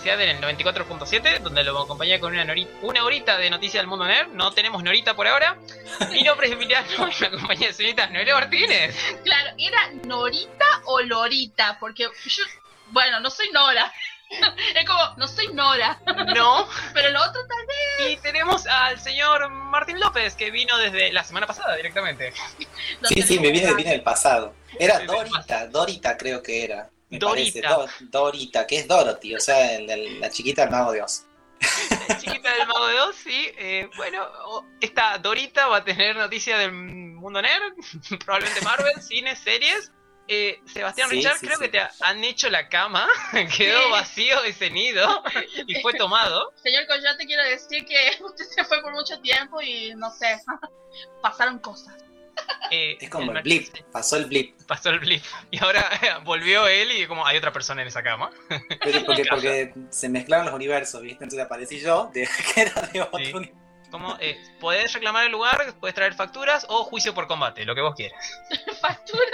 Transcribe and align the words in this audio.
Universidad 0.00 0.20
en 0.22 0.42
el 0.42 0.58
94.7, 0.58 1.40
donde 1.40 1.62
lo 1.62 1.78
acompañé 1.78 2.18
con 2.20 2.32
una, 2.32 2.54
una 2.80 3.04
horita 3.04 3.36
de 3.36 3.50
noticias 3.50 3.82
del 3.82 3.86
mundo 3.86 4.06
NER. 4.06 4.28
No 4.28 4.50
tenemos 4.52 4.82
Norita 4.82 5.14
por 5.14 5.26
ahora. 5.26 5.58
Mi 6.10 6.22
nombre 6.22 6.46
es 6.46 6.54
Emiliano 6.54 6.88
y 7.06 7.20
me 7.20 7.26
acompaña 7.26 7.66
la 7.66 7.72
señorita 7.74 8.06
Noelia 8.08 8.34
Martínez. 8.34 8.96
Claro, 9.24 9.50
¿era 9.58 9.90
Norita 10.06 10.64
o 10.86 11.00
Lorita? 11.02 11.76
Porque 11.78 12.04
yo, 12.04 12.42
bueno, 12.88 13.20
no 13.20 13.28
soy 13.30 13.50
Nora. 13.50 13.92
Es 14.74 14.86
como, 14.86 15.00
no 15.16 15.26
soy 15.26 15.48
Nora, 15.48 16.00
No. 16.34 16.68
pero 16.94 17.10
lo 17.10 17.20
otro 17.20 17.42
tal 17.48 17.66
vez. 17.66 18.12
Y 18.12 18.16
tenemos 18.18 18.64
al 18.66 18.98
señor 19.00 19.50
Martín 19.50 19.98
López, 19.98 20.36
que 20.36 20.52
vino 20.52 20.78
desde 20.78 21.12
la 21.12 21.24
semana 21.24 21.48
pasada 21.48 21.74
directamente. 21.74 22.32
Sí, 23.02 23.22
sí, 23.22 23.40
me 23.40 23.50
viene, 23.50 23.74
viene 23.74 23.90
del 23.90 24.02
pasado. 24.02 24.54
Era 24.78 25.00
Dorita, 25.00 25.66
Dorita 25.66 26.16
creo 26.16 26.42
que 26.42 26.64
era. 26.64 26.88
Me 27.10 27.18
Dorita. 27.18 27.60
parece, 27.76 28.06
Do- 28.08 28.20
Dorita, 28.22 28.66
que 28.66 28.76
es 28.78 28.88
Dorothy, 28.88 29.34
o 29.34 29.40
sea, 29.40 29.74
el- 29.76 29.90
el- 29.90 30.20
la 30.20 30.30
chiquita 30.30 30.62
del 30.62 30.70
mago 30.70 30.92
de 30.92 31.02
Oz. 31.02 31.26
Chiquita 32.20 32.54
del 32.54 32.66
Mago 32.66 32.86
de 32.86 33.00
Oz, 33.02 33.16
sí. 33.16 33.50
eh, 33.58 33.88
bueno, 33.96 34.26
esta 34.80 35.18
Dorita 35.18 35.66
va 35.66 35.78
a 35.78 35.84
tener 35.84 36.16
noticias 36.16 36.58
del 36.58 36.72
mundo 36.72 37.42
nerd, 37.42 37.74
probablemente 38.24 38.62
Marvel, 38.62 38.92
cine, 39.02 39.36
series. 39.36 39.92
Eh, 40.32 40.60
Sebastián 40.72 41.10
Sí, 41.10 41.16
Richard, 41.16 41.38
sí, 41.38 41.46
creo 41.46 41.58
sí. 41.58 41.64
que 41.64 41.68
te 41.70 41.80
ha- 41.80 41.90
han 42.02 42.22
hecho 42.22 42.48
la 42.50 42.68
cama, 42.68 43.08
quedó 43.58 43.82
Sí. 43.82 43.90
vacío 43.90 44.42
ese 44.44 44.70
nido 44.70 45.24
y 45.66 45.74
fue 45.82 45.92
tomado. 45.94 46.52
Señor 46.62 46.86
Coyote, 46.86 47.26
quiero 47.26 47.42
decir 47.42 47.84
que 47.84 48.22
usted 48.22 48.44
se 48.44 48.64
fue 48.64 48.80
por 48.80 48.92
mucho 48.92 49.20
tiempo 49.20 49.60
y 49.60 49.92
no 49.96 50.08
sé, 50.12 50.40
pasaron 51.20 51.58
cosas. 51.58 51.96
Eh, 52.72 52.96
Es 53.00 53.10
como 53.10 53.32
el 53.32 53.42
blip, 53.42 53.66
pasó 53.90 54.16
el 54.16 54.26
blip. 54.26 54.56
Pasó 54.68 54.90
el 54.90 55.00
blip. 55.00 55.24
Y 55.50 55.58
ahora 55.58 56.20
volvió 56.24 56.68
él 56.68 56.92
y 56.92 57.06
como 57.08 57.26
hay 57.26 57.36
otra 57.36 57.52
persona 57.52 57.82
en 57.82 57.88
esa 57.88 58.00
cama. 58.00 58.30
Pero 58.84 59.04
porque, 59.04 59.24
porque 59.30 59.74
se 59.90 60.08
mezclaron 60.08 60.46
los 60.46 60.54
universos, 60.54 61.02
¿viste? 61.02 61.24
Entonces 61.24 61.44
aparecí 61.44 61.80
yo, 61.80 62.10
de, 62.14 62.28
que 62.54 62.60
era 62.60 62.80
de 62.82 63.02
otro 63.02 63.18
Sí. 63.18 63.32
universo. 63.32 63.60
Como, 63.90 64.16
eh, 64.20 64.38
podés 64.60 64.92
reclamar 64.92 65.24
el 65.26 65.32
lugar, 65.32 65.74
puedes 65.80 65.96
traer 65.96 66.14
facturas 66.14 66.64
o 66.68 66.84
juicio 66.84 67.12
por 67.12 67.26
combate, 67.26 67.64
lo 67.64 67.74
que 67.74 67.80
vos 67.80 67.96
quieras. 67.96 68.40
Factura. 68.80 69.26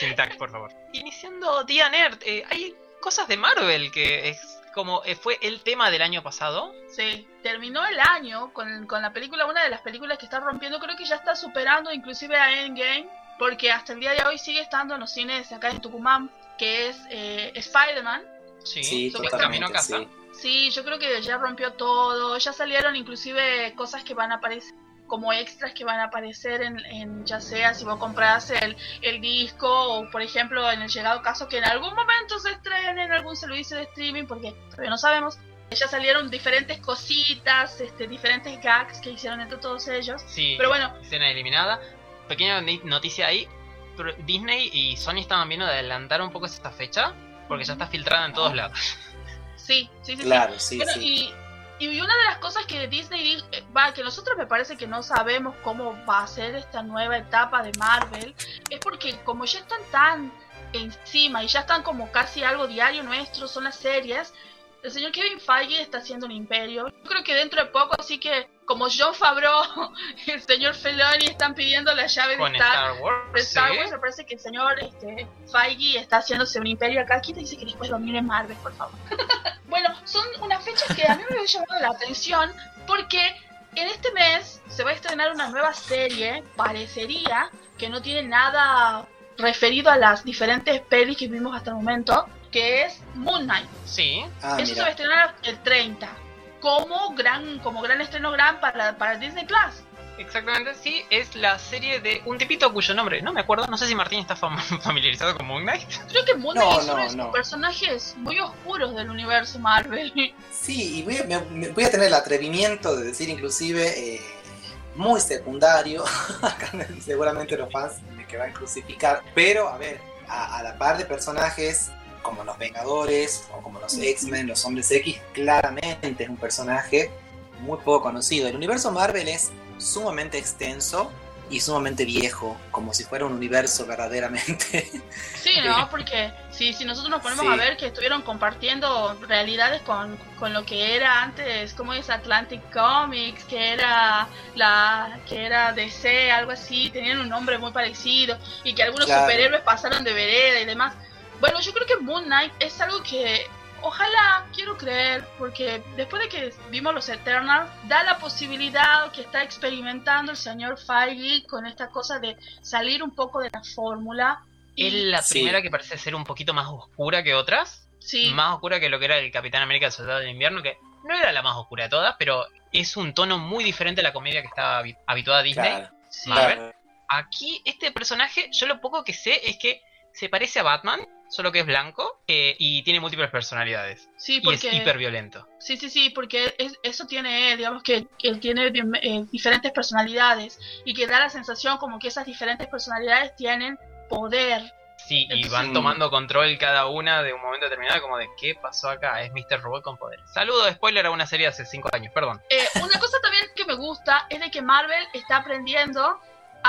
Sin 0.00 0.14
tag, 0.16 0.36
por 0.38 0.50
favor. 0.50 0.72
Iniciando 0.92 1.62
Día 1.64 1.88
Nerd, 1.88 2.18
eh, 2.24 2.42
hay 2.50 2.74
cosas 3.00 3.28
de 3.28 3.36
Marvel 3.36 3.92
que 3.92 4.30
es 4.30 4.55
como 4.76 5.02
eh, 5.06 5.16
fue 5.16 5.38
el 5.40 5.62
tema 5.62 5.90
del 5.90 6.02
año 6.02 6.22
pasado. 6.22 6.74
Sí, 6.90 7.26
terminó 7.42 7.86
el 7.86 7.98
año 7.98 8.52
con, 8.52 8.86
con 8.86 9.00
la 9.00 9.10
película, 9.10 9.46
una 9.46 9.64
de 9.64 9.70
las 9.70 9.80
películas 9.80 10.18
que 10.18 10.26
está 10.26 10.38
rompiendo, 10.38 10.78
creo 10.78 10.94
que 10.94 11.06
ya 11.06 11.16
está 11.16 11.34
superando 11.34 11.90
inclusive 11.90 12.36
a 12.36 12.60
Endgame, 12.62 13.08
porque 13.38 13.72
hasta 13.72 13.94
el 13.94 14.00
día 14.00 14.12
de 14.12 14.22
hoy 14.24 14.36
sigue 14.36 14.60
estando 14.60 14.92
en 14.92 15.00
los 15.00 15.10
cines 15.10 15.50
acá 15.50 15.70
en 15.70 15.80
Tucumán, 15.80 16.30
que 16.58 16.90
es 16.90 16.98
eh, 17.08 17.52
Spider-Man. 17.54 18.22
Sí, 18.64 18.84
Sí, 18.84 19.12
que 19.18 19.28
camino 19.30 19.68
a 19.68 19.72
casa. 19.72 19.98
sí. 19.98 20.08
Sí, 20.34 20.70
yo 20.70 20.84
creo 20.84 20.98
que 20.98 21.22
ya 21.22 21.38
rompió 21.38 21.72
todo, 21.72 22.36
ya 22.36 22.52
salieron 22.52 22.94
inclusive 22.94 23.72
cosas 23.74 24.04
que 24.04 24.12
van 24.12 24.32
a 24.32 24.34
aparecer 24.34 24.74
como 25.06 25.32
extras 25.32 25.72
que 25.72 25.84
van 25.84 26.00
a 26.00 26.04
aparecer 26.04 26.62
en, 26.62 26.78
en 26.86 27.24
ya 27.24 27.40
sea 27.40 27.74
si 27.74 27.84
vos 27.84 27.98
compras 27.98 28.50
el, 28.50 28.76
el 29.02 29.20
disco 29.20 29.68
o 29.68 30.10
por 30.10 30.22
ejemplo 30.22 30.70
en 30.70 30.82
el 30.82 30.88
llegado 30.88 31.22
caso 31.22 31.48
que 31.48 31.58
en 31.58 31.64
algún 31.64 31.94
momento 31.94 32.38
se 32.38 32.50
estrene 32.52 33.04
en 33.04 33.12
algún 33.12 33.36
servicio 33.36 33.76
de 33.76 33.84
streaming 33.84 34.24
porque 34.26 34.52
todavía 34.70 34.90
no 34.90 34.98
sabemos 34.98 35.38
ya 35.70 35.88
salieron 35.88 36.30
diferentes 36.30 36.78
cositas 36.78 37.80
este 37.80 38.06
diferentes 38.06 38.60
gags 38.62 39.00
que 39.00 39.10
hicieron 39.10 39.40
entre 39.40 39.58
todos 39.58 39.88
ellos 39.88 40.22
Sí, 40.26 40.54
pero 40.56 40.68
bueno 40.68 40.96
escena 41.02 41.30
eliminada. 41.30 41.80
Pequeña 42.28 42.60
noticia 42.84 43.28
ahí. 43.28 43.48
Disney 44.26 44.68
y 44.72 44.96
Sony 44.96 45.18
estaban 45.20 45.48
viendo 45.48 45.64
de 45.66 45.72
adelantar 45.72 46.20
un 46.20 46.30
poco 46.30 46.46
esta 46.46 46.70
fecha 46.70 47.14
porque 47.48 47.64
ya 47.64 47.72
está 47.74 47.86
filtrada 47.86 48.26
en 48.26 48.32
todos 48.34 48.54
lados. 48.54 48.78
sí 49.56 49.88
sí 50.02 50.12
sí, 50.12 50.16
sí. 50.16 50.22
Claro, 50.22 50.58
sí, 50.58 50.76
Bueno, 50.76 50.92
sí. 50.92 51.00
y, 51.30 51.34
y 51.78 52.00
una 52.00 52.16
de 52.16 52.24
las 52.24 52.38
cosas 52.38 52.64
que 52.66 52.86
Disney 52.88 53.22
di- 53.22 53.44
eh, 53.52 53.64
va, 53.76 53.92
que 53.92 54.02
nosotros 54.02 54.36
me 54.38 54.46
parece 54.46 54.76
que 54.76 54.86
no 54.86 55.02
sabemos 55.02 55.54
cómo 55.62 55.94
va 56.06 56.20
a 56.20 56.26
ser 56.26 56.54
esta 56.54 56.82
nueva 56.82 57.18
etapa 57.18 57.62
de 57.62 57.72
Marvel, 57.78 58.34
es 58.70 58.78
porque 58.80 59.16
como 59.24 59.44
ya 59.44 59.60
están 59.60 59.80
tan 59.90 60.32
encima 60.72 61.44
y 61.44 61.48
ya 61.48 61.60
están 61.60 61.82
como 61.82 62.10
casi 62.12 62.42
algo 62.42 62.66
diario 62.66 63.02
nuestro, 63.02 63.46
son 63.48 63.64
las 63.64 63.76
series, 63.76 64.32
el 64.82 64.90
señor 64.90 65.12
Kevin 65.12 65.40
Feige 65.40 65.80
está 65.82 65.98
haciendo 65.98 66.26
un 66.26 66.32
imperio. 66.32 66.88
Yo 66.88 67.08
creo 67.10 67.24
que 67.24 67.34
dentro 67.34 67.62
de 67.64 67.70
poco, 67.70 67.94
así 67.98 68.18
que 68.18 68.48
como 68.66 68.88
John 68.90 69.14
Favreau 69.14 69.62
y 70.26 70.30
el 70.32 70.42
señor 70.42 70.74
Feloni 70.74 71.26
están 71.26 71.54
pidiendo 71.54 71.94
la 71.94 72.06
llave 72.06 72.36
de 72.36 72.44
Star, 72.44 72.56
Star 72.56 72.92
Wars. 73.02 73.32
de 73.32 73.40
Star 73.40 73.70
sí. 73.72 73.78
Wars, 73.78 73.90
me 73.92 73.98
parece 73.98 74.26
que 74.26 74.34
el 74.34 74.40
señor 74.40 74.78
este, 74.80 75.26
Feige 75.50 75.98
está 75.98 76.18
haciéndose 76.18 76.58
un 76.60 76.66
imperio 76.66 77.00
acá. 77.00 77.20
¿Quién 77.20 77.34
te 77.36 77.40
dice 77.40 77.56
que 77.56 77.64
después 77.64 77.88
domine 77.90 78.20
Marvel, 78.22 78.56
por 78.58 78.74
favor? 78.74 78.94
bueno, 79.68 79.88
son 80.04 80.26
unas 80.42 80.62
fechas 80.64 80.94
que 80.96 81.06
a 81.06 81.14
mí 81.14 81.22
me 81.30 81.38
han 81.38 81.46
llamado 81.46 81.80
la 81.80 81.88
atención 81.90 82.52
porque 82.86 83.34
en 83.76 83.88
este 83.88 84.10
mes 84.12 84.60
se 84.68 84.84
va 84.84 84.90
a 84.90 84.94
estrenar 84.94 85.32
una 85.32 85.48
nueva 85.48 85.72
serie, 85.74 86.42
parecería 86.56 87.50
que 87.78 87.88
no 87.88 88.00
tiene 88.02 88.22
nada 88.22 89.06
referido 89.38 89.90
a 89.90 89.96
las 89.96 90.24
diferentes 90.24 90.80
pelis 90.80 91.16
que 91.18 91.28
vimos 91.28 91.54
hasta 91.54 91.70
el 91.70 91.76
momento, 91.76 92.26
que 92.50 92.82
es 92.84 93.00
Moon 93.14 93.44
Knight. 93.44 93.68
Sí, 93.84 94.24
Ah, 94.42 94.56
Eso 94.58 94.74
se 94.74 94.80
va 94.80 94.86
a 94.86 94.90
mira. 94.90 94.90
estrenar 94.90 95.34
el 95.42 95.62
30, 95.62 96.08
como 96.60 97.14
gran, 97.14 97.58
como 97.60 97.80
gran 97.82 98.00
estreno 98.00 98.30
gran 98.32 98.60
para, 98.60 98.96
para 98.96 99.16
Disney 99.16 99.44
Plus. 99.44 99.82
exactamente. 100.18 100.74
Sí, 100.74 101.04
es 101.10 101.34
la 101.36 101.58
serie 101.58 102.00
de 102.00 102.22
un 102.24 102.38
tipito 102.38 102.72
cuyo 102.72 102.94
nombre 102.94 103.20
no 103.22 103.32
me 103.32 103.40
acuerdo. 103.40 103.66
No 103.66 103.76
sé 103.76 103.86
si 103.86 103.94
Martín 103.94 104.20
está 104.20 104.36
fam- 104.36 104.58
familiarizado 104.82 105.36
con 105.36 105.46
Moon 105.46 105.62
Knight. 105.62 105.88
Creo 106.08 106.24
que 106.24 106.34
Moon 106.34 106.54
No, 106.54 106.62
Knight 106.62 106.80
es 106.80 106.86
no, 106.86 106.94
uno 106.94 107.08
de 107.10 107.16
no. 107.16 107.32
personajes 107.32 108.14
muy 108.16 108.40
oscuros 108.40 108.94
del 108.94 109.10
universo 109.10 109.58
Marvel. 109.58 110.12
Sí, 110.50 110.98
y 110.98 111.02
voy 111.02 111.18
a, 111.18 111.24
me- 111.24 111.40
me- 111.50 111.68
voy 111.68 111.84
a 111.84 111.90
tener 111.90 112.06
el 112.08 112.14
atrevimiento 112.14 112.96
de 112.96 113.04
decir 113.04 113.28
inclusive 113.28 114.14
eh, 114.16 114.20
muy 114.96 115.20
secundario, 115.20 116.02
acá 116.42 116.70
seguramente 117.04 117.56
los 117.56 117.70
fans 117.70 118.00
me 118.16 118.24
van 118.38 118.50
a 118.50 118.52
crucificar, 118.54 119.22
pero 119.34 119.68
a 119.68 119.76
ver, 119.78 120.00
a, 120.26 120.56
a 120.58 120.62
la 120.64 120.76
par 120.76 120.96
de 120.96 121.04
personajes 121.04 121.90
como 122.26 122.44
los 122.44 122.58
Vengadores 122.58 123.48
o 123.52 123.62
como 123.62 123.80
los 123.80 123.96
X-Men, 123.98 124.46
los 124.48 124.64
Hombres 124.64 124.90
X, 124.90 125.20
claramente 125.32 126.24
es 126.24 126.28
un 126.28 126.36
personaje 126.36 127.10
muy 127.60 127.78
poco 127.78 128.02
conocido. 128.02 128.48
El 128.48 128.56
universo 128.56 128.90
Marvel 128.92 129.28
es 129.28 129.50
sumamente 129.78 130.38
extenso 130.38 131.10
y 131.48 131.60
sumamente 131.60 132.04
viejo, 132.04 132.56
como 132.72 132.92
si 132.92 133.04
fuera 133.04 133.24
un 133.24 133.32
universo 133.32 133.86
verdaderamente. 133.86 134.90
Sí, 135.46 135.52
¿no? 135.64 135.88
Porque 135.90 136.32
si, 136.50 136.72
si 136.72 136.84
nosotros 136.84 137.08
nos 137.08 137.22
ponemos 137.22 137.44
Sí. 137.46 137.52
a 137.52 137.54
ver 137.54 137.76
que 137.76 137.86
estuvieron 137.86 138.22
compartiendo 138.22 139.14
realidades 139.28 139.80
con, 139.82 140.16
con 140.40 140.52
lo 140.52 140.66
que 140.66 140.96
era 140.96 141.22
antes, 141.22 141.72
como 141.74 141.94
es 141.94 142.10
Atlantic 142.10 142.60
Comics, 142.72 143.44
que 143.44 143.74
era 143.74 144.26
la 144.56 145.20
que 145.28 145.46
era 145.46 145.72
DC, 145.72 146.32
algo 146.32 146.50
así, 146.50 146.90
tenían 146.90 147.20
un 147.20 147.28
nombre 147.28 147.58
muy 147.58 147.70
parecido 147.70 148.36
y 148.64 148.74
que 148.74 148.82
algunos 148.82 149.06
Claro. 149.06 149.22
superhéroes 149.22 149.62
pasaron 149.62 150.02
de 150.02 150.12
vereda 150.12 150.60
y 150.60 150.64
demás. 150.64 150.94
Bueno, 151.40 151.60
yo 151.60 151.72
creo 151.72 151.86
que 151.86 151.96
Moon 151.96 152.24
Knight 152.24 152.52
es 152.60 152.80
algo 152.80 153.02
que 153.02 153.46
ojalá, 153.82 154.46
quiero 154.54 154.76
creer, 154.76 155.24
porque 155.38 155.82
después 155.96 156.22
de 156.22 156.28
que 156.28 156.52
vimos 156.70 156.94
los 156.94 157.08
Eternals, 157.08 157.70
da 157.84 158.02
la 158.04 158.18
posibilidad 158.18 159.12
que 159.12 159.20
está 159.20 159.42
experimentando 159.42 160.32
el 160.32 160.38
señor 160.38 160.78
Feige 160.78 161.46
con 161.46 161.66
esta 161.66 161.88
cosa 161.90 162.18
de 162.18 162.36
salir 162.62 163.02
un 163.02 163.14
poco 163.14 163.40
de 163.40 163.50
la 163.50 163.62
fórmula. 163.74 164.42
Es 164.76 164.92
Y, 164.92 165.04
la 165.10 165.22
Sí. 165.22 165.34
primera 165.34 165.62
que 165.62 165.70
parece 165.70 165.98
ser 165.98 166.14
un 166.14 166.24
poquito 166.24 166.52
más 166.54 166.66
oscura 166.68 167.22
que 167.22 167.34
otras. 167.34 167.82
sí, 167.98 168.30
Más 168.34 168.54
oscura 168.54 168.78
que 168.78 168.88
lo 168.88 168.98
que 169.00 169.06
era 169.06 169.18
el 169.18 169.32
Capitán 169.32 169.62
América 169.62 169.86
el 169.86 169.92
Soldado 169.92 170.20
del 170.20 170.28
Invierno, 170.30 170.62
que 170.62 170.78
no 171.04 171.16
era 171.16 171.32
la 171.32 171.42
más 171.42 171.56
oscura 171.56 171.84
de 171.84 171.90
todas, 171.90 172.14
pero 172.18 172.46
es 172.72 172.96
un 172.96 173.14
tono 173.14 173.38
muy 173.38 173.64
diferente 173.64 174.00
a 174.00 174.04
la 174.04 174.12
comedia 174.12 174.42
que 174.42 174.46
estaba 174.48 174.80
habi- 174.82 174.96
habituada 175.06 175.40
a 175.40 175.42
Disney. 175.42 175.68
Claro, 175.70 175.90
sí. 176.08 176.28
Marvel. 176.30 176.56
claro. 176.56 176.72
Aquí, 177.08 177.62
este 177.64 177.90
personaje, 177.92 178.48
yo 178.52 178.66
lo 178.66 178.80
poco 178.80 179.02
que 179.04 179.12
sé 179.12 179.40
es 179.48 179.58
que 179.58 179.80
se 180.16 180.28
parece 180.28 180.60
a 180.60 180.62
Batman, 180.62 181.00
solo 181.28 181.52
que 181.52 181.60
es 181.60 181.66
blanco 181.66 182.20
eh, 182.26 182.54
y 182.58 182.82
tiene 182.84 183.00
múltiples 183.00 183.30
personalidades. 183.30 184.08
Sí, 184.16 184.34
Y 184.34 184.36
es 184.38 184.62
porque 184.62 184.76
hiper 184.76 184.96
violento. 184.96 185.46
sí, 185.58 185.76
sí, 185.76 185.90
sí, 185.90 186.10
porque 186.10 186.54
es- 186.58 186.78
eso 186.82 187.06
tiene, 187.06 187.56
digamos 187.56 187.82
que 187.82 188.06
él 188.22 188.40
tiene 188.40 188.66
eh, 189.02 189.24
diferentes 189.30 189.72
personalidades 189.72 190.58
y 190.84 190.94
que 190.94 191.06
da 191.06 191.18
la 191.20 191.28
sensación 191.28 191.78
como 191.78 191.98
que 191.98 192.08
esas 192.08 192.24
diferentes 192.26 192.66
personalidades 192.68 193.34
tienen 193.36 193.76
poder 194.08 194.62
Sí, 195.08 195.28
y 195.30 195.46
van 195.50 195.72
tomando 195.74 196.08
control 196.10 196.56
cada 196.58 196.86
una 196.86 197.22
de 197.22 197.32
un 197.34 197.40
momento 197.42 197.66
determinado, 197.66 198.00
como 198.00 198.16
de 198.16 198.28
qué 198.40 198.54
pasó 198.54 198.88
acá, 198.88 199.20
es 199.22 199.30
Mr. 199.30 199.60
Robot 199.60 199.82
con 199.84 199.98
poder. 199.98 200.18
Saludo, 200.26 200.68
spoiler 200.72 201.04
a 201.06 201.10
una 201.10 201.26
serie 201.26 201.44
de 201.46 201.50
hace 201.50 201.66
5 201.66 201.90
años, 201.92 202.12
perdón. 202.14 202.40
Eh, 202.48 202.64
una 202.82 202.98
cosa 202.98 203.18
también 203.22 203.44
que 203.54 203.66
me 203.66 203.74
gusta 203.74 204.26
es 204.30 204.40
de 204.40 204.50
que 204.50 204.62
Marvel 204.62 205.06
está 205.12 205.36
aprendiendo 205.36 206.18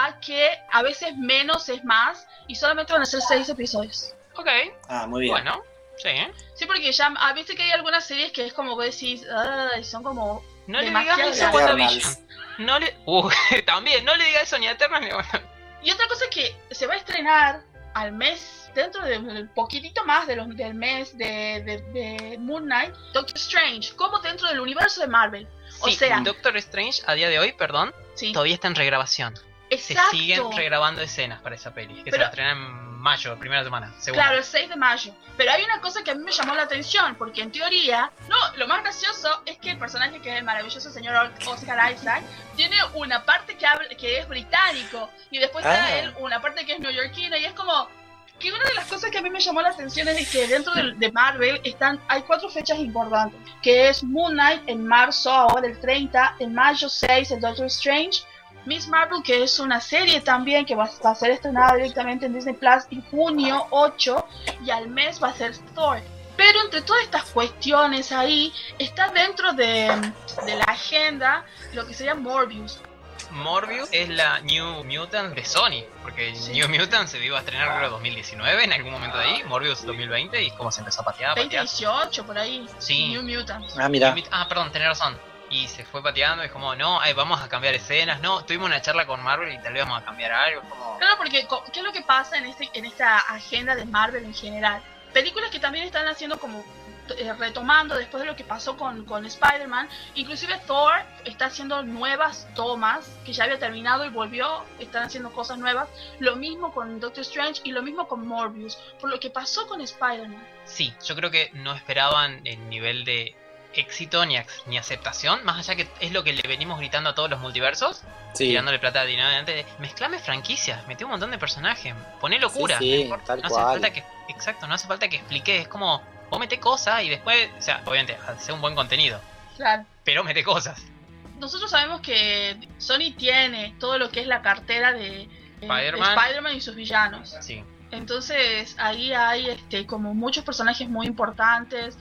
a 0.06 0.20
que 0.20 0.50
a 0.72 0.82
veces 0.84 1.16
menos 1.18 1.70
es 1.70 1.84
más 1.84 2.28
y 2.48 2.56
solamente 2.56 2.94
van 2.94 3.02
a 3.02 3.06
ser 3.06 3.22
seis 3.22 3.50
episodios. 3.50 4.14
Ok, 4.36 4.48
Ah, 4.90 5.08
muy 5.08 5.22
bien. 5.22 5.32
bueno, 5.34 5.64
sí. 5.98 6.10
Sí, 6.56 6.66
porque 6.66 6.92
ya 6.92 7.08
a 7.08 7.34
veces 7.34 7.56
que 7.56 7.64
hay 7.64 7.72
algunas 7.72 8.06
series 8.06 8.32
que 8.32 8.46
es 8.46 8.54
como 8.54 8.76
vos 8.76 8.86
decís, 8.86 9.26
"Ay, 9.74 9.84
son 9.84 10.04
como 10.04 10.44
No 10.68 10.80
le 10.80 10.90
digas 10.90 11.18
eso 11.20 11.48
a 11.48 11.52
largo. 11.52 11.58
WandaVision. 11.58 12.28
No 12.60 12.80
le... 12.80 12.96
Uh, 13.06 13.30
también, 13.66 14.04
no 14.06 14.16
le 14.16 14.26
digas 14.26 14.44
eso 14.44 14.58
ni 14.60 14.68
a 14.68 14.72
Eternals 14.72 15.06
ni 15.06 15.12
a 15.12 15.42
Y 15.84 15.92
otra 15.92 16.08
cosa 16.08 16.26
es 16.26 16.32
que 16.32 16.56
se 16.72 16.86
va 16.88 16.94
a 16.96 16.98
estrenar 16.98 17.62
al 17.94 18.12
mes, 18.12 18.70
dentro 18.76 19.04
de 19.04 19.18
un 19.18 19.48
poquitito 19.56 20.06
más 20.06 20.28
de 20.28 20.36
los, 20.36 20.56
del 20.56 20.76
mes 20.76 21.18
de, 21.18 21.64
de, 21.66 21.82
de 22.00 22.38
Moon 22.38 22.64
Knight, 22.66 22.94
Doctor 23.14 23.36
Strange, 23.38 23.96
como 23.96 24.20
dentro 24.20 24.48
del 24.50 24.60
universo 24.60 25.02
de 25.02 25.08
Marvel. 25.08 25.48
O 25.80 25.88
Sí, 25.88 25.96
sea- 25.96 26.20
Doctor 26.20 26.56
Strange 26.58 27.02
a 27.08 27.14
día 27.16 27.30
de 27.30 27.40
hoy, 27.40 27.54
perdón, 27.54 27.92
Sí, 28.14 28.34
todavía 28.34 28.54
está 28.56 28.68
en 28.68 28.76
regrabación. 28.76 29.34
Exacto. 29.70 30.12
Se 30.12 30.18
siguen 30.18 30.52
regrabando 30.52 31.02
escenas 31.02 31.42
para 31.42 31.56
esa 31.56 31.74
peli, 31.74 31.96
que 32.04 32.06
se 32.06 32.12
Pero- 32.12 32.22
va 32.22 32.26
a 32.28 32.30
estrenar 32.30 32.58
en 32.58 32.88
mayo, 32.98 33.38
primera 33.38 33.64
semana, 33.64 33.94
segunda. 34.00 34.24
Claro, 34.24 34.38
el 34.40 34.44
6 34.44 34.70
de 34.70 34.76
mayo. 34.76 35.14
Pero 35.38 35.52
hay 35.52 35.64
una 35.64 35.80
cosa 35.82 36.04
que 36.04 36.12
a 36.12 36.16
mí 36.16 36.24
me 36.24 36.32
llamó 36.32 36.56
la 36.56 36.64
atención, 36.64 37.16
porque 37.16 37.42
en 37.42 37.52
teoría, 37.52 38.12
no, 38.28 38.36
lo 38.58 38.68
más 38.68 38.82
gracioso 38.82 39.42
es 39.46 39.58
que 39.60 39.72
el 39.72 39.78
personaje 39.78 40.20
que 40.20 40.30
es 40.32 40.38
el 40.40 40.44
maravilloso 40.44 40.90
señor 40.90 41.32
Oscar 41.46 41.94
Isaac 41.94 42.24
tiene 42.56 42.76
una 42.96 43.24
parte 43.24 43.56
que, 43.56 43.66
habla, 43.68 43.88
que 43.90 44.20
es 44.20 44.28
británico 44.28 45.10
y 45.30 45.38
después 45.38 45.64
Ah. 45.66 45.74
está 45.76 46.00
él 46.00 46.14
una 46.20 46.42
parte 46.42 46.66
que 46.66 46.74
es 46.74 46.80
neoyorquina 46.80 47.38
y 47.38 47.46
es 47.46 47.54
como 47.54 47.88
que 48.40 48.52
una 48.52 48.64
de 48.66 48.74
las 48.76 48.86
cosas 48.86 49.10
que 49.10 49.18
a 49.18 49.22
mí 49.22 49.30
me 49.32 49.40
llamó 49.40 49.62
la 49.62 49.70
atención 49.70 50.08
es 50.10 50.30
que 50.32 50.48
dentro 50.48 50.72
de, 50.74 50.94
de 50.94 51.12
Marvel 51.12 51.60
están 51.64 52.00
hay 52.08 52.22
cuatro 52.24 52.50
fechas 52.50 52.78
importantes, 52.80 53.40
que 53.64 53.90
es 53.90 54.04
Moon 54.04 54.34
Knight 54.34 54.64
en 54.68 54.86
marzo, 54.86 55.32
ahora 55.32 55.68
el 55.68 55.80
30, 55.80 56.36
en 56.40 56.54
mayo 56.54 56.88
6 56.90 57.32
el 57.32 57.42
Doctor 57.42 57.66
Strange, 57.68 58.22
Miss 58.68 58.88
Marvel, 58.90 59.24
que 59.24 59.44
es 59.44 59.60
una 59.60 59.80
serie 59.80 60.20
también 60.20 60.66
que 60.66 60.76
va, 60.76 60.90
a 61.04 61.16
ser 61.16 61.32
estrenada 61.32 61.76
directamente 61.76 62.26
en 62.26 62.34
Disney 62.34 62.54
Plus 62.54 62.84
en 62.92 63.02
junio 63.10 63.66
8 63.70 64.28
y 64.66 64.72
al 64.72 64.90
mes 64.90 65.24
va 65.24 65.30
a 65.30 65.34
ser 65.34 65.58
Thor. 65.74 66.02
Pero 66.36 66.62
entre 66.62 66.82
todas 66.82 67.02
estas 67.04 67.24
cuestiones 67.32 68.12
ahí 68.12 68.54
está 68.78 69.08
dentro 69.10 69.54
de, 69.54 70.12
de 70.46 70.56
la 70.56 70.66
agenda 70.66 71.46
lo 71.74 71.88
que 71.88 71.94
sería 71.94 72.14
Morbius. 72.14 72.80
Morbius 73.32 73.88
es 73.92 74.10
la 74.10 74.40
New 74.42 74.84
Mutant 74.84 75.34
de 75.34 75.46
Sony, 75.46 75.84
porque 76.02 76.36
Sí. 76.36 76.52
New 76.52 76.68
Mutant 76.70 77.08
se 77.08 77.24
iba 77.24 77.38
a 77.38 77.40
estrenar 77.40 77.78
creo 77.78 77.90
2019 77.92 78.64
en 78.66 78.74
algún 78.74 78.92
momento 78.92 79.18
de 79.18 79.24
ahí, 79.24 79.44
Morbius 79.46 79.86
2020 79.86 80.44
y 80.44 80.52
como 80.52 80.72
se 80.72 80.82
empezó 80.82 81.02
a 81.02 81.06
patear, 81.06 81.32
a 81.32 81.36
patear. 81.36 81.64
2018 81.66 82.26
por 82.26 82.38
ahí. 82.38 82.68
Sí. 82.80 83.08
New 83.08 83.24
Mutants. 83.24 83.78
Ah, 83.78 83.88
mira. 83.88 84.14
New 84.14 84.26
Ah, 84.32 84.46
perdón, 84.48 84.72
tenés 84.72 84.90
razón. 84.90 85.18
Y 85.50 85.68
se 85.68 85.86
fue 85.86 86.04
pateando, 86.04 86.44
es 86.44 86.52
como, 86.52 86.76
no, 86.76 87.00
ay, 87.00 87.14
vamos 87.14 87.42
a 87.42 87.48
cambiar 87.48 87.74
escenas, 87.74 88.20
no, 88.20 88.44
tuvimos 88.44 88.68
una 88.68 88.82
charla 88.82 89.06
con 89.06 89.24
Marvel 89.24 89.54
y 89.54 89.62
tal 89.62 89.74
vez 89.74 89.84
vamos 89.84 90.02
a 90.02 90.06
cambiar 90.06 90.32
algo, 90.32 90.62
como... 90.70 90.98
Claro, 90.98 91.16
porque 91.18 91.48
¿qué 91.72 91.80
es 91.80 91.86
lo 91.86 91.94
que 91.94 92.02
pasa 92.02 92.38
en, 92.38 92.46
este, 92.48 92.70
en 92.74 92.86
esta 92.86 93.18
agenda 93.18 93.76
de 93.76 93.86
Marvel 93.86 94.26
en 94.26 94.34
general? 94.34 94.82
Películas 95.14 95.50
que 95.50 95.60
también 95.60 95.86
están 95.86 96.08
haciendo 96.08 96.38
como 96.38 96.64
eh, 97.18 97.34
retomando 97.34 97.96
después 97.96 98.22
de 98.22 98.28
lo 98.28 98.36
que 98.36 98.44
pasó 98.44 98.76
con, 98.76 99.06
con 99.06 99.26
Spider-Man, 99.26 99.88
inclusive 100.16 100.60
Thor 100.68 100.94
está 101.24 101.46
haciendo 101.46 101.82
nuevas 101.84 102.48
tomas, 102.54 103.08
que 103.26 103.32
ya 103.32 103.46
había 103.46 103.58
terminado 103.58 104.06
y 104.06 104.10
volvió, 104.10 104.64
están 104.80 105.04
haciendo 105.04 105.32
cosas 105.32 105.58
nuevas, 105.58 105.88
lo 106.20 106.36
mismo 106.36 106.74
con 106.74 107.00
Doctor 107.00 107.22
Strange 107.22 107.62
y 107.64 107.72
lo 107.72 107.82
mismo 107.82 108.08
con 108.08 108.28
Morbius, 108.28 108.78
por 109.00 109.10
lo 109.10 109.20
que 109.20 109.30
pasó 109.30 109.68
con 109.68 109.80
Spider-Man. 109.80 110.46
Sí, 110.66 110.94
yo 111.06 111.16
creo 111.16 111.32
que 111.32 111.50
no 111.54 111.74
esperaban 111.74 112.42
el 112.44 112.68
nivel 112.70 113.06
de 113.06 113.36
éxito 113.74 114.26
ni, 114.26 114.36
ac- 114.36 114.48
ni 114.66 114.78
aceptación, 114.78 115.44
más 115.44 115.58
allá 115.60 115.76
que 115.76 115.88
es 116.00 116.12
lo 116.12 116.24
que 116.24 116.34
le 116.34 116.42
venimos 116.48 116.80
gritando 116.80 117.10
a 117.12 117.16
todos 117.16 117.30
los 117.30 117.40
multiversos, 117.40 118.02
Sí. 118.34 118.50
tirándole 118.50 118.80
plata 118.80 119.02
a 119.02 119.06
de 119.06 119.66
mezclame 119.80 120.20
franquicias, 120.20 120.86
mete 120.88 121.04
un 121.06 121.12
montón 121.12 121.32
de 121.32 121.38
personajes, 121.38 121.94
poné 122.20 122.40
locura, 122.40 122.78
Sí, 122.78 122.86
sí, 122.86 122.96
no 122.98 123.02
importa, 123.04 123.26
tal 123.26 123.42
no 123.42 123.48
hace 123.48 123.56
falta 123.56 123.94
que, 123.94 124.04
exacto, 124.30 124.68
no 124.68 124.74
hace 124.76 124.88
falta 124.88 125.08
que 125.08 125.16
expliques, 125.18 125.62
es 125.62 125.68
como 125.68 126.02
vos 126.30 126.40
mete 126.40 126.60
cosas 126.60 127.04
y 127.04 127.10
después, 127.10 127.50
o 127.58 127.62
sea, 127.62 127.82
obviamente, 127.86 128.18
hace 128.28 128.52
un 128.52 128.62
buen 128.62 128.76
contenido, 128.76 129.20
Claro. 129.56 129.86
pero 130.04 130.24
mete 130.24 130.44
cosas. 130.44 130.82
Nosotros 131.40 131.70
sabemos 131.70 132.02
que 132.02 132.58
Sony 132.80 133.14
tiene 133.18 133.76
todo 133.80 133.98
lo 134.00 134.10
que 134.10 134.22
es 134.22 134.28
la 134.28 134.42
cartera 134.42 134.92
de 134.92 135.22
eh, 135.22 135.30
Spider-Man. 135.62 136.18
Spider-Man 136.18 136.56
y 136.56 136.62
sus 136.62 136.76
villanos. 136.76 137.36
Sí. 137.42 137.64
Entonces 137.92 138.76
ahí 138.80 139.14
hay 139.14 139.50
este 139.50 139.86
como 139.86 140.14
muchos 140.14 140.44
personajes 140.44 140.90
muy 140.90 141.08
importantes. 141.08 141.98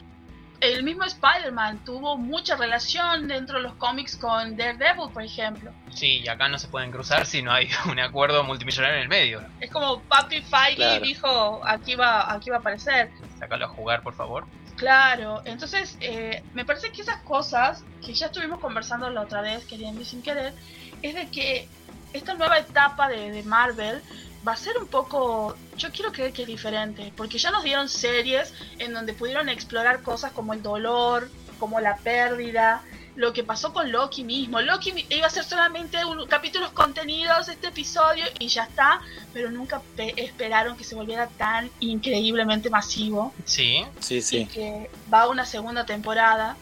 El 0.60 0.82
mismo 0.82 1.04
Spider-Man 1.04 1.84
tuvo 1.84 2.16
mucha 2.16 2.56
relación 2.56 3.28
dentro 3.28 3.58
de 3.58 3.62
los 3.64 3.76
cómics 3.76 4.16
con 4.16 4.56
Daredevil, 4.56 5.10
por 5.12 5.22
ejemplo. 5.22 5.70
Sí, 5.90 6.20
y 6.20 6.28
acá 6.28 6.48
no 6.48 6.58
se 6.58 6.68
pueden 6.68 6.90
cruzar 6.90 7.26
si 7.26 7.42
no 7.42 7.52
hay 7.52 7.68
un 7.90 7.98
acuerdo 8.00 8.42
multimillonario 8.44 8.96
en 8.96 9.02
el 9.02 9.08
medio. 9.08 9.42
Es 9.60 9.70
como 9.70 10.02
Papi 10.04 10.42
Feige 10.42 10.76
Claro. 10.76 11.04
dijo, 11.04 11.60
aquí 11.66 11.94
va, 11.94 12.32
aquí 12.32 12.50
va 12.50 12.56
a 12.56 12.60
aparecer. 12.60 13.10
Sácalo 13.38 13.66
a 13.66 13.68
jugar, 13.68 14.02
por 14.02 14.14
favor. 14.14 14.46
Claro, 14.76 15.42
entonces 15.46 15.96
eh, 16.00 16.42
me 16.52 16.64
parece 16.64 16.90
que 16.92 17.02
esas 17.02 17.22
cosas 17.24 17.82
que 18.04 18.12
ya 18.14 18.26
estuvimos 18.26 18.60
conversando 18.60 19.08
la 19.10 19.22
otra 19.22 19.40
vez, 19.40 19.66
queriendo 19.66 20.02
y 20.02 20.04
sin 20.04 20.22
querer, 20.22 20.54
es 21.02 21.14
de 21.14 21.30
que 21.30 21.68
esta 22.12 22.34
nueva 22.34 22.58
etapa 22.58 23.08
de, 23.08 23.30
de 23.30 23.42
Marvel 23.42 24.02
va 24.46 24.52
a 24.52 24.56
ser 24.56 24.76
un 24.78 24.86
poco, 24.86 25.56
yo 25.76 25.90
quiero 25.90 26.12
creer 26.12 26.32
que 26.32 26.42
es 26.42 26.48
diferente, 26.48 27.12
porque 27.16 27.38
ya 27.38 27.50
nos 27.50 27.64
dieron 27.64 27.88
series 27.88 28.52
en 28.78 28.92
donde 28.92 29.12
pudieron 29.12 29.48
explorar 29.48 30.02
cosas 30.02 30.32
como 30.32 30.52
el 30.52 30.62
dolor, 30.62 31.30
como 31.58 31.80
la 31.80 31.96
pérdida, 31.96 32.82
lo 33.16 33.32
que 33.32 33.42
pasó 33.42 33.72
con 33.72 33.90
Loki 33.90 34.24
mismo. 34.24 34.60
Loki 34.60 35.06
iba 35.08 35.26
a 35.26 35.30
ser 35.30 35.42
solamente 35.44 36.04
un, 36.04 36.26
capítulos 36.28 36.70
contenidos 36.72 37.48
este 37.48 37.68
episodio 37.68 38.24
y 38.38 38.48
ya 38.48 38.64
está, 38.64 39.00
pero 39.32 39.50
nunca 39.50 39.80
pe- 39.96 40.12
esperaron 40.22 40.76
que 40.76 40.84
se 40.84 40.94
volviera 40.94 41.26
tan 41.28 41.70
increíblemente 41.80 42.68
masivo 42.68 43.32
Sí, 43.44 43.84
Sí, 44.00 44.16
y 44.18 44.22
sí. 44.22 44.46
que 44.46 44.90
va 45.12 45.22
a 45.22 45.28
una 45.28 45.46
segunda 45.46 45.86
temporada. 45.86 46.56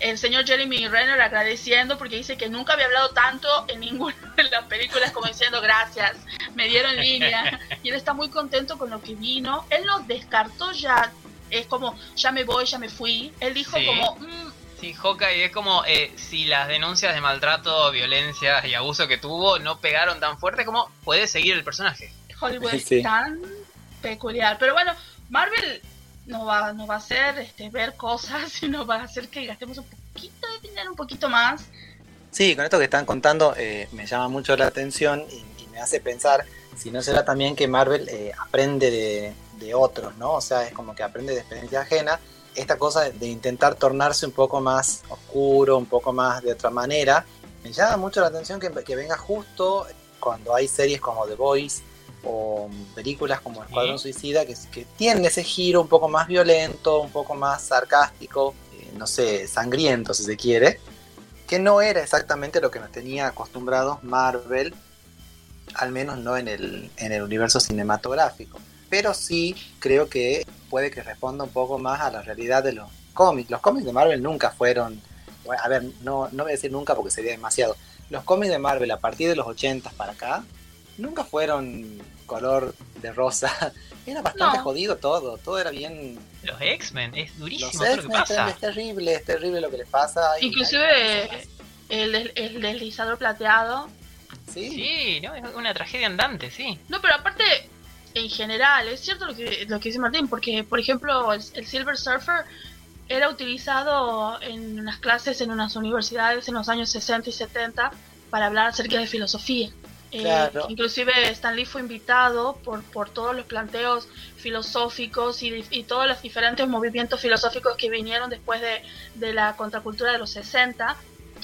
El 0.00 0.18
señor 0.18 0.46
Jeremy 0.46 0.88
Renner 0.88 1.20
agradeciendo 1.20 1.96
porque 1.98 2.16
dice 2.16 2.36
que 2.36 2.48
nunca 2.48 2.72
había 2.74 2.86
hablado 2.86 3.10
tanto 3.10 3.48
en 3.68 3.80
ninguna 3.80 4.14
de 4.36 4.44
las 4.44 4.64
películas 4.64 5.12
como 5.12 5.26
diciendo 5.26 5.60
gracias, 5.60 6.16
me 6.54 6.68
dieron 6.68 6.96
línea 6.96 7.60
y 7.82 7.88
él 7.88 7.94
está 7.94 8.12
muy 8.14 8.28
contento 8.30 8.78
con 8.78 8.90
lo 8.90 9.00
que 9.02 9.14
vino. 9.14 9.64
Él 9.70 9.84
no 9.86 10.00
descartó 10.00 10.72
ya, 10.72 11.12
es 11.50 11.66
como 11.66 11.98
ya 12.16 12.32
me 12.32 12.44
voy, 12.44 12.64
ya 12.66 12.78
me 12.78 12.88
fui. 12.88 13.32
Él 13.40 13.54
dijo 13.54 13.76
Sí. 13.78 13.86
como 13.86 14.16
"Mm, 14.16 14.52
sí, 14.80 14.92
Hawkeye 14.94 15.44
es 15.46 15.52
como 15.52 15.84
eh, 15.86 16.12
si 16.16 16.44
las 16.46 16.68
denuncias 16.68 17.14
de 17.14 17.20
maltrato, 17.20 17.90
violencia 17.90 18.66
y 18.66 18.74
abuso 18.74 19.06
que 19.08 19.18
tuvo 19.18 19.58
no 19.58 19.78
pegaron 19.80 20.20
tan 20.20 20.38
fuerte 20.38 20.64
como 20.64 20.90
puede 21.04 21.26
seguir 21.26 21.54
el 21.54 21.64
personaje. 21.64 22.12
Hollywood 22.40 22.74
es 22.74 23.02
tan 23.02 23.40
peculiar. 24.02 24.58
Pero 24.58 24.74
bueno, 24.74 24.92
Marvel 25.30 25.80
nos 26.26 26.46
va, 26.46 26.72
nos 26.72 26.88
va 26.88 26.94
a 26.94 26.98
hacer 26.98 27.38
este, 27.38 27.68
ver 27.68 27.94
cosas 27.96 28.62
nos 28.68 28.88
va 28.88 28.96
a 28.96 29.04
hacer 29.04 29.28
que 29.28 29.46
gastemos 29.46 29.78
un 29.78 29.84
poquito 29.84 30.46
de 30.48 30.68
dinero, 30.68 30.90
un 30.90 30.96
poquito 30.96 31.28
más. 31.28 31.62
Sí, 32.30 32.56
con 32.56 32.64
esto 32.64 32.78
que 32.78 32.84
están 32.84 33.06
contando 33.06 33.54
eh, 33.56 33.88
me 33.92 34.06
llama 34.06 34.28
mucho 34.28 34.56
la 34.56 34.66
atención 34.66 35.24
y, 35.30 35.54
me 35.74 35.80
hace 35.80 35.98
pensar 35.98 36.44
si 36.76 36.92
no 36.92 37.02
será 37.02 37.24
también 37.24 37.56
que 37.56 37.66
Marvel 37.66 38.08
eh, 38.08 38.30
aprende 38.38 38.92
de, 39.58 39.74
otros, 39.74 40.16
¿no? 40.18 40.34
O 40.34 40.40
sea, 40.40 40.64
es 40.68 40.72
como 40.72 40.94
que 40.94 41.02
aprende 41.02 41.32
de 41.32 41.40
experiencia 41.40 41.80
ajena. 41.80 42.20
Esta 42.54 42.78
cosa 42.78 43.00
de, 43.00 43.10
de 43.10 43.26
intentar 43.26 43.74
tornarse 43.74 44.24
un 44.24 44.30
poco 44.30 44.60
más 44.60 45.02
oscuro, 45.08 45.76
un 45.76 45.86
poco 45.86 46.12
más 46.12 46.44
de 46.44 46.52
otra 46.52 46.70
manera. 46.70 47.24
Me 47.64 47.72
llama 47.72 47.96
mucho 47.96 48.20
la 48.20 48.28
atención 48.28 48.60
que, 48.60 48.70
que 48.70 48.94
venga 48.94 49.16
justo 49.16 49.84
cuando 50.20 50.54
hay 50.54 50.68
series 50.68 51.00
como 51.00 51.26
The 51.26 51.34
Voice 51.34 51.82
o 52.24 52.70
películas 52.94 53.40
como 53.40 53.62
Escuadrón 53.62 53.98
Suicida 53.98 54.46
que, 54.46 54.54
que 54.72 54.86
tienen 54.96 55.24
ese 55.24 55.44
giro 55.44 55.80
un 55.80 55.88
poco 55.88 56.08
más 56.08 56.26
violento, 56.26 57.00
un 57.00 57.10
poco 57.10 57.34
más 57.34 57.62
sarcástico, 57.62 58.54
eh, 58.72 58.92
no 58.96 59.06
sé, 59.06 59.46
sangriento 59.48 60.14
si 60.14 60.24
se 60.24 60.36
quiere 60.36 60.80
que 61.46 61.58
no 61.58 61.80
era 61.80 62.02
exactamente 62.02 62.60
lo 62.60 62.70
que 62.70 62.80
nos 62.80 62.90
tenía 62.90 63.28
acostumbrados 63.28 64.02
Marvel, 64.02 64.74
al 65.74 65.92
menos 65.92 66.18
no 66.18 66.36
en 66.36 66.48
el, 66.48 66.90
en 66.96 67.12
el 67.12 67.22
universo 67.22 67.60
cinematográfico. 67.60 68.58
Pero 68.88 69.14
sí 69.14 69.54
creo 69.78 70.08
que 70.08 70.46
puede 70.70 70.90
que 70.90 71.02
responda 71.02 71.44
un 71.44 71.50
poco 71.50 71.78
más 71.78 72.00
a 72.00 72.10
la 72.10 72.22
realidad 72.22 72.62
de 72.62 72.72
los 72.72 72.90
cómics. 73.12 73.50
Los 73.50 73.60
cómics 73.60 73.86
de 73.86 73.92
Marvel 73.92 74.22
nunca 74.22 74.50
fueron, 74.50 75.00
bueno, 75.44 75.62
a 75.62 75.68
ver, 75.68 75.84
no, 76.02 76.28
no 76.32 76.44
voy 76.44 76.52
a 76.52 76.56
decir 76.56 76.72
nunca 76.72 76.94
porque 76.94 77.10
sería 77.10 77.32
demasiado. 77.32 77.76
Los 78.10 78.24
cómics 78.24 78.50
de 78.50 78.58
Marvel 78.58 78.90
a 78.90 79.00
partir 79.00 79.28
de 79.28 79.36
los 79.36 79.46
80 79.46 79.90
para 79.90 80.12
acá, 80.12 80.44
nunca 80.98 81.24
fueron 81.24 81.98
color 82.26 82.74
de 83.00 83.12
rosa. 83.12 83.72
Era 84.06 84.20
bastante 84.20 84.58
No. 84.58 84.64
jodido 84.64 84.96
todo, 84.96 85.38
todo 85.38 85.58
era 85.58 85.70
bien... 85.70 86.18
Los 86.42 86.60
X-Men, 86.60 87.14
es 87.14 87.30
Los 87.30 87.38
durísimo 87.38 87.70
todo 87.72 87.82
lo 87.84 87.88
que 87.88 87.94
X-Men 88.00 88.20
pasa. 88.20 88.48
es 88.50 88.58
terrible, 88.58 89.14
es 89.14 89.24
terrible 89.24 89.60
lo 89.62 89.70
que 89.70 89.78
les 89.78 89.88
pasa. 89.88 90.20
Inclusive 90.42 91.30
el, 91.88 92.32
el 92.34 92.60
deslizador 92.60 93.16
plateado. 93.16 93.88
Sí, 94.52 94.68
Sí, 94.70 95.20
no, 95.22 95.34
es 95.34 95.42
una 95.54 95.72
tragedia 95.72 96.06
andante, 96.06 96.50
sí. 96.50 96.78
No, 96.90 97.00
pero 97.00 97.14
aparte, 97.14 97.44
en 98.12 98.28
general, 98.28 98.88
es 98.88 99.00
cierto 99.00 99.24
lo 99.24 99.34
que, 99.34 99.64
lo 99.68 99.80
que 99.80 99.88
dice 99.88 99.98
Martín, 99.98 100.28
porque 100.28 100.64
por 100.64 100.78
ejemplo 100.78 101.32
el, 101.32 101.42
Silver 101.66 101.96
Surfer 101.96 102.44
era 103.08 103.30
utilizado 103.30 104.38
en 104.42 104.84
las 104.84 104.98
clases 104.98 105.40
en 105.40 105.50
unas 105.50 105.76
universidades 105.76 106.46
en 106.48 106.54
los 106.54 106.68
años 106.68 106.90
60 106.90 107.30
y 107.30 107.32
70 107.32 107.90
para 108.28 108.46
hablar 108.46 108.66
acerca 108.66 108.98
de 108.98 109.06
filosofía. 109.06 109.70
Eh, 110.16 110.50
inclusive 110.68 111.12
Stan 111.30 111.56
Lee 111.56 111.64
fue 111.64 111.80
invitado 111.80 112.54
por, 112.62 112.84
por 112.84 113.10
todos 113.10 113.34
los 113.34 113.46
planteos 113.46 114.06
filosóficos 114.36 115.42
y, 115.42 115.64
y, 115.70 115.82
todos 115.82 116.06
los 116.06 116.22
diferentes 116.22 116.68
movimientos 116.68 117.20
filosóficos 117.20 117.76
que 117.76 117.90
vinieron 117.90 118.30
después 118.30 118.60
de, 118.60 118.82
de 119.16 119.34
la 119.34 119.56
contracultura 119.56 120.12
de 120.12 120.18
los 120.18 120.30
60, 120.30 120.96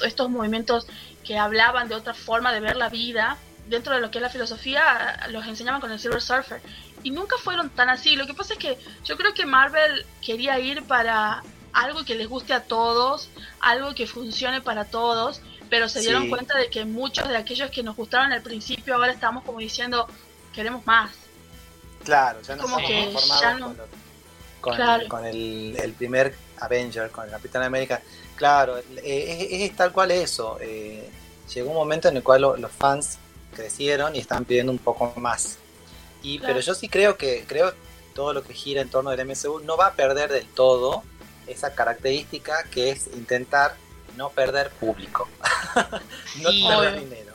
estos 0.04 0.30
movimientos 0.30 0.86
que 1.24 1.36
hablaban 1.36 1.88
de 1.88 1.96
otra 1.96 2.14
forma 2.14 2.52
de 2.52 2.60
ver 2.60 2.76
la 2.76 2.88
vida 2.88 3.38
dentro 3.66 3.92
de 3.92 4.00
lo 4.00 4.12
que 4.12 4.18
es 4.18 4.22
la 4.22 4.30
filosofía, 4.30 5.26
los 5.30 5.44
enseñaban 5.48 5.80
con 5.80 5.90
el 5.90 5.98
Silver 5.98 6.22
Surfer. 6.22 6.62
Y 7.02 7.10
nunca 7.10 7.36
fueron 7.38 7.70
tan 7.70 7.88
así. 7.88 8.14
Lo 8.14 8.26
que 8.26 8.34
pasa 8.34 8.52
es 8.52 8.58
que 8.60 8.78
yo 9.04 9.16
creo 9.16 9.34
que 9.34 9.46
Marvel 9.46 10.06
quería 10.24 10.60
ir 10.60 10.84
para 10.84 11.42
algo 11.72 12.04
que 12.04 12.14
les 12.14 12.28
guste 12.28 12.52
a 12.52 12.64
todos, 12.64 13.28
algo 13.60 13.94
que 13.94 14.06
funcione 14.06 14.60
para 14.60 14.84
todos, 14.84 15.40
pero 15.68 15.88
se 15.88 16.00
dieron 16.00 16.28
cuenta 16.28 16.58
de 16.58 16.68
que 16.68 16.84
muchos 16.84 17.28
de 17.28 17.36
aquellos 17.36 17.70
que 17.70 17.82
nos 17.82 17.96
gustaron 17.96 18.32
al 18.32 18.42
principio 18.42 18.94
ahora 18.94 19.12
estamos 19.12 19.44
como 19.44 19.58
diciendo, 19.58 20.06
queremos 20.52 20.84
más. 20.86 21.12
Claro, 22.04 22.40
ya 22.42 22.56
no 22.56 22.62
como 22.62 22.78
que 22.78 23.14
ya 23.40 23.54
no... 23.54 23.74
con, 24.60 25.24
el, 25.26 25.94
primer 25.96 26.34
Avenger, 26.58 27.10
con 27.10 27.24
el 27.24 27.30
Capitán 27.30 27.62
América. 27.62 28.02
Claro, 28.36 28.78
eh, 28.78 29.48
es, 29.50 29.76
tal 29.76 29.92
cual 29.92 30.10
eso. 30.10 30.58
Eh, 30.60 31.08
llegó 31.54 31.70
un 31.70 31.76
momento 31.76 32.08
en 32.08 32.16
el 32.16 32.22
cual 32.22 32.42
los 32.42 32.72
fans 32.72 33.18
crecieron 33.54 34.16
y 34.16 34.20
están 34.20 34.44
pidiendo 34.44 34.72
un 34.72 34.78
poco 34.78 35.12
más. 35.16 35.58
Y, 36.22 36.38
Pero 36.38 36.60
yo 36.60 36.74
sí 36.74 36.88
creo 36.88 37.16
que 37.16 37.44
creo 37.46 37.72
todo 38.14 38.32
lo 38.32 38.42
que 38.42 38.54
gira 38.54 38.82
en 38.82 38.88
torno 38.88 39.10
del 39.10 39.26
MCU 39.26 39.60
no 39.60 39.76
va 39.76 39.88
a 39.88 39.94
perder 39.94 40.30
del 40.30 40.46
todo 40.46 41.02
esa 41.50 41.74
característica 41.74 42.64
que 42.70 42.90
es 42.90 43.08
intentar 43.08 43.76
no 44.16 44.30
perder 44.30 44.70
público, 44.70 45.28
no 46.42 46.50
perder 46.68 47.00
dinero. 47.00 47.32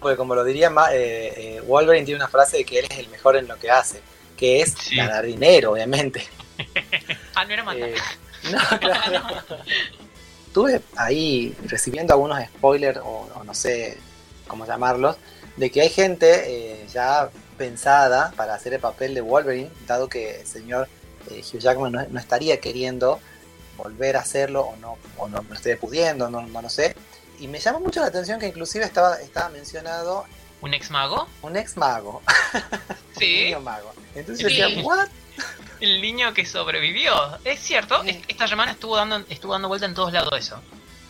Porque 0.00 0.16
como 0.16 0.34
lo 0.34 0.44
diría 0.44 0.70
eh, 0.92 1.32
eh, 1.36 1.60
Wolverine 1.66 2.04
tiene 2.04 2.20
una 2.20 2.28
frase 2.28 2.58
de 2.58 2.64
que 2.64 2.80
él 2.80 2.86
es 2.90 2.98
el 2.98 3.08
mejor 3.08 3.36
en 3.36 3.48
lo 3.48 3.58
que 3.58 3.70
hace, 3.70 4.00
que 4.36 4.60
es 4.60 4.74
ganar 4.94 5.24
dinero, 5.24 5.72
obviamente. 5.72 6.26
ah, 7.34 7.44
no 7.44 7.52
era 7.52 7.64
matar. 7.64 7.88
Eh, 7.88 7.94
no, 8.52 8.78
claro. 8.80 9.22
Estuve 10.46 10.82
ahí 10.96 11.56
recibiendo 11.66 12.12
algunos 12.12 12.38
spoilers 12.44 12.98
o, 12.98 13.28
o 13.34 13.44
no 13.44 13.54
sé 13.54 13.98
cómo 14.46 14.66
llamarlos, 14.66 15.16
de 15.56 15.70
que 15.70 15.80
hay 15.80 15.88
gente 15.88 16.42
eh, 16.46 16.86
ya 16.92 17.30
pensada 17.56 18.32
para 18.36 18.54
hacer 18.54 18.74
el 18.74 18.80
papel 18.80 19.14
de 19.14 19.20
Wolverine, 19.20 19.70
dado 19.86 20.08
que 20.08 20.40
el 20.40 20.46
señor 20.46 20.88
eh, 21.30 21.40
Hugh 21.40 21.60
Jackman 21.60 21.92
no, 21.92 22.18
estaría 22.18 22.60
queriendo 22.60 23.20
volver 23.76 24.16
a 24.16 24.20
hacerlo 24.20 24.62
o 24.62 24.76
no, 24.76 24.98
o 25.16 25.28
no, 25.28 25.42
no 25.42 25.54
esté 25.54 25.76
pudiendo, 25.76 26.30
no, 26.30 26.42
no 26.42 26.62
lo 26.62 26.68
sé. 26.68 26.94
Y 27.38 27.48
me 27.48 27.58
llama 27.58 27.80
mucho 27.80 28.00
la 28.00 28.06
atención 28.06 28.38
que 28.38 28.46
inclusive 28.46 28.84
estaba, 28.84 29.16
estaba 29.16 29.48
mencionado... 29.48 30.24
¿Un 30.60 30.72
ex 30.72 30.90
mago? 30.90 31.28
Un 31.42 31.56
ex 31.56 31.76
mago. 31.76 32.22
Sí. 33.18 33.36
un 33.36 33.44
niño 33.44 33.60
mago. 33.60 33.92
Entonces 34.16 34.44
decía, 34.44 34.68
¿what? 34.82 35.08
El 35.80 36.00
niño 36.00 36.34
que 36.34 36.44
sobrevivió. 36.44 37.14
Es 37.44 37.60
cierto, 37.60 38.02
esta 38.26 38.48
semana 38.48 38.72
estuvo 38.72 38.96
dando, 38.96 39.24
estuvo 39.28 39.52
dando 39.52 39.68
vuelta 39.68 39.86
en 39.86 39.94
todos 39.94 40.12
lados 40.12 40.32
eso. 40.36 40.60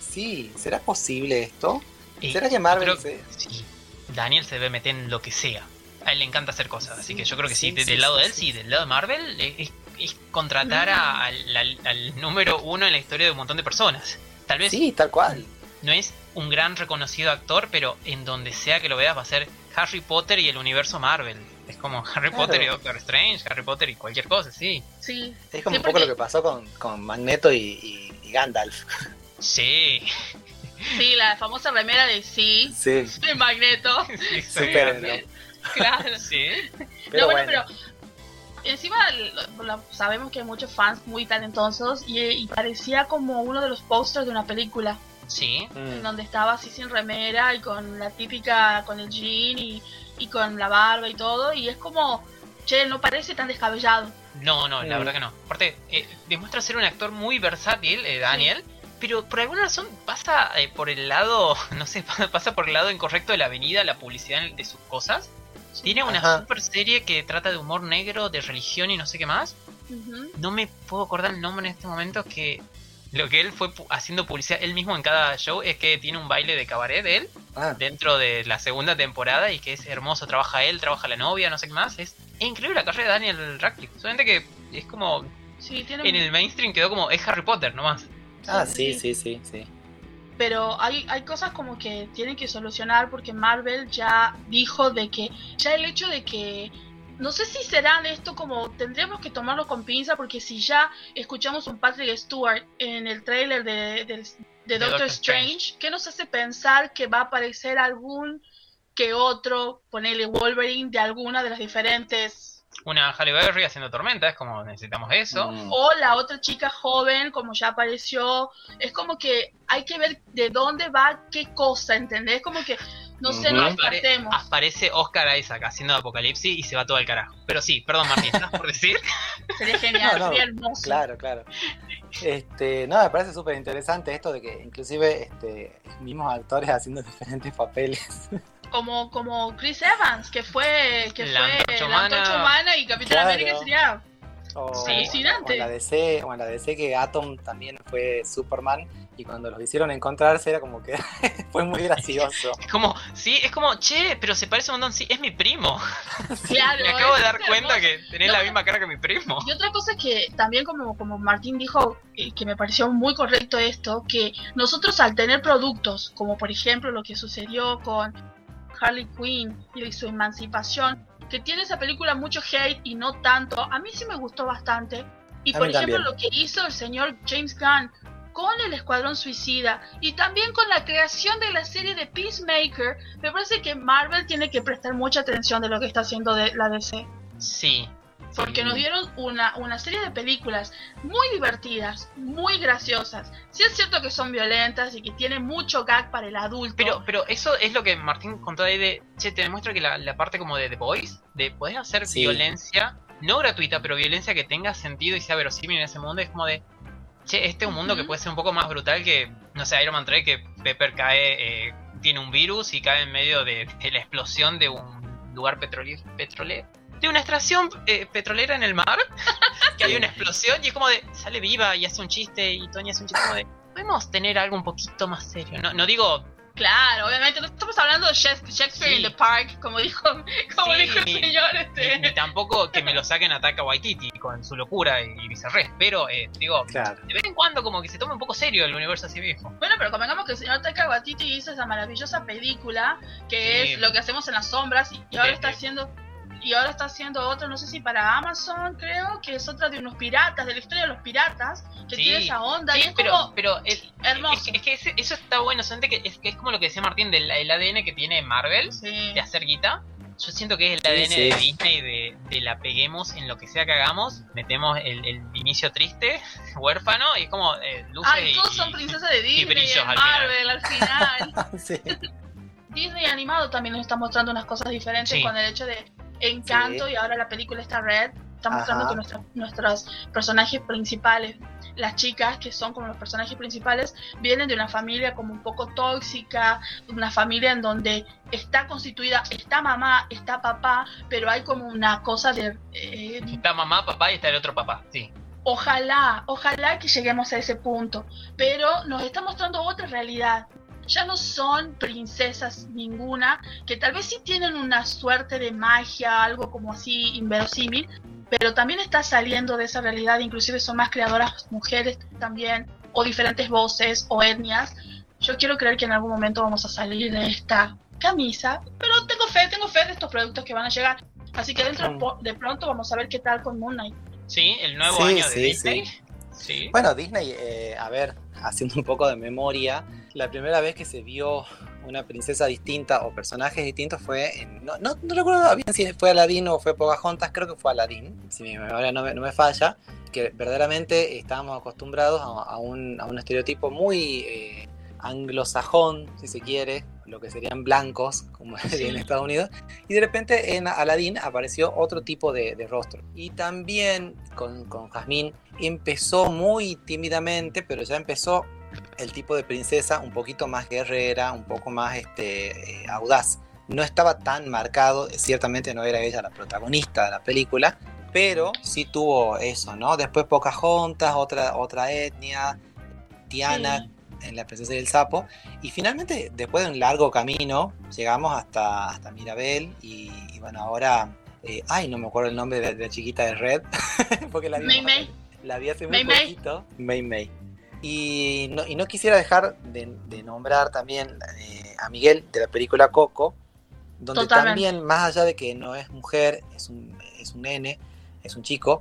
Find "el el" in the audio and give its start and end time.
264.84-265.22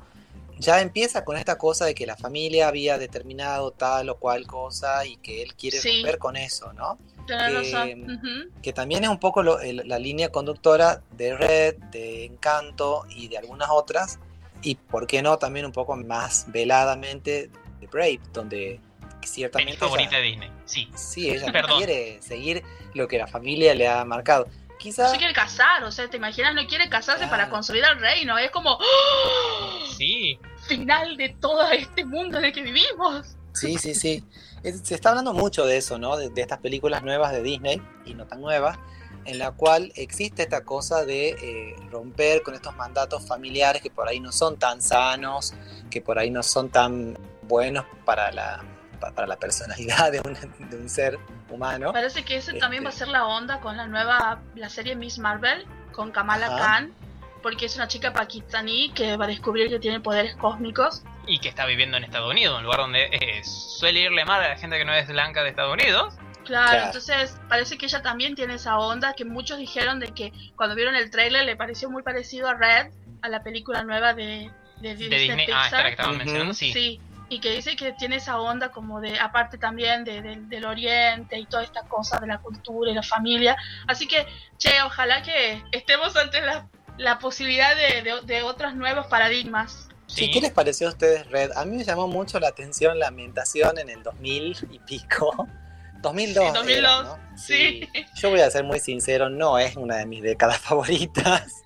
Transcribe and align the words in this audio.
ya 0.64 0.82
empieza 0.82 1.24
con 1.26 1.38
esta 1.38 1.58
cosa 1.58 1.86
de 1.86 1.94
que 1.94 2.06
la 2.06 2.16
familia 2.16 2.68
había 2.68 2.98
determinado 2.98 3.72
tal 3.72 4.10
o 4.10 4.18
cual 4.18 4.48
cosa 4.48 5.06
y 5.06 5.18
que 5.18 5.42
él 5.44 5.54
quiere 5.56 5.78
Sí. 5.80 5.98
romper 6.02 6.18
con 6.18 6.36
eso, 6.38 6.74
¿no? 6.74 6.98
Eh, 7.30 7.50
razón. 7.54 8.12
Ujú. 8.12 8.62
Que 8.62 8.74
también 8.74 9.04
es 9.04 9.10
un 9.10 9.20
poco 9.20 9.44
lo- 9.44 9.60
el- 9.60 9.84
la 9.86 10.00
línea 10.00 10.30
conductora 10.30 11.02
de 11.12 11.36
Red, 11.38 11.76
de 11.92 12.26
Encanto 12.26 13.06
y 13.10 13.28
de 13.28 13.38
algunas 13.38 13.70
otras, 13.70 14.20
y 14.62 14.76
por 14.76 15.08
qué 15.08 15.22
no 15.22 15.38
también 15.38 15.66
un 15.66 15.72
poco 15.72 15.96
más 15.96 16.46
veladamente 16.52 17.50
de 17.80 17.88
Brave, 17.88 18.20
donde 18.34 18.80
Mi 19.22 19.28
ciertamente 19.28 19.78
favorita 19.78 20.12
ella, 20.12 20.20
de 20.20 20.24
Disney. 20.24 20.52
Sí. 20.66 20.90
sí, 20.96 21.30
ella 21.30 21.46
no 21.68 21.78
quiere 21.78 22.22
seguir 22.22 22.64
lo 22.94 23.08
que 23.08 23.18
la 23.18 23.28
familia 23.28 23.74
le 23.74 23.88
ha 23.88 24.04
marcado. 24.06 24.48
No 24.86 25.10
se 25.10 25.18
quiere 25.18 25.34
casar, 25.34 25.84
o 25.84 25.92
sea, 25.92 26.10
te 26.10 26.18
imaginas, 26.18 26.54
no 26.56 26.66
quiere 26.68 26.90
casarse 26.90 27.20
Claro. 27.20 27.32
para 27.32 27.50
consolidar 27.50 27.94
el 27.94 28.00
reino, 28.00 28.38
es 28.38 28.52
como 28.52 28.72
¡oh! 28.72 29.94
Sí. 29.98 30.40
final 30.68 31.18
de 31.18 31.30
todo 31.40 31.70
este 31.72 32.06
mundo 32.06 32.38
en 32.40 32.46
el 32.46 32.54
que 32.54 32.62
vivimos. 32.62 33.36
Sí, 33.54 33.78
sí, 33.78 33.94
sí. 33.96 34.24
Es- 34.64 34.82
se 34.84 34.96
está 34.96 35.10
hablando 35.10 35.34
mucho 35.34 35.66
de 35.66 35.78
eso, 35.78 35.98
¿no? 36.00 36.18
De, 36.18 36.30
de 36.30 36.42
estas 36.42 36.60
películas 36.60 37.04
nuevas 37.04 37.32
de 37.32 37.44
Disney, 37.44 37.82
y 38.06 38.14
no 38.14 38.26
tan 38.26 38.42
nuevas, 38.42 38.78
en 39.26 39.40
la 39.40 39.52
cual 39.52 39.92
existe 39.96 40.44
esta 40.44 40.64
cosa 40.66 41.06
de 41.06 41.30
eh, 41.30 41.76
romper 41.92 42.42
con 42.44 42.56
estos 42.56 42.76
mandatos 42.76 43.26
familiares 43.28 43.82
que 43.82 43.90
por 43.92 44.08
ahí 44.08 44.20
no 44.20 44.32
son 44.32 44.58
tan 44.58 44.82
sanos, 44.82 45.54
que 45.90 46.02
por 46.02 46.18
ahí 46.20 46.30
no 46.30 46.44
son 46.44 46.70
tan 46.70 47.18
buenos 47.44 47.86
para 48.06 48.32
la, 48.32 48.64
pa- 49.00 49.12
para 49.12 49.28
la 49.28 49.38
personalidad 49.38 50.12
de 50.12 50.20
un, 50.22 50.70
de 50.70 50.78
un 50.78 50.90
ser 50.90 51.20
humano. 51.54 51.92
Parece 51.94 52.24
que 52.24 52.38
ese 52.38 52.54
también 52.54 52.84
va 52.84 52.88
a 52.88 52.90
Este. 52.92 53.06
ser 53.06 53.08
la 53.10 53.26
onda 53.26 53.60
con 53.60 53.78
la 53.78 53.88
nueva, 53.88 54.42
la 54.56 54.70
serie 54.70 54.96
Miss 54.96 55.20
Marvel, 55.20 55.66
con 55.92 56.12
Kamala 56.12 56.48
Ajá. 56.48 56.58
Khan, 56.58 56.94
porque 57.42 57.66
es 57.66 57.76
una 57.76 57.88
chica 57.88 58.14
pakistaní 58.14 58.92
que 58.94 59.18
va 59.18 59.26
a 59.26 59.28
descubrir 59.28 59.70
que 59.70 59.80
tiene 59.80 60.00
poderes 60.00 60.36
cósmicos. 60.36 61.04
Y 61.28 61.40
que 61.40 61.50
está 61.50 61.66
viviendo 61.66 61.98
en 61.98 62.04
Estados 62.04 62.30
Unidos, 62.32 62.58
un 62.58 62.64
lugar 62.64 62.80
donde 62.80 63.06
eh, 63.12 63.44
suele 63.44 64.02
irle 64.02 64.26
mal 64.26 64.42
a 64.44 64.50
la 64.50 64.58
gente 64.58 64.78
que 64.78 64.86
no 64.86 64.94
es 64.94 65.08
blanca 65.08 65.44
de 65.44 65.50
Estados 65.50 65.74
Unidos. 65.74 66.14
Claro, 66.46 66.70
Claro. 66.72 66.86
entonces 66.88 67.38
parece 67.48 67.78
que 67.78 67.86
ella 67.86 68.02
también 68.02 68.36
tiene 68.36 68.56
esa 68.56 68.78
onda 68.78 69.14
que 69.14 69.24
muchos 69.24 69.58
dijeron 69.58 70.00
de 70.02 70.08
que 70.14 70.34
cuando 70.58 70.76
vieron 70.76 70.96
el 70.96 71.10
tráiler 71.10 71.46
le 71.46 71.56
pareció 71.56 71.90
muy 71.90 72.04
parecido 72.04 72.50
a 72.50 72.54
Red, 72.56 72.92
a 73.22 73.30
la 73.30 73.42
película 73.44 73.84
nueva 73.84 74.14
de, 74.14 74.52
de, 74.82 74.96
De 74.96 74.96
Disney. 74.96 75.30
Ah, 75.32 75.36
Pixar. 75.46 75.66
esta 75.66 75.78
la 75.78 75.84
que 75.86 75.90
estaban 75.92 76.18
mencionando, 76.18 76.54
sí. 76.54 76.74
Sí, 76.74 77.00
y 77.36 77.40
que 77.40 77.52
dice 77.52 77.76
que 77.76 77.92
tiene 77.94 78.18
esa 78.18 78.40
onda 78.40 78.70
como 78.72 79.00
de, 79.02 79.20
aparte 79.20 79.58
también 79.58 80.04
de, 80.04 80.22
de- 80.22 80.36
del 80.42 80.66
oriente 80.66 81.38
y 81.40 81.46
toda 81.46 81.64
esta 81.64 81.82
cosa 81.84 82.20
de 82.20 82.28
la 82.28 82.38
cultura 82.40 82.92
y 82.92 82.94
la 82.94 83.04
familia. 83.04 83.56
Así 83.88 84.08
que, 84.08 84.26
che, 84.58 84.82
ojalá 84.84 85.22
que 85.22 85.64
estemos 85.72 86.16
ante 86.16 86.42
la 86.42 86.68
la 86.98 87.18
posibilidad 87.18 87.76
de, 87.76 88.04
de, 88.04 88.22
de 88.22 88.44
otros 88.44 88.76
nuevos 88.76 89.08
paradigmas. 89.08 89.90
Sí. 90.06 90.30
¿Qué 90.30 90.40
les 90.42 90.52
pareció 90.52 90.86
a 90.88 90.92
ustedes, 90.92 91.28
Red? 91.32 91.50
A 91.56 91.66
mí 91.66 91.76
me 91.76 91.84
llamó 91.84 92.08
mucho 92.08 92.40
la 92.40 92.50
atención 92.50 93.00
la 93.00 93.08
ambientación 93.08 93.80
en 93.80 93.90
el 93.90 94.04
2000 94.04 94.68
y 94.70 94.78
pico. 94.78 95.48
2002. 96.04 96.46
Sí, 96.46 96.54
2002. 96.54 96.78
era, 96.78 97.02
¿no? 97.04 97.38
Sí. 97.38 97.90
Yo 98.16 98.30
voy 98.30 98.42
a 98.42 98.52
ser 98.52 98.64
muy 98.64 98.80
sincero, 98.80 99.30
no 99.30 99.58
es 99.58 99.76
una 99.76 99.96
de 99.98 100.06
mis 100.06 100.22
décadas 100.22 100.58
favoritas. 100.62 101.63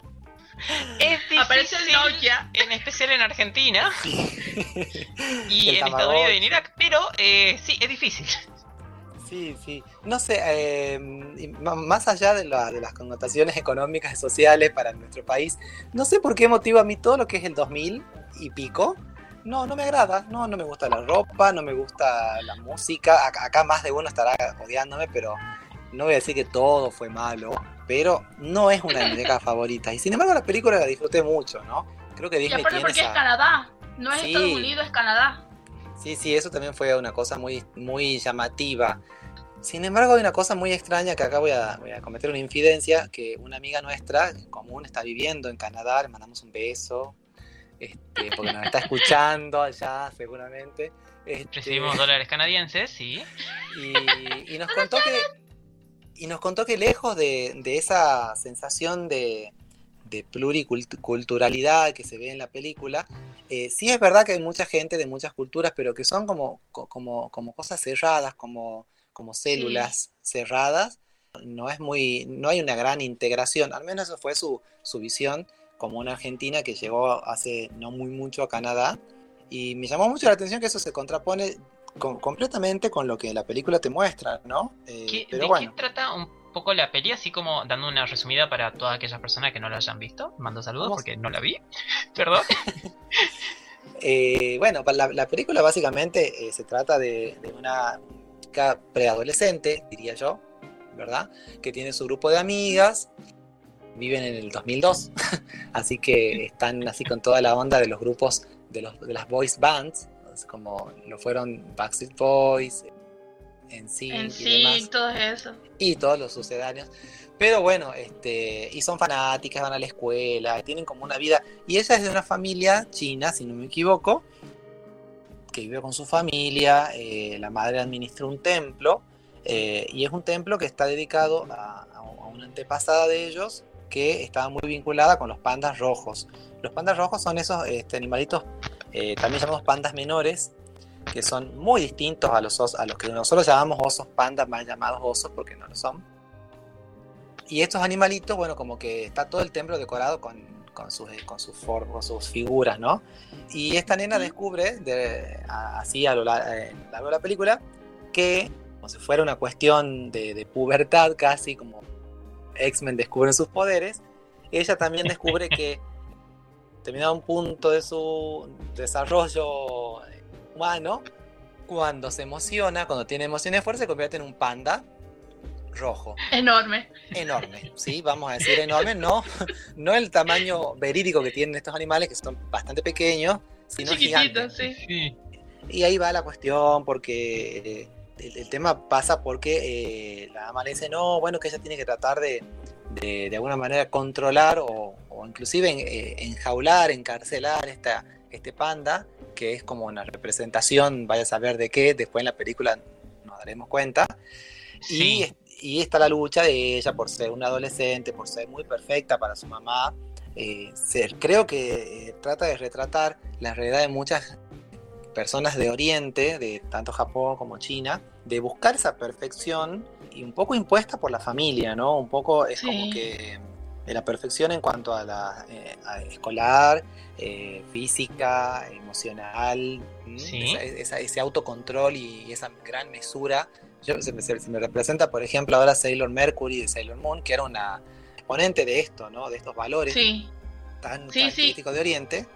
Es 1.00 1.20
Aparece 1.40 1.76
el 1.78 1.86
difícil, 1.86 2.14
Nokia. 2.14 2.50
en 2.54 2.72
especial 2.72 3.12
en 3.12 3.22
Argentina 3.22 3.92
y 5.50 5.70
El 5.70 5.78
en 5.78 5.86
Estados 5.88 6.14
Unidos 6.14 6.32
y 6.34 6.38
en. 6.38 6.44
Irak, 6.44 6.74
pero 6.78 7.00
eh, 7.18 7.60
sí, 7.64 7.78
es 7.82 7.90
difícil. 7.90 8.28
Sí, 9.30 9.58
sí. 9.66 9.84
No 10.04 10.20
sé, 10.20 10.40
eh, 10.42 11.00
más 11.60 12.08
allá 12.08 12.34
de, 12.34 12.46
la- 12.46 12.72
de 12.72 12.80
las 12.80 12.94
connotaciones 12.94 13.58
económicas 13.58 14.14
y 14.14 14.16
sociales 14.16 14.72
para 14.72 14.94
nuestro 14.94 15.26
país, 15.26 15.60
no 15.92 16.06
sé 16.06 16.22
por 16.22 16.34
qué 16.34 16.48
motivo 16.48 16.80
a 16.80 16.86
mí 16.86 16.96
todo 16.96 17.18
lo 17.18 17.28
que 17.28 17.38
es 17.38 17.44
el 17.44 17.54
2000 17.54 18.04
y 18.40 18.50
pico, 18.52 18.96
no, 19.44 19.66
no 19.68 19.76
me 19.76 19.84
agrada. 19.84 20.26
No, 20.30 20.48
no 20.48 20.56
me 20.58 20.64
gusta 20.64 20.88
la 20.90 21.02
ropa, 21.02 21.52
no 21.52 21.62
me 21.62 21.74
gusta 21.74 22.42
la 22.42 22.56
música. 22.58 23.28
Acá, 23.28 23.46
acá 23.46 23.64
más 23.66 23.84
de 23.84 23.92
uno 23.92 24.08
estará 24.08 24.34
odiándome, 24.64 25.08
pero 25.10 25.36
no 25.92 26.06
voy 26.06 26.14
a 26.14 26.18
decir 26.18 26.36
que 26.36 26.46
todo 26.46 26.92
fue 26.92 27.10
malo, 27.10 27.52
pero 27.88 28.26
no 28.40 28.70
es 28.72 28.84
una 28.84 29.00
de 29.00 29.06
mis 29.10 29.18
décadas 29.18 29.44
favoritas. 29.44 29.94
Y 29.94 30.00
sin 30.00 30.14
embargo 30.14 30.34
la 30.34 30.44
película 30.44 30.80
la 30.80 30.86
disfruté 30.86 31.24
mucho, 31.24 31.64
¿no? 31.64 31.86
Creo 32.16 32.30
que 32.30 32.38
Y 32.38 32.44
Disney 32.44 32.62
aparte 32.62 32.78
tiene 32.78 32.82
porque 32.82 33.00
es 33.00 33.06
esa... 33.06 33.14
Canadá, 33.14 33.70
no 33.98 34.12
es 34.12 34.22
Sí. 34.22 34.28
Estados 34.28 34.52
Unidos, 34.52 34.86
es 34.86 34.92
Canadá. 34.92 35.44
Sí, 36.02 36.16
sí, 36.16 36.36
eso 36.36 36.52
también 36.52 36.74
fue 36.74 36.96
una 36.96 37.12
cosa 37.12 37.38
muy, 37.38 37.64
muy 37.76 38.20
llamativa. 38.20 39.00
Sin 39.62 39.84
embargo, 39.86 40.14
hay 40.14 40.20
una 40.20 40.32
cosa 40.32 40.54
muy 40.54 40.72
extraña 40.72 41.16
que 41.16 41.24
acá 41.24 41.40
voy 41.40 41.52
a, 41.52 41.78
voy 41.78 41.92
a 41.92 42.02
cometer 42.02 42.30
una 42.30 42.40
infidencia, 42.40 43.10
que 43.12 43.36
una 43.40 43.58
amiga 43.58 43.82
nuestra 43.82 44.30
en 44.30 44.50
común 44.52 44.86
está 44.86 45.02
viviendo 45.02 45.50
en 45.50 45.58
Canadá, 45.58 46.04
le 46.04 46.10
mandamos 46.10 46.44
un 46.44 46.52
beso, 46.52 47.16
este, 47.80 48.30
porque 48.36 48.54
nos 48.54 48.66
está 48.66 48.80
escuchando 48.80 49.62
allá 49.62 50.12
seguramente. 50.16 50.92
Este, 51.26 51.56
Recibimos 51.56 51.98
dólares 51.98 52.28
canadienses, 52.28 52.92
sí. 52.92 53.24
y, 53.76 54.54
y 54.54 54.58
nos 54.60 54.72
contó 54.72 54.98
que 54.98 55.47
y 56.18 56.28
nos 56.28 56.40
contó 56.40 56.66
que 56.66 56.78
lejos 56.78 57.16
de, 57.16 57.54
de 57.64 57.78
esa 57.78 58.36
sensación 58.36 59.08
de, 59.08 59.54
de 60.10 60.24
pluriculturalidad 60.24 61.94
que 61.94 62.04
se 62.04 62.18
ve 62.18 62.32
en 62.32 62.38
la 62.38 62.48
película, 62.48 63.08
eh, 63.50 63.70
sí 63.70 63.90
es 63.90 64.00
verdad 64.00 64.26
que 64.26 64.34
hay 64.34 64.42
mucha 64.42 64.66
gente 64.66 64.98
de 64.98 65.06
muchas 65.08 65.34
culturas, 65.34 65.74
pero 65.76 65.94
que 65.94 66.04
son 66.04 66.26
como, 66.28 66.60
co- 66.72 66.88
como, 66.88 67.30
como 67.30 67.54
cosas 67.54 67.80
cerradas, 67.80 68.36
como, 68.36 68.86
como 69.14 69.34
células 69.34 70.12
cerradas. 70.22 71.00
No 71.44 71.70
es 71.70 71.80
muy, 71.80 72.26
no 72.28 72.50
hay 72.50 72.60
una 72.62 72.76
gran 72.76 73.00
integración, 73.02 73.74
al 73.74 73.84
menos 73.84 74.08
eso 74.08 74.18
fue 74.18 74.34
su, 74.36 74.62
su 74.82 75.00
visión 75.00 75.48
como 75.78 76.00
una 76.00 76.14
argentina 76.14 76.64
que 76.64 76.74
llegó 76.74 77.24
hace 77.26 77.70
no 77.76 77.92
muy 77.92 78.10
mucho 78.10 78.42
a 78.44 78.50
Canadá. 78.50 79.00
Y 79.50 79.76
me 79.76 79.88
llamó 79.88 80.10
mucho 80.10 80.26
la 80.26 80.34
atención 80.34 80.60
que 80.60 80.66
eso 80.68 80.80
se 80.80 80.92
contrapone 80.92 81.58
con- 81.98 82.20
completamente 82.20 82.90
con 82.90 83.08
lo 83.08 83.18
que 83.18 83.34
la 83.34 83.44
película 83.46 83.80
te 83.80 83.90
muestra, 83.90 84.42
¿no? 84.46 84.74
Eh, 84.86 85.06
¿Qué- 85.10 85.28
pero 85.30 85.42
¿De 85.44 85.48
bueno, 85.48 85.72
qué 85.76 85.82
trata 85.82 86.14
un 86.14 86.28
poco 86.54 86.74
la 86.74 86.92
peli? 86.92 87.12
Así 87.12 87.32
como 87.32 87.66
dando 87.66 87.88
una 87.88 88.06
resumida 88.06 88.50
para 88.50 88.72
todas 88.74 88.96
aquellas 88.96 89.20
personas 89.20 89.54
que 89.54 89.60
no 89.60 89.70
la 89.70 89.78
hayan 89.78 90.00
visto. 90.00 90.34
Mando 90.38 90.62
saludos 90.64 90.90
porque 90.90 91.18
no 91.18 91.30
la 91.30 91.40
vi. 91.40 91.58
Perdón. 92.16 92.42
eh, 94.02 94.58
bueno, 94.60 94.84
la, 94.94 95.08
la 95.10 95.28
película 95.28 95.62
básicamente 95.62 96.48
eh, 96.48 96.52
se 96.52 96.64
trata 96.64 96.98
de, 97.00 97.38
de 97.42 97.52
una 97.54 98.00
chica 98.42 98.80
preadolescente, 98.94 99.84
diría 99.90 100.14
yo, 100.14 100.40
¿verdad? 100.96 101.30
Que 101.62 101.72
tiene 101.72 101.94
su 101.94 102.06
grupo 102.06 102.30
de 102.30 102.38
amigas, 102.38 103.10
viven 103.96 104.24
en 104.24 104.36
el 104.36 104.50
2002, 104.50 105.12
así 105.74 105.98
que 105.98 106.46
están 106.46 106.88
así 106.88 107.04
con 107.04 107.22
toda 107.22 107.42
la 107.42 107.56
onda 107.56 107.80
de 107.80 107.88
los 107.88 108.00
grupos 108.00 108.48
de, 108.70 108.82
los, 108.84 109.00
de 109.00 109.14
las 109.14 109.28
boys 109.28 109.60
bands, 109.60 110.10
como 110.46 110.92
lo 111.08 111.18
fueron 111.18 111.76
Backstreet 111.76 112.16
Boys, 112.18 112.86
En 113.70 113.86
y 113.86 113.90
sí, 113.90 114.10
demás. 114.64 114.90
todo 114.90 115.10
eso. 115.10 115.54
y 115.78 115.96
todos 115.96 116.18
los 116.20 116.32
sucedáneos. 116.32 116.90
Pero 117.38 117.62
bueno, 117.62 117.94
este, 117.94 118.70
y 118.72 118.82
son 118.82 118.98
fanáticas, 118.98 119.62
van 119.62 119.74
a 119.74 119.78
la 119.80 119.86
escuela, 119.86 120.62
tienen 120.64 120.86
como 120.86 121.04
una 121.04 121.18
vida. 121.18 121.44
Y 121.68 121.78
ella 121.78 121.96
es 121.96 122.04
de 122.04 122.10
una 122.10 122.24
familia 122.24 122.88
china, 122.90 123.32
si 123.32 123.46
no 123.46 123.54
me 123.54 123.66
equivoco, 123.68 124.24
que 125.52 125.62
vive 125.62 125.82
con 125.82 125.94
su 125.94 126.06
familia. 126.06 126.90
eh, 126.96 127.38
la 127.40 127.50
madre 127.52 127.80
administra 127.80 128.26
un 128.26 128.42
templo, 128.42 129.02
eh, 129.46 129.86
y 129.90 130.06
es 130.06 130.12
un 130.12 130.24
templo 130.24 130.58
que 130.58 130.66
está 130.66 130.86
dedicado 130.86 131.46
a 131.52 131.86
una 132.34 132.46
antepasada 132.46 133.08
de 133.08 133.28
ellos 133.28 133.64
que 133.90 134.24
estaba 134.24 134.50
muy 134.50 134.62
vinculada 134.66 135.18
con 135.18 135.30
los 135.30 135.40
pandas 135.40 135.80
rojos. 135.80 136.28
Los 136.62 136.74
pandas 136.74 136.98
rojos 136.98 137.22
son 137.22 137.38
esos 137.38 137.66
este, 137.68 137.98
animalitos, 137.98 138.44
eh, 139.00 139.16
también 139.16 139.40
llamados 139.42 139.64
pandas 139.64 139.94
menores, 139.94 140.52
que 141.14 141.22
son 141.22 141.58
muy 141.58 141.82
distintos 141.82 142.32
a 142.32 142.42
los, 142.42 142.60
os- 142.60 142.76
a 142.76 142.86
los 142.86 142.98
que 142.98 143.10
nosotros 143.10 143.46
llamamos 143.46 143.78
osos 143.82 144.08
pandas, 144.08 144.48
más 144.50 144.66
llamados 144.66 145.00
osos 145.04 145.32
porque 145.36 145.56
no 145.56 145.68
lo 145.68 145.76
son. 145.76 146.04
Y 147.50 147.62
estos 147.62 147.82
animalitos, 147.82 148.36
bueno, 148.36 148.56
como 148.56 148.78
que 148.78 149.06
está 149.06 149.30
todo 149.30 149.42
el 149.42 149.52
templo 149.52 149.78
decorado 149.78 150.20
con, 150.20 150.42
con 150.74 150.92
sus, 150.92 151.10
con 151.24 151.40
sus, 151.40 151.56
con 151.58 152.04
sus 152.04 152.28
figuras, 152.30 152.78
¿no? 152.80 153.02
Y 153.52 153.78
esta 153.78 153.96
nena 153.96 154.20
descubre, 154.20 154.78
de, 154.80 155.40
a- 155.48 155.80
así 155.80 156.06
a 156.06 156.14
lo, 156.16 156.24
eh, 156.24 156.26
a 156.28 156.74
lo 156.74 156.92
largo 156.92 157.06
de 157.08 157.12
la 157.12 157.20
película, 157.20 157.62
que 158.12 158.52
como 158.76 158.90
si 158.90 158.98
fuera 159.00 159.24
una 159.24 159.36
cuestión 159.38 160.12
de, 160.12 160.34
de 160.34 160.46
pubertad 160.46 161.16
casi, 161.18 161.56
como 161.56 161.82
X-Men 162.56 162.98
descubren 162.98 163.34
sus 163.34 163.48
poderes, 163.48 164.02
ella 164.52 164.76
también 164.78 165.08
descubre 165.08 165.48
que 165.58 165.80
terminado 166.88 167.14
un 167.14 167.22
punto 167.22 167.70
de 167.72 167.82
su 167.82 168.50
desarrollo 168.74 169.98
humano, 170.56 171.04
cuando 171.66 172.10
se 172.12 172.22
emociona, 172.22 172.88
cuando 172.88 173.06
tiene 173.06 173.26
emociones 173.26 173.62
fuertes, 173.62 173.82
se 173.82 173.88
convierte 173.88 174.16
en 174.16 174.22
un 174.24 174.34
panda 174.34 174.86
rojo, 175.74 176.16
Enorme. 176.32 176.90
enorme, 177.14 177.74
¿sí? 177.76 178.02
Vamos 178.02 178.32
a 178.32 178.36
decir 178.36 178.58
enorme, 178.62 178.96
no, 178.96 179.22
no 179.76 179.94
el 179.96 180.10
tamaño 180.12 180.76
verídico 180.76 181.22
que 181.22 181.32
tienen 181.32 181.58
estos 181.58 181.76
animales, 181.76 182.08
que 182.08 182.16
son 182.16 182.38
bastante 182.50 182.82
pequeños, 182.82 183.40
sino 183.68 183.92
gigantes. 183.92 184.56
sí. 184.56 184.74
Sí. 184.88 185.18
Y 185.68 185.84
ahí 185.84 185.98
va 185.98 186.14
la 186.14 186.22
cuestión, 186.22 186.86
porque 186.86 187.58
eh, 187.82 187.88
el, 188.20 188.38
el 188.38 188.50
tema 188.50 188.88
pasa 188.88 189.22
porque 189.22 190.24
eh, 190.24 190.30
la 190.34 190.44
dama 190.44 190.64
le 190.64 190.70
dice, 190.70 190.88
no, 190.88 191.20
bueno, 191.20 191.38
que 191.38 191.50
ella 191.50 191.60
tiene 191.60 191.76
que 191.76 191.84
tratar 191.84 192.22
de, 192.22 192.42
de, 192.92 193.30
de 193.30 193.36
alguna 193.36 193.58
manera 193.58 193.90
controlar 193.90 194.60
o, 194.60 194.96
o 195.18 195.26
inclusive 195.26 195.70
en- 195.70 195.80
eh, 195.80 196.16
enjaular, 196.20 196.92
encarcelar 196.92 197.68
esta, 197.68 198.06
este 198.30 198.54
panda, 198.54 199.08
que 199.36 199.54
es 199.54 199.64
como 199.64 199.86
una 199.86 200.04
representación, 200.04 201.08
vaya 201.08 201.24
a 201.24 201.26
saber 201.26 201.58
de 201.58 201.70
qué, 201.70 201.94
después 201.94 202.22
en 202.22 202.26
la 202.26 202.36
película 202.38 202.80
nos 203.26 203.38
daremos 203.40 203.68
cuenta. 203.68 204.06
Y, 204.90 205.24
Sí. 205.24 205.34
y 205.62 205.82
está 205.82 205.98
la 206.00 206.10
lucha 206.10 206.44
de 206.44 206.78
ella 206.78 206.94
por 206.94 207.10
ser 207.10 207.32
una 207.32 207.48
adolescente, 207.48 208.14
por 208.14 208.28
ser 208.28 208.48
muy 208.48 208.64
perfecta 208.64 209.18
para 209.18 209.36
su 209.36 209.48
mamá. 209.48 209.94
Eh, 210.36 210.70
ser- 210.76 211.16
creo 211.16 211.48
que 211.48 212.10
eh, 212.10 212.16
trata 212.22 212.46
de 212.46 212.58
retratar 212.58 213.18
la 213.40 213.54
realidad 213.56 213.80
de 213.80 213.88
muchas 213.88 214.38
personas 215.16 215.58
de 215.58 215.72
Oriente, 215.72 216.38
de 216.38 216.62
tanto 216.70 216.92
Japón 216.92 217.38
como 217.38 217.58
China, 217.58 218.02
de 218.26 218.40
buscar 218.40 218.76
esa 218.76 218.98
perfección 218.98 219.84
y 220.12 220.24
un 220.24 220.32
poco 220.34 220.54
impuesta 220.54 220.98
por 220.98 221.10
la 221.10 221.20
familia, 221.20 221.76
¿no? 221.76 221.98
Un 221.98 222.08
poco 222.08 222.46
es 222.46 222.60
Sí. 222.60 222.68
como 222.68 222.92
que 222.94 223.40
de 223.88 223.94
la 223.96 224.06
perfección 224.06 224.52
en 224.52 224.62
cuanto 224.62 224.94
a 224.94 225.04
la 225.04 225.46
eh, 225.50 225.76
a 225.86 226.02
escolar, 226.04 226.84
eh, 227.18 227.64
física, 227.74 228.68
emocional. 228.72 229.82
Sí. 230.18 230.44
Esa- 230.56 230.62
esa- 230.64 231.00
ese 231.00 231.20
autocontrol 231.20 231.96
y 231.96 232.32
esa 232.32 232.52
gran 232.64 232.92
mesura. 232.92 233.50
Yo, 233.84 234.00
se, 234.02 234.12
me, 234.14 234.22
se- 234.22 234.38
me 234.50 234.60
representa, 234.60 235.10
por 235.10 235.24
ejemplo, 235.24 235.56
ahora 235.58 235.74
Sailor 235.74 236.10
Mercury 236.10 236.62
de 236.62 236.68
Sailor 236.68 236.98
Moon, 236.98 237.24
que 237.24 237.34
era 237.34 237.44
una 237.44 237.82
exponente 238.16 238.66
de 238.66 238.80
esto, 238.82 239.10
¿no? 239.10 239.30
De 239.30 239.38
estos 239.38 239.56
valores 239.56 239.94
Sí. 239.94 240.30
tan 240.82 241.06
Sí, 241.10 241.14
sí. 241.14 241.20
característicos 241.22 241.74
de 241.74 241.80
Oriente, 241.80 242.28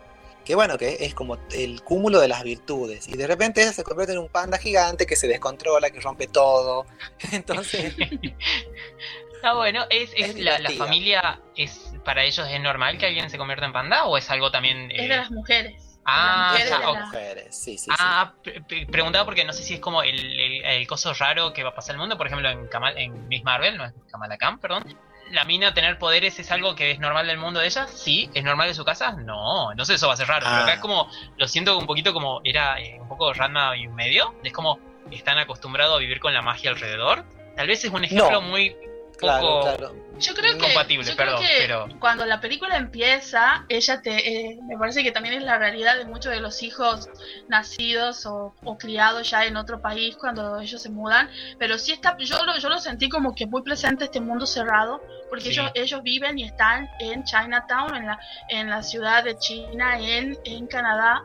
que 0.46 0.56
bueno, 0.56 0.78
que 0.78 0.98
es 1.02 1.14
como 1.14 1.38
el 1.54 1.84
cúmulo 1.84 2.20
de 2.22 2.28
las 2.30 2.44
virtudes. 2.44 3.08
Y 3.10 3.14
de 3.18 3.28
repente 3.28 3.62
ella 3.62 3.74
se 3.74 3.84
convierte 3.84 4.14
en 4.14 4.20
un 4.20 4.30
panda 4.30 4.58
gigante 4.58 5.06
que 5.06 5.16
se 5.16 5.28
descontrola, 5.28 5.90
que 5.92 6.00
rompe 6.00 6.28
todo. 6.28 6.86
Entonces, 7.34 7.94
Está 9.42 9.54
bueno. 9.56 9.86
¿Es, 9.90 10.12
es 10.16 10.36
Es 10.36 10.40
la, 10.40 10.70
familia, 10.78 11.40
es 11.56 11.94
para 12.06 12.24
ellos 12.24 12.48
es 12.48 12.62
normal 12.62 12.98
que 13.00 13.08
alguien 13.08 13.28
se 13.30 13.38
convierta 13.40 13.66
en 13.66 13.74
panda 13.74 14.06
o 14.06 14.16
es 14.18 14.30
algo 14.30 14.52
también... 14.52 14.92
Es 14.92 15.00
eh, 15.00 15.08
de 15.08 15.18
las 15.18 15.32
mujeres. 15.32 16.00
Ah, 16.06 16.56
las 16.58 16.72
mujeres 16.80 17.06
mujeres, 17.06 17.56
sí, 17.64 17.78
sí, 17.78 17.90
Ah, 17.98 18.34
pre- 18.44 18.86
preguntaba 18.88 19.26
porque 19.26 19.44
no 19.44 19.54
sé 19.54 19.64
si 19.64 19.76
es 19.76 19.80
como 19.80 20.04
el, 20.04 20.20
el, 20.40 20.64
el 20.66 20.88
coso 20.88 21.14
raro 21.14 21.54
que 21.54 21.64
va 21.64 21.70
a 21.70 21.76
pasar 21.76 21.92
en 21.94 21.96
el 21.96 22.00
mundo. 22.02 22.18
Por 22.18 22.28
ejemplo, 22.28 22.50
en, 22.50 22.68
Kamal- 22.70 22.98
en 22.98 23.28
Miss 23.28 23.44
Marvel, 23.44 23.78
no 23.78 23.86
es 23.86 23.94
Kamala 24.12 24.38
Khan, 24.38 24.60
perdón. 24.60 24.84
¿La 25.32 25.46
mina 25.46 25.74
tener 25.74 25.98
poderes 25.98 26.38
es 26.40 26.52
algo 26.52 26.76
que 26.76 26.92
es 26.92 27.00
normal 27.00 27.26
del 27.28 27.38
mundo 27.38 27.60
de 27.60 27.68
ella? 27.68 27.88
Sí. 27.88 28.30
¿Es 28.34 28.44
normal 28.44 28.68
de 28.68 28.74
su 28.74 28.84
casa? 28.84 29.12
No. 29.14 29.72
Entonces 29.72 29.96
eso 29.96 30.08
va 30.08 30.14
a 30.14 30.18
ser 30.18 30.28
raro. 30.28 30.46
Pero 30.46 30.56
acá 30.62 30.72
Ah. 30.72 30.76
es 30.76 30.80
como, 30.82 31.10
lo 31.38 31.48
siento 31.48 31.78
un 31.78 31.86
poquito 31.88 32.14
como 32.14 32.42
era 32.44 32.80
eh, 32.80 32.98
un 33.00 33.08
poco 33.08 33.32
Ranma 33.34 33.76
y 33.78 33.88
medio. 33.88 34.36
Es 34.44 34.54
como 34.54 34.80
están 35.12 35.38
acostumbrados 35.38 35.96
a 35.96 36.00
vivir 36.00 36.20
con 36.20 36.34
la 36.34 36.42
magia 36.42 36.70
alrededor. 36.72 37.26
Tal 37.56 37.68
vez 37.68 37.84
es 37.86 37.92
un 37.92 38.04
ejemplo 38.04 38.32
No. 38.32 38.42
muy... 38.42 38.76
Claro, 39.22 39.42
poco 39.48 39.62
claro. 39.62 39.96
Yo 40.20 40.34
creo 40.36 40.54
que, 40.54 40.60
Compatible, 40.60 41.04
yo 41.10 41.16
creo 41.16 41.26
perdón, 41.38 41.42
que 41.42 41.54
pero- 41.58 42.00
cuando 42.00 42.26
la 42.28 42.40
película 42.42 42.78
empieza, 42.78 43.66
ella 43.70 44.02
te, 44.02 44.12
eh, 44.52 44.60
me 44.68 44.78
parece 44.78 45.02
que 45.04 45.12
también 45.12 45.34
es 45.36 45.44
la 45.44 45.58
realidad 45.58 45.98
de 45.98 46.06
muchos 46.06 46.32
de 46.32 46.40
los 46.42 46.62
hijos 46.62 47.10
nacidos 47.48 48.26
o, 48.26 48.54
o 48.64 48.78
criados 48.78 49.30
ya 49.30 49.46
en 49.46 49.58
otro 49.58 49.82
país 49.82 50.16
cuando 50.18 50.60
ellos 50.60 50.82
se 50.82 50.90
mudan, 50.90 51.30
pero 51.58 51.78
sí 51.78 51.92
está, 51.92 52.16
yo 52.20 52.44
lo, 52.46 52.58
yo 52.58 52.70
lo 52.70 52.80
sentí 52.80 53.10
como 53.10 53.34
que 53.34 53.48
muy 53.48 53.62
presente 53.64 54.06
este 54.06 54.20
mundo 54.22 54.46
cerrado, 54.46 55.02
porque 55.30 55.46
Sí. 55.46 55.50
ellos, 55.52 55.72
ellos 55.76 56.04
viven 56.04 56.38
y 56.38 56.44
están 56.44 56.88
en 57.00 57.24
Chinatown, 57.24 57.96
en 57.96 58.06
la, 58.08 58.20
en 58.50 58.70
la 58.70 58.84
ciudad 58.84 59.24
de 59.24 59.38
China, 59.38 59.98
en, 60.00 60.38
en 60.44 60.68
Canadá, 60.68 61.24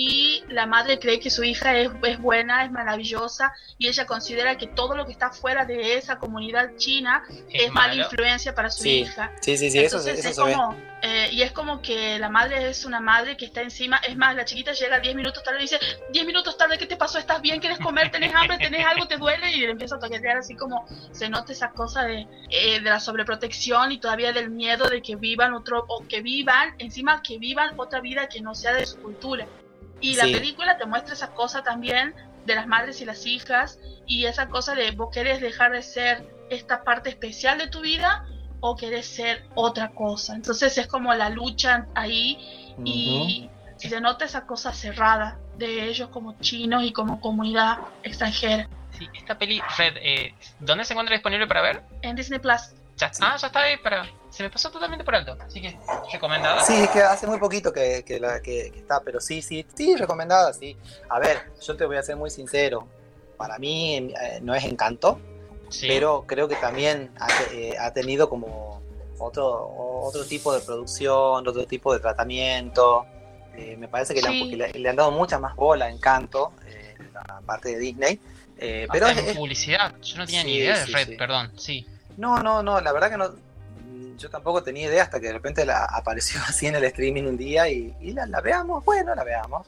y 0.00 0.44
la 0.48 0.64
madre 0.64 1.00
cree 1.00 1.18
que 1.18 1.28
su 1.28 1.42
hija 1.42 1.76
es, 1.76 1.90
es 2.04 2.20
buena, 2.20 2.64
es 2.64 2.70
maravillosa, 2.70 3.52
y 3.78 3.88
ella 3.88 4.06
considera 4.06 4.56
que 4.56 4.68
todo 4.68 4.94
lo 4.94 5.04
que 5.04 5.10
está 5.10 5.32
fuera 5.32 5.64
de 5.64 5.96
esa 5.96 6.20
comunidad 6.20 6.76
china 6.76 7.24
es, 7.50 7.72
mala 7.72 7.96
influencia 7.96 8.54
para 8.54 8.70
su 8.70 8.84
Sí, 8.84 9.00
hija. 9.00 9.32
Sí, 9.40 9.58
sí, 9.58 9.72
sí, 9.72 9.80
Entonces 9.80 10.20
eso 10.20 10.28
es 10.28 10.36
se 10.36 10.44
ve. 10.44 10.52
como, 10.52 10.76
eh, 11.02 11.30
y 11.32 11.42
es 11.42 11.50
como 11.50 11.82
que 11.82 12.16
la 12.20 12.28
madre 12.28 12.70
es 12.70 12.84
una 12.84 13.00
madre 13.00 13.36
que 13.36 13.44
está 13.44 13.60
encima, 13.60 13.96
es 13.96 14.16
más, 14.16 14.36
la 14.36 14.44
chiquita 14.44 14.70
llega 14.70 15.00
10 15.00 15.16
minutos 15.16 15.42
tarde 15.42 15.58
y 15.58 15.62
dice, 15.62 15.80
10 16.12 16.26
minutos 16.26 16.56
tarde, 16.56 16.78
¿qué 16.78 16.86
te 16.86 16.96
pasó? 16.96 17.18
¿Estás 17.18 17.42
bien? 17.42 17.58
¿Quieres 17.58 17.80
comer? 17.80 18.12
¿Tenés 18.12 18.32
hambre? 18.32 18.56
¿Tenés 18.58 18.86
algo? 18.86 19.08
¿Te 19.08 19.16
duele? 19.16 19.50
Y 19.50 19.62
le 19.62 19.72
empieza 19.72 19.96
a 19.96 19.98
toquetear 19.98 20.36
así 20.36 20.54
como 20.54 20.86
se 21.10 21.28
nota 21.28 21.52
esa 21.52 21.72
cosa 21.72 22.04
de, 22.04 22.24
eh, 22.50 22.80
de 22.80 22.88
la 22.88 23.00
sobreprotección 23.00 23.90
y 23.90 23.98
todavía 23.98 24.32
del 24.32 24.50
miedo 24.50 24.88
de 24.88 25.02
que 25.02 25.16
vivan 25.16 25.54
otro, 25.54 25.84
o 25.88 26.06
que 26.06 26.22
vivan, 26.22 26.76
encima 26.78 27.20
que 27.20 27.38
vivan 27.38 27.74
otra 27.78 28.00
vida 28.00 28.28
que 28.28 28.40
no 28.40 28.54
sea 28.54 28.74
de 28.74 28.86
su 28.86 28.96
cultura. 28.98 29.44
Y 30.00 30.16
la 30.16 30.24
Sí. 30.24 30.32
película 30.32 30.76
te 30.78 30.86
muestra 30.86 31.14
esa 31.14 31.32
cosa 31.32 31.62
también 31.62 32.14
de 32.44 32.54
las 32.54 32.66
madres 32.66 33.00
y 33.00 33.04
las 33.04 33.26
hijas 33.26 33.78
y 34.06 34.24
esa 34.26 34.48
cosa 34.48 34.74
de 34.74 34.90
vos 34.92 35.08
querés 35.12 35.40
dejar 35.40 35.72
de 35.72 35.82
ser 35.82 36.24
esta 36.50 36.82
parte 36.84 37.10
especial 37.10 37.58
de 37.58 37.68
tu 37.68 37.80
vida 37.80 38.24
o 38.60 38.74
querés 38.76 39.06
ser 39.06 39.44
otra 39.54 39.90
cosa. 39.90 40.34
Entonces 40.34 40.76
es 40.78 40.86
como 40.86 41.12
la 41.14 41.28
lucha 41.30 41.86
ahí 41.94 42.38
y 42.84 43.50
se 43.76 44.00
nota 44.00 44.24
esa 44.24 44.46
cosa 44.46 44.72
cerrada 44.72 45.38
de 45.56 45.84
ellos 45.88 46.08
como 46.10 46.38
chinos 46.40 46.84
y 46.84 46.92
como 46.92 47.20
comunidad 47.20 47.78
extranjera. 48.02 48.68
Sí, 48.92 49.06
esta 49.14 49.36
peli, 49.38 49.60
Red, 49.76 49.96
eh, 50.00 50.34
¿dónde 50.60 50.84
se 50.84 50.92
encuentra 50.94 51.14
disponible 51.14 51.46
para 51.46 51.62
ver? 51.62 51.82
En 52.02 52.16
Disney 52.16 52.38
Plus. 52.40 52.72
Ya- 52.96 53.10
Ah, 53.20 53.36
ya 53.36 53.46
está 53.46 53.60
ahí 53.60 53.76
para... 53.76 54.06
Se 54.30 54.42
me 54.42 54.50
pasó 54.50 54.70
totalmente 54.70 55.04
por 55.04 55.14
alto, 55.14 55.36
así 55.40 55.60
que 55.60 55.76
recomendada. 56.12 56.62
Sí, 56.62 56.74
es 56.74 56.90
que 56.90 57.00
hace 57.02 57.26
muy 57.26 57.38
poquito 57.38 57.72
que, 57.72 58.04
que 58.04 58.20
la- 58.20 58.40
que- 58.40 58.70
que 58.70 58.78
está, 58.80 59.00
pero 59.00 59.20
sí, 59.20 59.42
sí, 59.42 59.66
sí, 59.74 59.96
recomendada, 59.96 60.52
sí. 60.52 60.76
A 61.08 61.18
ver, 61.18 61.38
yo 61.60 61.76
te 61.76 61.84
voy 61.86 61.96
a 61.96 62.02
ser 62.02 62.16
muy 62.16 62.30
sincero. 62.30 62.86
Para 63.36 63.58
mí 63.58 63.96
eh, 63.96 64.38
no 64.42 64.54
es 64.54 64.64
encanto, 64.64 65.18
Sí. 65.70 65.86
pero 65.88 66.24
creo 66.26 66.46
que 66.48 66.56
también 66.56 67.10
ha, 67.20 67.28
eh, 67.52 67.74
ha 67.78 67.92
tenido 67.92 68.28
como 68.28 68.80
otro, 69.18 69.68
otro 70.02 70.24
tipo 70.24 70.52
de 70.52 70.60
producción, 70.60 71.46
otro 71.48 71.66
tipo 71.66 71.92
de 71.92 72.00
tratamiento. 72.00 73.06
Eh, 73.56 73.76
me 73.76 73.88
parece 73.88 74.14
que 74.14 74.22
le, 74.22 74.28
han, 74.28 74.82
le- 74.82 74.92
dado 74.94 75.10
mucha 75.10 75.38
más 75.38 75.56
bola 75.56 75.86
a 75.86 75.90
Encanto, 75.90 76.52
la 77.12 77.40
parte 77.44 77.70
de 77.70 77.78
Disney. 77.78 78.20
Pero 78.56 79.08
es- 79.08 79.36
publicidad, 79.36 79.94
yo 80.00 80.18
no 80.18 80.26
tenía 80.26 80.44
ni 80.44 80.54
idea 80.56 80.78
de 80.78 80.86
Red, 80.86 81.16
perdón, 81.16 81.52
sí. 81.56 81.86
No, 82.16 82.38
no, 82.42 82.62
no, 82.62 82.80
la 82.80 82.92
verdad 82.92 83.10
que 83.10 83.16
no. 83.16 83.47
Yo 84.18 84.28
tampoco 84.28 84.62
tenía 84.62 84.88
idea 84.88 85.04
hasta 85.04 85.20
que 85.20 85.28
de 85.28 85.32
repente 85.32 85.64
la 85.64 85.84
apareció 85.90 86.40
así 86.46 86.66
en 86.66 86.74
el 86.74 86.84
streaming 86.84 87.24
un 87.24 87.36
día 87.36 87.68
y, 87.68 87.94
y 88.00 88.12
la, 88.12 88.26
la 88.26 88.40
veamos, 88.40 88.84
bueno, 88.84 89.14
la 89.14 89.24
veamos. 89.24 89.66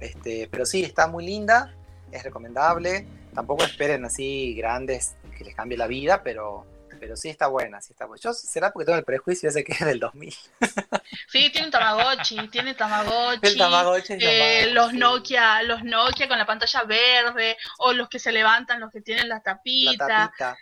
Este, 0.00 0.48
pero 0.50 0.66
sí, 0.66 0.82
está 0.82 1.06
muy 1.06 1.24
linda, 1.24 1.74
es 2.10 2.22
recomendable. 2.22 3.06
Tampoco 3.34 3.64
esperen 3.64 4.04
así 4.04 4.54
grandes 4.54 5.16
que 5.36 5.44
les 5.44 5.54
cambie 5.54 5.76
la 5.76 5.86
vida, 5.86 6.22
pero, 6.22 6.66
pero 6.98 7.16
sí 7.16 7.28
está 7.28 7.46
buena, 7.48 7.80
sí 7.82 7.92
está 7.92 8.06
buena. 8.06 8.20
Yo 8.22 8.32
será 8.32 8.72
porque 8.72 8.86
tengo 8.86 8.98
el 8.98 9.04
prejuicio 9.04 9.48
ese 9.50 9.62
que 9.62 9.72
es 9.72 9.84
del 9.84 10.00
2000. 10.00 10.34
Sí, 11.28 11.50
tiene 11.50 11.66
un 11.66 11.72
Tamagotchi, 11.72 12.48
tiene 12.48 12.74
Tamagotchi. 12.74 13.40
El 13.42 13.58
Tamagotchi 13.58 14.12
es 14.14 14.22
eh, 14.22 14.70
los. 14.72 14.94
Nokia, 14.94 15.62
los 15.64 15.82
Nokia 15.82 16.28
con 16.28 16.38
la 16.38 16.46
pantalla 16.46 16.84
verde, 16.84 17.56
o 17.78 17.92
los 17.92 18.08
que 18.08 18.18
se 18.18 18.32
levantan, 18.32 18.80
los 18.80 18.90
que 18.92 19.00
tienen 19.00 19.28
la 19.28 19.36
La 19.36 19.42
tapita. 19.42 20.56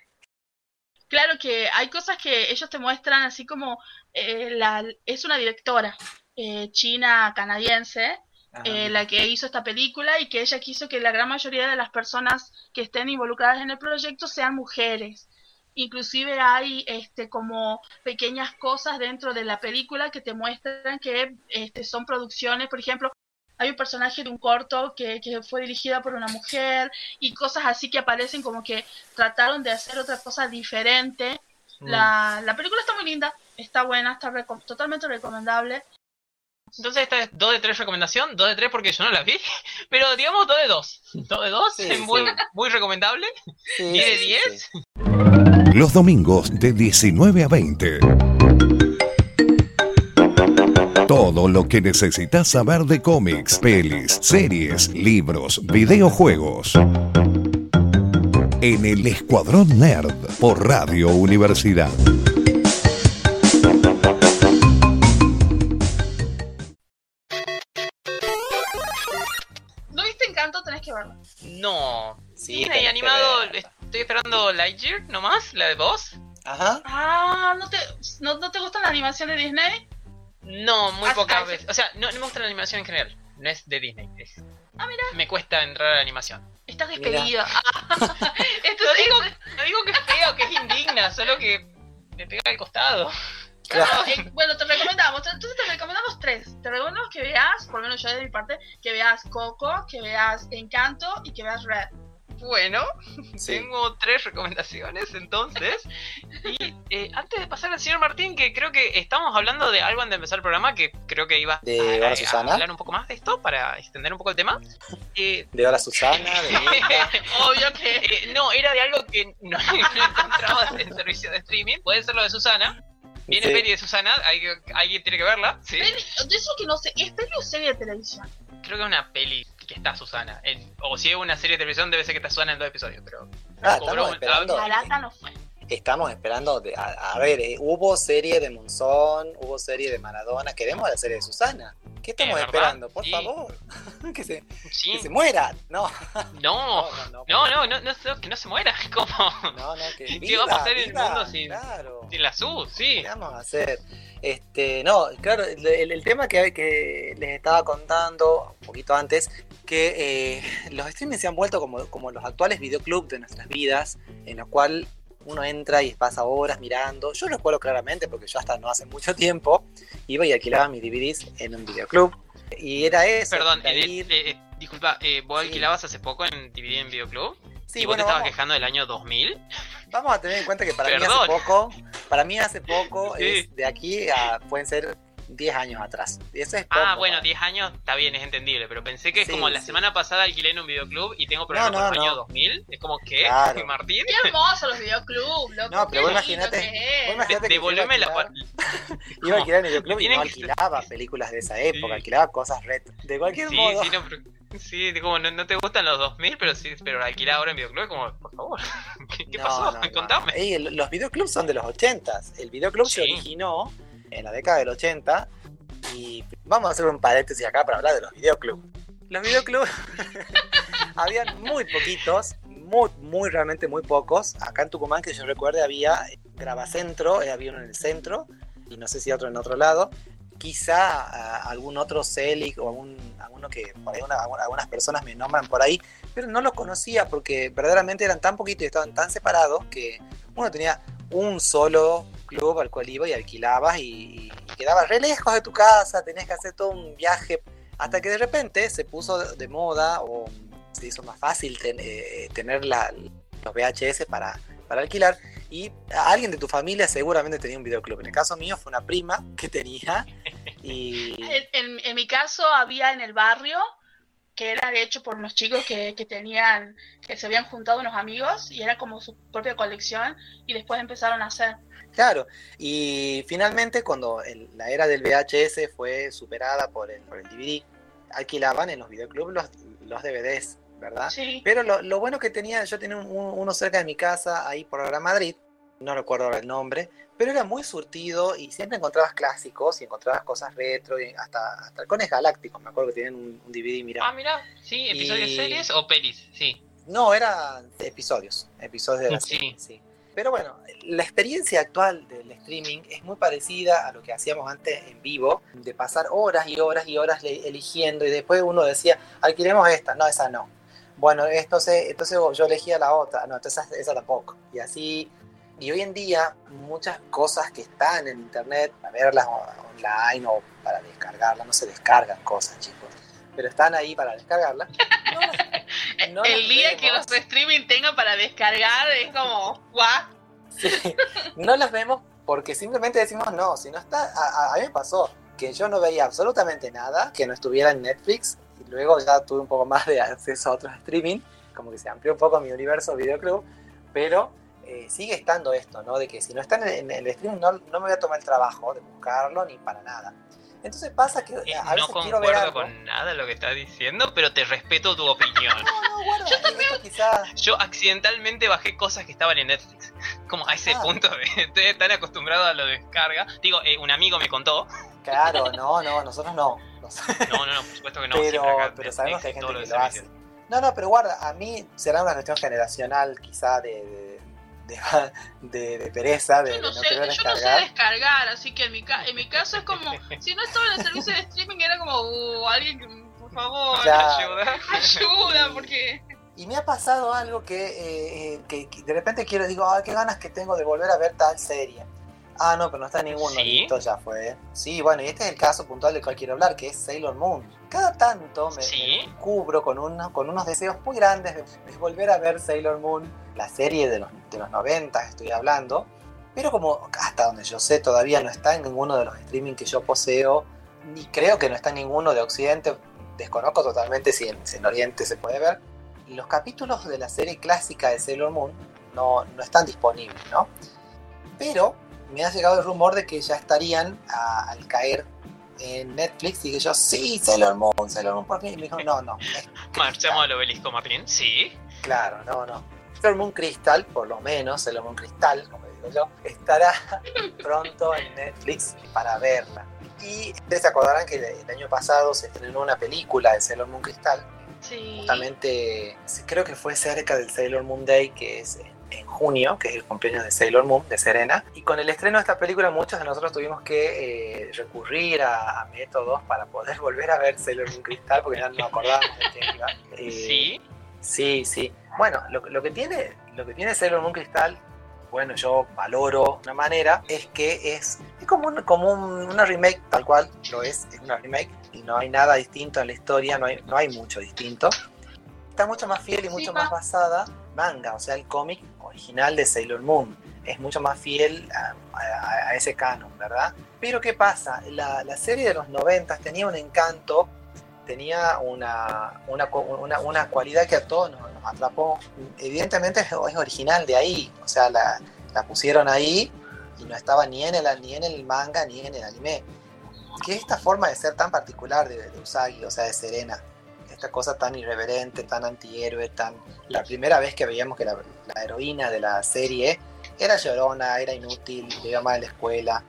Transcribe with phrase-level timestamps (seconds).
[1.15, 3.79] Claro que hay cosas que ellos te muestran así como
[4.13, 5.97] eh, la, es una directora
[6.35, 8.19] eh, china canadiense
[8.65, 11.77] eh, la que hizo esta película y que ella quiso que la gran mayoría de
[11.77, 15.29] las personas que estén involucradas en el proyecto sean mujeres.
[15.75, 21.85] Inclusive hay este como pequeñas cosas dentro de la película que te muestran que este,
[21.85, 23.13] son producciones, por ejemplo,
[23.59, 26.91] hay un personaje de un corto que, que fue dirigida por una mujer
[27.21, 31.41] y cosas así que aparecen como que trataron de hacer otra cosa diferente.
[31.81, 31.87] Mm.
[31.89, 35.83] La, la película está muy linda, está buena, está reco- totalmente recomendable.
[36.77, 39.39] Entonces esta es 2 de 3 recomendación, 2 de 3 porque yo no la vi,
[39.89, 41.03] pero digamos 2 de 2.
[41.15, 42.33] 2 de 2, Sí, muy, sí.
[42.55, 43.27] muy recomendable.
[43.77, 44.71] Sí, 10 de sí, 10.
[44.73, 44.83] sí.
[45.75, 47.99] Los domingos de 19 a 20.
[51.09, 56.75] Todo lo que necesitas saber de cómics, pelis, series, libros, videojuegos.
[58.63, 61.91] En el Escuadrón Nerd por Radio Universidad.
[69.91, 70.63] ¿No viste Encanto?
[70.63, 71.17] Tenés que verlo.
[71.43, 72.17] No.
[72.35, 73.43] Sí, Disney animado,
[73.83, 76.19] estoy esperando Lightyear nomás, la de vos.
[76.47, 76.81] Ajá.
[76.87, 77.77] Ah, ¿no te,
[78.21, 79.87] no, ¿no te gusta la animación de Disney?
[80.45, 81.69] No, muy pocas veces.
[81.69, 83.17] O sea, no, no me gusta la animación en general.
[83.39, 84.09] No es de Disney.
[84.19, 84.43] es-
[84.79, 85.03] Ah, mira.
[85.15, 86.43] Me cuesta entrar a la animación.
[86.67, 87.01] Estás Mira.
[87.11, 87.45] despedido.
[87.91, 89.21] Ah, esto No es- digo,
[89.57, 91.67] no digo que es feo, que es indigna, solo que
[92.17, 93.11] me pega al costado.
[93.75, 96.61] No, eh, bueno, te recomendamos, entonces te recomendamos tres.
[96.63, 100.03] Te recomendamos que veas, por lo menos yo de mi parte, que veas Coco, que
[100.03, 101.89] veas Encanto y que veas Red.
[102.39, 102.85] Bueno,
[103.37, 103.53] Sí.
[103.59, 105.77] tengo tres recomendaciones entonces.
[106.45, 110.01] Y eh, antes de pasar al señor Martín, que creo que estamos hablando de algo
[110.03, 112.93] antes de empezar el programa, que creo que iba De a, a- hablar un poco
[112.93, 114.61] más de esto para extender un poco el tema.
[115.15, 116.55] Eh, De Hola Susana, de.
[117.49, 121.79] Obvio que eh, no, era de algo que no, no encontrabas en servicio de streaming.
[121.83, 122.83] Puede ser lo de Susana.
[123.27, 123.53] Viene Sí.
[123.55, 124.43] peli de Susana, hay
[124.75, 125.59] alguien tiene que verla.
[125.63, 125.79] Sí.
[125.79, 128.29] Peli- De eso que no sé, ¿es peli o serie de televisión?
[128.63, 130.41] Creo que es una peli que está Susana.
[130.45, 132.69] En- o si es una serie de televisión, debe ser que está Susana en dos
[132.69, 133.03] episodios.
[133.05, 133.29] Pero
[133.63, 134.57] Ah, estamos esperando.
[135.01, 135.33] No fue.
[135.71, 136.61] Estamos esperando.
[136.61, 140.53] de- a, a ver, eh, hubo serie de Monzón, hubo serie de Maradona.
[140.53, 141.75] Queremos la serie de Susana.
[142.03, 142.91] ¿Qué estamos esperando?
[142.91, 143.11] Por sí.
[143.11, 143.57] favor.
[144.15, 145.55] que, se, sí, que se muera.
[145.71, 145.91] No,
[146.43, 147.25] no, no, no.
[147.27, 148.75] no, no, no, no, que no se muera.
[148.93, 149.07] Como
[149.57, 152.07] No, no, que ¿Qué viva, va a pasar en el viva, mundo sin- Claro.
[152.11, 153.03] sin la SU, sí.
[153.03, 153.79] ¿Qué vamos a hacer?
[154.21, 159.31] Este, no, claro, el, el- el tema que, que les estaba contando un poquito antes,
[159.65, 159.95] que
[160.39, 164.37] eh, los streamings se han vuelto como, como los actuales videoclubs de nuestras vidas, en
[164.39, 164.87] los cual
[165.27, 167.13] uno entra y pasa horas mirando.
[167.15, 169.65] Yo recuerdo claramente porque yo hasta no hace mucho tiempo
[170.07, 172.15] iba y alquilaba mis DVDs en un videoclub.
[172.59, 173.31] Y era eso.
[173.31, 175.47] Perdón, eh, eh, eh, disculpa, eh, ¿vos Sí.
[175.47, 177.37] alquilabas hace poco en DVD en Videoclub?
[177.67, 179.41] Sí, ¿Y vos bueno, te estabas vamos, quejando del año 2000?
[179.91, 181.71] vamos a tener en cuenta que para mí hace poco,
[182.09, 183.25] para mí hace poco Sí.
[183.25, 184.97] es de aquí a pueden ser
[185.29, 186.19] 10 años atrás.
[186.33, 189.23] Eso es poco, Ah, bueno, para- 10 años está bien, es entendible, pero pensé que
[189.23, 189.67] es Sí, como la sí.
[189.67, 192.17] semana pasada alquilé en un videoclub y tengo problemas No, con no, el año no.
[192.17, 192.65] 2000.
[192.71, 193.21] Es como, ¿qué?
[193.25, 193.67] Claro.
[193.67, 194.05] Martín?
[194.07, 195.75] Qué hermosos los videoclubs, loco.
[195.75, 198.07] No, pero vos que que Devolveme la...
[198.07, 198.33] alquilar-
[199.23, 201.93] Iba a alquilar en el videoclub y no que alquilaba películas de esa época, Sí.
[201.93, 202.95] alquilaba cosas retro.
[203.03, 203.83] De cualquier Sí, modo.
[203.83, 204.23] sí, no, pero...
[204.59, 207.83] Sí, como no, no te gustan los 2000, pero sí, pero alquilar ahora en videoclub
[207.85, 208.61] es como, por favor,
[209.17, 209.73] ¿qué, qué No, pasó?
[209.73, 209.93] no, no.
[209.93, 210.33] Contame.
[210.37, 213.13] Ey, el- los videoclubs son de los 80 El videoclub se Sí.
[213.13, 213.73] originó
[214.19, 215.29] en la década del 80
[215.95, 218.65] y vamos a hacer un paréntesis acá para hablar de los videoclubs.
[219.11, 219.69] Los videoclubs
[220.97, 224.35] habían muy poquitos, muy, muy realmente muy pocos.
[224.41, 228.27] Acá en Tucumán, que yo recuerde, había Gravacentro, eh, había uno en el centro
[228.69, 229.91] y no sé si otro en otro lado.
[230.39, 235.15] Quizá ah, algún otro Celic o algún, alguno que por ahí una- algunas personas me
[235.15, 235.81] nombran por ahí,
[236.13, 239.99] pero no los conocía porque verdaderamente eran tan poquitos y estaban tan separados que
[240.35, 245.33] uno tenía un solo club al cual iba y alquilabas y, y quedabas re lejos
[245.35, 247.43] de tu casa, tenías que hacer todo un viaje,
[247.79, 250.25] hasta que de repente se puso de, moda o
[250.73, 252.93] se hizo más fácil ten- eh, tener la-
[253.45, 255.19] los VHS para, para alquilar
[255.51, 258.01] y alguien de tu familia seguramente tenía un videoclub.
[258.01, 260.07] En el caso mío fue una prima que tenía
[260.63, 261.15] y...
[261.53, 263.59] En- en mi caso había en el barrio
[264.35, 266.75] que era hecho por unos chicos que, que tenían,
[267.07, 271.23] que se habían juntado unos amigos y era como su propia colección y después empezaron
[271.23, 271.57] a hacer.
[271.95, 272.27] Claro,
[272.59, 277.63] y finalmente cuando el- la era del VHS fue superada por el, por el DVD,
[278.11, 279.51] alquilaban en los videoclubs los,
[279.87, 281.11] los DVDs, ¿verdad?
[281.11, 281.41] Sí.
[281.45, 284.49] Pero lo, lo bueno que tenía, yo tenía un- un- uno cerca de mi casa,
[284.49, 285.37] ahí por Gran Madrid,
[285.81, 290.23] no recuerdo ahora el nombre, pero era muy surtido y siempre encontrabas clásicos y encontrabas
[290.25, 294.07] cosas retro, y hasta, hasta halcones galácticos, me acuerdo que tenían un, un DVD, mira.
[294.07, 296.61] Ah, mira, sí, episodios Y- series o pelis, sí.
[296.87, 299.29] No, eran episodios, episodios de la Sí.
[299.31, 299.81] serie, sí.
[300.15, 304.83] Pero bueno, la experiencia actual del streaming es muy parecida a lo que hacíamos antes
[304.89, 309.69] en vivo, de pasar horas y horas y horas eligiendo y después uno decía, alquilemos
[309.69, 310.49] esta, no, esa no.
[310.97, 314.37] Bueno, entonces, entonces yo elegía la otra, no, entonces esa tampoco.
[314.53, 315.11] Y así,
[315.59, 320.81] y hoy en día muchas cosas que están en internet, para verlas online o para
[320.81, 322.89] descargarlas, no se descargan cosas, chicos,
[323.35, 324.69] pero están ahí para descargarlas.
[325.13, 325.44] No las-
[326.13, 330.05] no el día que los streaming tengan para descargar es como, ¿what?
[330.51, 330.71] Sí,
[331.37, 334.71] no las vemos porque simplemente decimos no, si no está, a, a- a mí me
[334.71, 339.21] pasó que yo no veía absolutamente nada que no estuviera en Netflix y luego ya
[339.25, 341.21] tuve un poco más de acceso a otros streaming,
[341.55, 343.45] como que se amplió un poco mi universo videoclub,
[343.93, 344.31] pero
[344.65, 345.99] eh, sigue estando esto, ¿no?
[345.99, 348.19] De que si no está en, en el streaming no, no me voy a tomar
[348.21, 350.15] el trabajo de buscarlo ni para nada.
[350.65, 352.63] Entonces pasa que Eh, a veces no quiero ver algo.
[352.63, 355.55] con nada de lo que estás diciendo, pero te respeto tu opinión.
[355.63, 359.93] No, no, guarda, esto quizás Yo accidentalmente bajé cosas que estaban en Netflix.
[360.29, 360.81] Como a ese Ah.
[360.83, 363.27] punto de estoy tan acostumbrado a lo de descarga.
[363.43, 364.67] Digo, eh, un amigo me contó.
[365.05, 366.57] Claro, no, no, nosotros no.
[367.31, 368.17] No, no, no, por supuesto que no.
[368.17, 370.05] pero, siempre acá pero Netflix sabemos que hay gente que lo hace.
[370.49, 374.14] No, no, pero guarda, a mí será una cuestión generacional, quizá de, de,
[374.67, 374.81] de-
[375.43, 377.61] de- de pereza, de, Yo de no sé, querer yo no sé descargar.
[377.63, 380.73] descargar, así que en mi, ca- en mi caso es como, si no estaba en
[380.81, 382.87] el servicio de streaming era como, uh, alguien, que,
[383.19, 384.09] por favor, Claro.
[384.37, 384.57] Ayuda.
[384.73, 386.03] ayuda, porque...
[386.37, 389.83] Y me ha pasado algo que, eh, eh, que, que de repente quiero, digo, ah,
[389.85, 391.85] qué ganas que tengo de volver a ver tal serie.
[392.41, 393.45] Ah, no, pero no está en ninguno, ¿Sí?
[393.45, 394.37] listo, ya fue.
[394.53, 397.15] Sí, bueno, y este es el caso puntual del cual quiero hablar, que es Sailor
[397.15, 397.49] Moon.
[397.69, 399.05] Cada tanto me, ¿Sí?
[399.07, 402.81] me cubro con, uno- con unos deseos muy grandes de, de volver a ver Sailor
[402.81, 405.87] Moon, la serie de los, de los 90 estoy hablando,
[406.35, 409.65] pero como hasta donde yo sé todavía no está en ninguno de los streaming que
[409.65, 410.45] yo poseo,
[410.95, 412.77] ni creo que no está en ninguno de Occidente,
[413.17, 415.61] desconozco totalmente si en, si en Oriente se puede ver,
[416.09, 418.53] los capítulos de la serie clásica de Sailor Moon
[418.95, 420.49] no, no están disponibles, ¿no?
[421.39, 421.75] Pero
[422.13, 425.05] me ha llegado el rumor de que ya estarían a- al caer
[425.61, 428.53] en Netflix y que yo, sí, Sailor Moon, Sailor Moon por fin.
[428.53, 429.17] Y me dijo, no, no.
[429.21, 431.03] es Marchemos al obelisco, Martín.
[431.07, 431.53] Sí.
[431.83, 432.63] Claro, no, no.
[433.05, 436.73] Sailor Moon Crystal, por lo menos, Sailor Moon Crystal, como digo yo, estará
[437.43, 439.67] pronto en Netflix para verla.
[440.03, 443.83] Y ustedes se acordarán que el año pasado se estrenó una película de Sailor Moon
[443.83, 444.25] Crystal,
[444.61, 444.95] Sí.
[445.01, 448.57] justamente creo que fue cerca del Sailor Moon Day, que es
[448.91, 451.45] en- junio, que es el cumpleaños de Sailor Moon, de Serena.
[451.55, 455.61] Y con el estreno de esta película muchos de nosotros tuvimos que eh, recurrir a,
[455.61, 459.25] a métodos para poder volver a ver Sailor Moon Crystal, porque ya no acordábamos de
[459.41, 459.67] qué iba.
[459.99, 460.61] Eh, Sí.
[461.05, 461.73] Sí, sí.
[461.99, 464.59] Bueno, lo, lo que tiene, lo que tiene Sailor Moon Cristal,
[465.11, 469.45] bueno, yo valoro de una manera, es que es, es como, un- como un- una
[469.45, 472.95] remake, tal cual lo es, es una remake, y no hay nada distinto en la
[472.95, 474.71] historia, no hay, no hay mucho distinto.
[475.51, 479.47] Está mucho más fiel y mucho más basada manga, o sea, el cómic original de
[479.47, 480.17] Sailor Moon.
[480.45, 483.55] Es mucho más fiel a, a- a ese canon, ¿verdad?
[483.81, 484.63] Pero ¿qué pasa?
[484.71, 487.29] La, la serie de los 90 tenía un encanto,
[487.87, 491.99] tenía una, una, una, una cualidad que a todos nos, nos atrapó.
[492.39, 495.01] Evidentemente es, es original de ahí, o sea, la,
[495.33, 496.31] la pusieron ahí
[496.79, 499.45] y no estaba ni en, el, ni en el manga ni en el anime.
[500.25, 503.43] Que esta forma de ser tan particular de, de Usagi, o sea, de Serena,
[503.91, 506.37] esta cosa tan irreverente, tan antihéroe, tan...
[506.69, 507.97] La primera vez que veíamos que la,
[508.33, 509.79] la heroína de la serie
[510.19, 512.85] era llorona, era inútil, le iba mal en la escuela.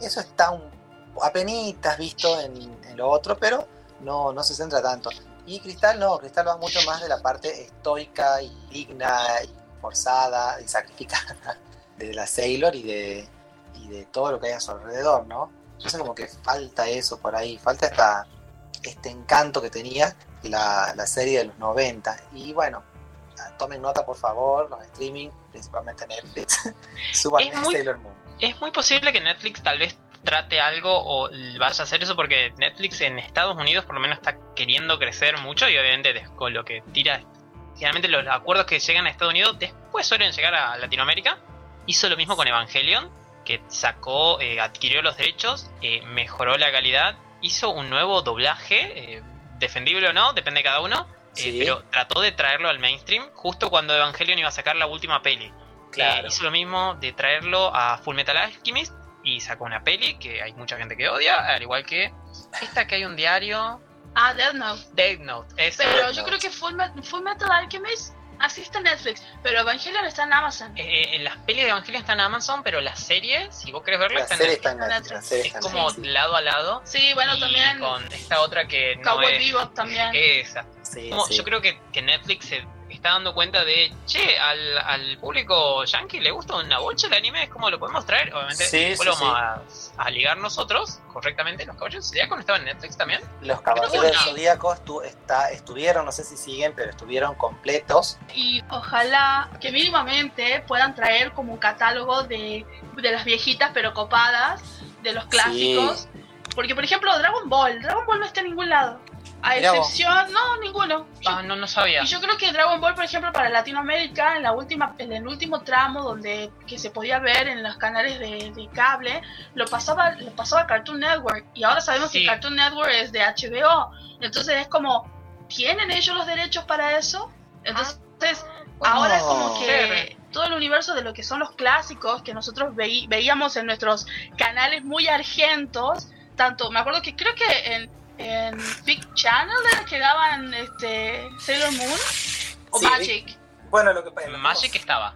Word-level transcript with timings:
Eso 0.00 0.20
está 0.20 0.50
un 0.50 0.80
apenitas 1.22 1.98
visto 1.98 2.40
en, 2.40 2.56
en 2.84 2.96
lo 2.96 3.10
otro, 3.10 3.36
pero 3.36 3.66
no, 4.02 4.32
no 4.32 4.42
se 4.42 4.54
centra 4.54 4.80
tanto. 4.82 5.10
Y 5.46 5.60
Cristal 5.60 5.98
no, 5.98 6.18
Cristal 6.18 6.46
va 6.48 6.56
mucho 6.56 6.80
más 6.86 7.00
de 7.00 7.08
la 7.08 7.20
parte 7.20 7.62
estoica 7.64 8.40
y 8.42 8.48
digna 8.70 9.24
y 9.44 9.50
forzada 9.80 10.60
y 10.60 10.68
sacrificada 10.68 11.36
de 11.96 12.12
la 12.14 12.26
Sailor 12.26 12.74
y 12.74 12.82
de, 12.82 13.28
y 13.74 13.88
de 13.88 14.04
todo 14.06 14.32
lo 14.32 14.40
que 14.40 14.48
hay 14.48 14.52
a 14.54 14.60
su 14.60 14.70
alrededor, 14.72 15.26
¿no? 15.26 15.50
Entonces 15.76 15.98
como 15.98 16.14
que 16.14 16.28
falta 16.28 16.88
eso 16.88 17.18
por 17.18 17.34
ahí, 17.34 17.56
falta 17.58 17.86
esta, 17.86 18.26
este 18.82 19.08
encanto 19.08 19.62
que 19.62 19.70
tenía 19.70 20.14
la, 20.42 20.92
la 20.94 21.06
serie 21.06 21.38
de 21.38 21.44
los 21.46 21.58
90. 21.58 22.16
Y 22.34 22.52
bueno, 22.52 22.82
tomen 23.58 23.80
nota 23.80 24.04
por 24.04 24.16
favor, 24.16 24.68
los 24.68 24.82
streaming, 24.82 25.30
principalmente 25.50 26.06
Netflix, 26.06 26.70
suban 27.14 27.42
Es 27.44 27.54
muy- 27.60 27.74
Sailor 27.74 27.98
Moon. 27.98 28.14
Es 28.38 28.60
muy 28.60 28.70
posible 28.70 29.12
que 29.12 29.20
Netflix 29.20 29.62
tal 29.62 29.78
vez 29.78 29.96
trate 30.24 30.60
algo 30.60 30.90
o 30.92 31.30
vaya 31.58 31.80
a 31.80 31.82
hacer 31.82 32.02
eso 32.02 32.14
porque 32.14 32.52
Netflix 32.58 33.00
en 33.00 33.18
Estados 33.18 33.56
Unidos 33.56 33.84
por 33.84 33.94
lo 33.94 34.00
menos 34.00 34.18
está 34.18 34.36
queriendo 34.54 34.98
crecer 34.98 35.38
mucho 35.38 35.68
y 35.68 35.78
obviamente 35.78 36.24
con 36.36 36.52
lo 36.52 36.64
que 36.64 36.82
tira, 36.92 37.22
generalmente 37.74 38.08
los 38.08 38.26
acuerdos 38.28 38.66
que 38.66 38.78
llegan 38.78 39.06
a 39.06 39.10
Estados 39.10 39.32
Unidos 39.32 39.58
después 39.58 40.06
suelen 40.06 40.32
llegar 40.32 40.54
a 40.54 40.76
Latinoamérica. 40.76 41.38
Hizo 41.86 42.08
lo 42.08 42.16
mismo 42.16 42.36
con 42.36 42.46
Evangelion, 42.46 43.10
que 43.44 43.62
sacó, 43.68 44.40
eh, 44.40 44.60
adquirió 44.60 45.00
los 45.02 45.16
derechos, 45.16 45.70
eh, 45.80 46.02
mejoró 46.02 46.56
la 46.58 46.70
calidad, 46.70 47.16
hizo 47.40 47.70
un 47.70 47.88
nuevo 47.88 48.20
doblaje, 48.22 49.14
eh, 49.16 49.22
defendible 49.58 50.08
o 50.08 50.12
no, 50.12 50.34
depende 50.34 50.60
de 50.60 50.64
cada 50.64 50.80
uno, 50.80 51.06
Sí. 51.32 51.56
pero 51.60 51.82
trató 51.90 52.20
de 52.20 52.32
traerlo 52.32 52.68
al 52.68 52.78
mainstream 52.80 53.30
justo 53.34 53.70
cuando 53.70 53.94
Evangelion 53.94 54.38
iba 54.38 54.48
a 54.48 54.52
sacar 54.52 54.76
la 54.76 54.86
última 54.86 55.22
peli. 55.22 55.50
Claro. 55.90 56.28
Hizo 56.28 56.44
lo 56.44 56.50
mismo 56.50 56.94
de 57.00 57.12
traerlo 57.12 57.74
a 57.74 57.98
Full 57.98 58.14
Metal 58.14 58.36
Alchemist 58.36 58.92
y 59.22 59.40
sacó 59.40 59.64
una 59.64 59.82
peli 59.84 60.14
que 60.18 60.42
hay 60.42 60.52
mucha 60.54 60.76
gente 60.76 60.96
que 60.96 61.08
odia, 61.08 61.46
al 61.46 61.62
igual 61.62 61.84
que 61.84 62.12
esta 62.62 62.86
que 62.86 62.96
hay 62.96 63.04
un 63.04 63.16
diario, 63.16 63.80
Ah, 64.14 64.34
Death 64.34 64.54
Note. 64.54 64.82
Death 64.94 65.20
Note. 65.20 65.54
esa. 65.66 65.84
Pero 65.84 65.96
Death 66.06 66.14
yo 66.16 66.22
Note. 66.22 66.24
creo 66.30 66.38
que 66.40 66.50
Full, 66.50 66.74
Met- 66.74 67.02
Full 67.04 67.22
Metal 67.22 67.48
Alchemist 67.52 68.14
así 68.40 68.62
está 68.62 68.78
en 68.78 68.84
Netflix, 68.84 69.22
pero 69.42 69.60
Evangelion 69.60 70.04
está 70.04 70.24
en 70.24 70.32
Amazon. 70.32 70.76
Eh, 70.76 71.14
eh, 71.14 71.18
las 71.20 71.36
pelis 71.38 71.62
de 71.64 71.68
Evangelion 71.70 72.00
están 72.00 72.18
en 72.18 72.24
Amazon, 72.26 72.62
pero 72.64 72.80
la 72.80 72.96
serie, 72.96 73.48
si 73.52 73.70
vos 73.70 73.82
querés 73.84 74.00
verla, 74.00 74.18
La 74.18 74.22
está 74.24 74.34
en 74.34 74.40
Netflix. 74.40 74.56
está 74.56 74.70
en 74.72 74.78
Netflix. 74.78 75.10
la 75.12 75.22
serie 75.22 75.40
Es 75.42 75.46
está 75.54 75.58
en 75.58 75.62
como 75.74 75.86
Netflix. 75.88 76.08
lado 76.12 76.36
a 76.36 76.40
lado. 76.40 76.82
Sí, 76.84 77.12
bueno, 77.14 77.36
y 77.36 77.40
también 77.40 77.78
con 77.78 78.12
esta 78.12 78.40
otra 78.40 78.66
que 78.66 78.96
no 78.96 79.02
Cowboy 79.02 79.34
es... 79.36 79.52
Bebop 79.52 79.74
también. 79.74 80.10
Esa. 80.14 80.64
Sí, 80.82 81.10
Como- 81.10 81.26
sí. 81.26 81.36
Yo 81.36 81.44
creo 81.44 81.60
que, 81.60 81.78
que 81.92 82.02
Netflix 82.02 82.46
se 82.46 82.66
está 83.00 83.12
dando 83.12 83.32
cuenta 83.32 83.64
de, 83.64 83.90
che, 84.04 84.38
al, 84.38 84.76
al 84.76 85.16
público 85.16 85.82
yankee 85.86 86.20
le 86.20 86.30
gusta 86.30 86.56
una 86.56 86.78
bolsa 86.80 87.08
de 87.08 87.16
anime, 87.16 87.48
¿cómo 87.48 87.70
lo 87.70 87.78
podemos 87.78 88.04
traer? 88.04 88.30
Obviamente, 88.34 88.64
Sí, 88.66 88.94
sí, 88.94 89.04
lo 89.06 89.12
vamos 89.16 89.34
a, 89.34 89.62
a 90.04 90.10
ligar 90.10 90.36
nosotros 90.36 90.98
correctamente. 91.10 91.64
Los 91.64 91.76
caballeros 91.76 92.06
Zodiaco 92.10 92.38
estaban 92.38 92.60
en 92.60 92.66
Netflix 92.74 92.98
también. 92.98 93.22
Los 93.40 93.62
Caballeros 93.62 94.02
del. 94.02 94.14
Zodíaco 94.14 94.74
estu- 94.74 95.02
está, 95.02 95.50
estuvieron, 95.50 96.04
no 96.04 96.12
sé 96.12 96.24
si 96.24 96.36
siguen, 96.36 96.74
pero 96.76 96.90
estuvieron 96.90 97.34
completos. 97.36 98.18
Y 98.34 98.62
ojalá 98.68 99.48
que 99.62 99.72
mínimamente 99.72 100.62
puedan 100.68 100.94
traer 100.94 101.32
como 101.32 101.54
un 101.54 101.58
catálogo 101.58 102.24
de, 102.24 102.66
de 102.96 103.10
las 103.12 103.24
viejitas 103.24 103.70
pero 103.72 103.94
copadas, 103.94 104.60
de 105.02 105.14
los 105.14 105.24
clásicos. 105.24 106.06
Porque, 106.54 106.74
por 106.74 106.84
ejemplo, 106.84 107.16
Dragon 107.18 107.48
Ball. 107.48 107.80
Dragon 107.80 108.04
Ball 108.04 108.20
no 108.20 108.26
está 108.26 108.40
en 108.40 108.48
ningún 108.48 108.68
lado. 108.68 109.00
A 109.42 109.56
excepción, 109.56 110.32
no, 110.32 110.56
ninguno. 110.58 111.06
Yo- 111.20 111.30
Ah, 111.30 111.42
no, 111.42 111.56
no 111.56 111.66
sabía. 111.66 112.02
Y 112.02 112.06
yo 112.06 112.20
creo 112.20 112.36
que 112.36 112.52
Dragon 112.52 112.80
Ball, 112.80 112.94
por 112.94 113.04
ejemplo, 113.04 113.32
para 113.32 113.48
Latinoamérica, 113.48 114.36
en 114.36 114.42
la 114.42 114.52
última, 114.52 114.94
en 114.98 115.12
el 115.12 115.26
último 115.26 115.62
tramo 115.62 116.02
donde 116.02 116.50
que 116.66 116.78
se 116.78 116.90
podía 116.90 117.18
ver 117.20 117.48
en 117.48 117.62
los 117.62 117.76
canales 117.76 118.18
de, 118.18 118.52
de 118.54 118.68
cable, 118.74 119.22
lo 119.54 119.66
pasaba, 119.66 120.10
lo 120.12 120.30
pasaba 120.32 120.66
Cartoon 120.66 121.00
Network. 121.00 121.46
Y 121.54 121.64
ahora 121.64 121.80
sabemos 121.80 122.10
Sí. 122.10 122.20
que 122.20 122.26
Cartoon 122.26 122.56
Network 122.56 122.90
es 122.92 123.12
de 123.12 123.20
HBO. 123.20 123.90
Entonces 124.20 124.56
es 124.56 124.68
como, 124.68 125.10
¿tienen 125.48 125.90
ellos 125.90 126.14
los 126.16 126.26
derechos 126.26 126.64
para 126.64 126.98
eso? 126.98 127.30
Entonces, 127.64 128.44
ahora 128.82 129.16
es 129.16 129.22
como 129.22 129.58
que 129.58 129.66
Chévere. 129.66 130.16
todo 130.32 130.44
el 130.44 130.52
universo 130.52 130.94
de 130.94 131.02
lo 131.02 131.12
que 131.14 131.22
son 131.22 131.38
los 131.40 131.52
clásicos 131.52 132.22
que 132.22 132.34
nosotros 132.34 132.74
veí- 132.74 133.06
veíamos 133.08 133.56
en 133.56 133.66
nuestros 133.66 134.06
canales 134.36 134.84
muy 134.84 135.08
argentos, 135.08 136.08
tanto, 136.36 136.70
me 136.70 136.78
acuerdo 136.80 137.02
que 137.02 137.16
creo 137.16 137.34
que 137.34 137.74
en, 137.74 137.90
en 138.20 138.58
Big 138.84 139.14
Channel 139.14 139.56
era 139.72 139.84
que 139.84 139.98
daban 139.98 140.52
este, 140.54 141.28
Sailor 141.40 141.72
Moon 141.72 141.98
o 142.70 142.78
Sí, 142.78 142.84
Magic. 142.84 143.38
Bueno, 143.70 143.92
lo 143.92 144.04
que 144.04 144.10
pasa 144.10 144.28
Magic 144.28 144.74
estaba. 144.74 145.14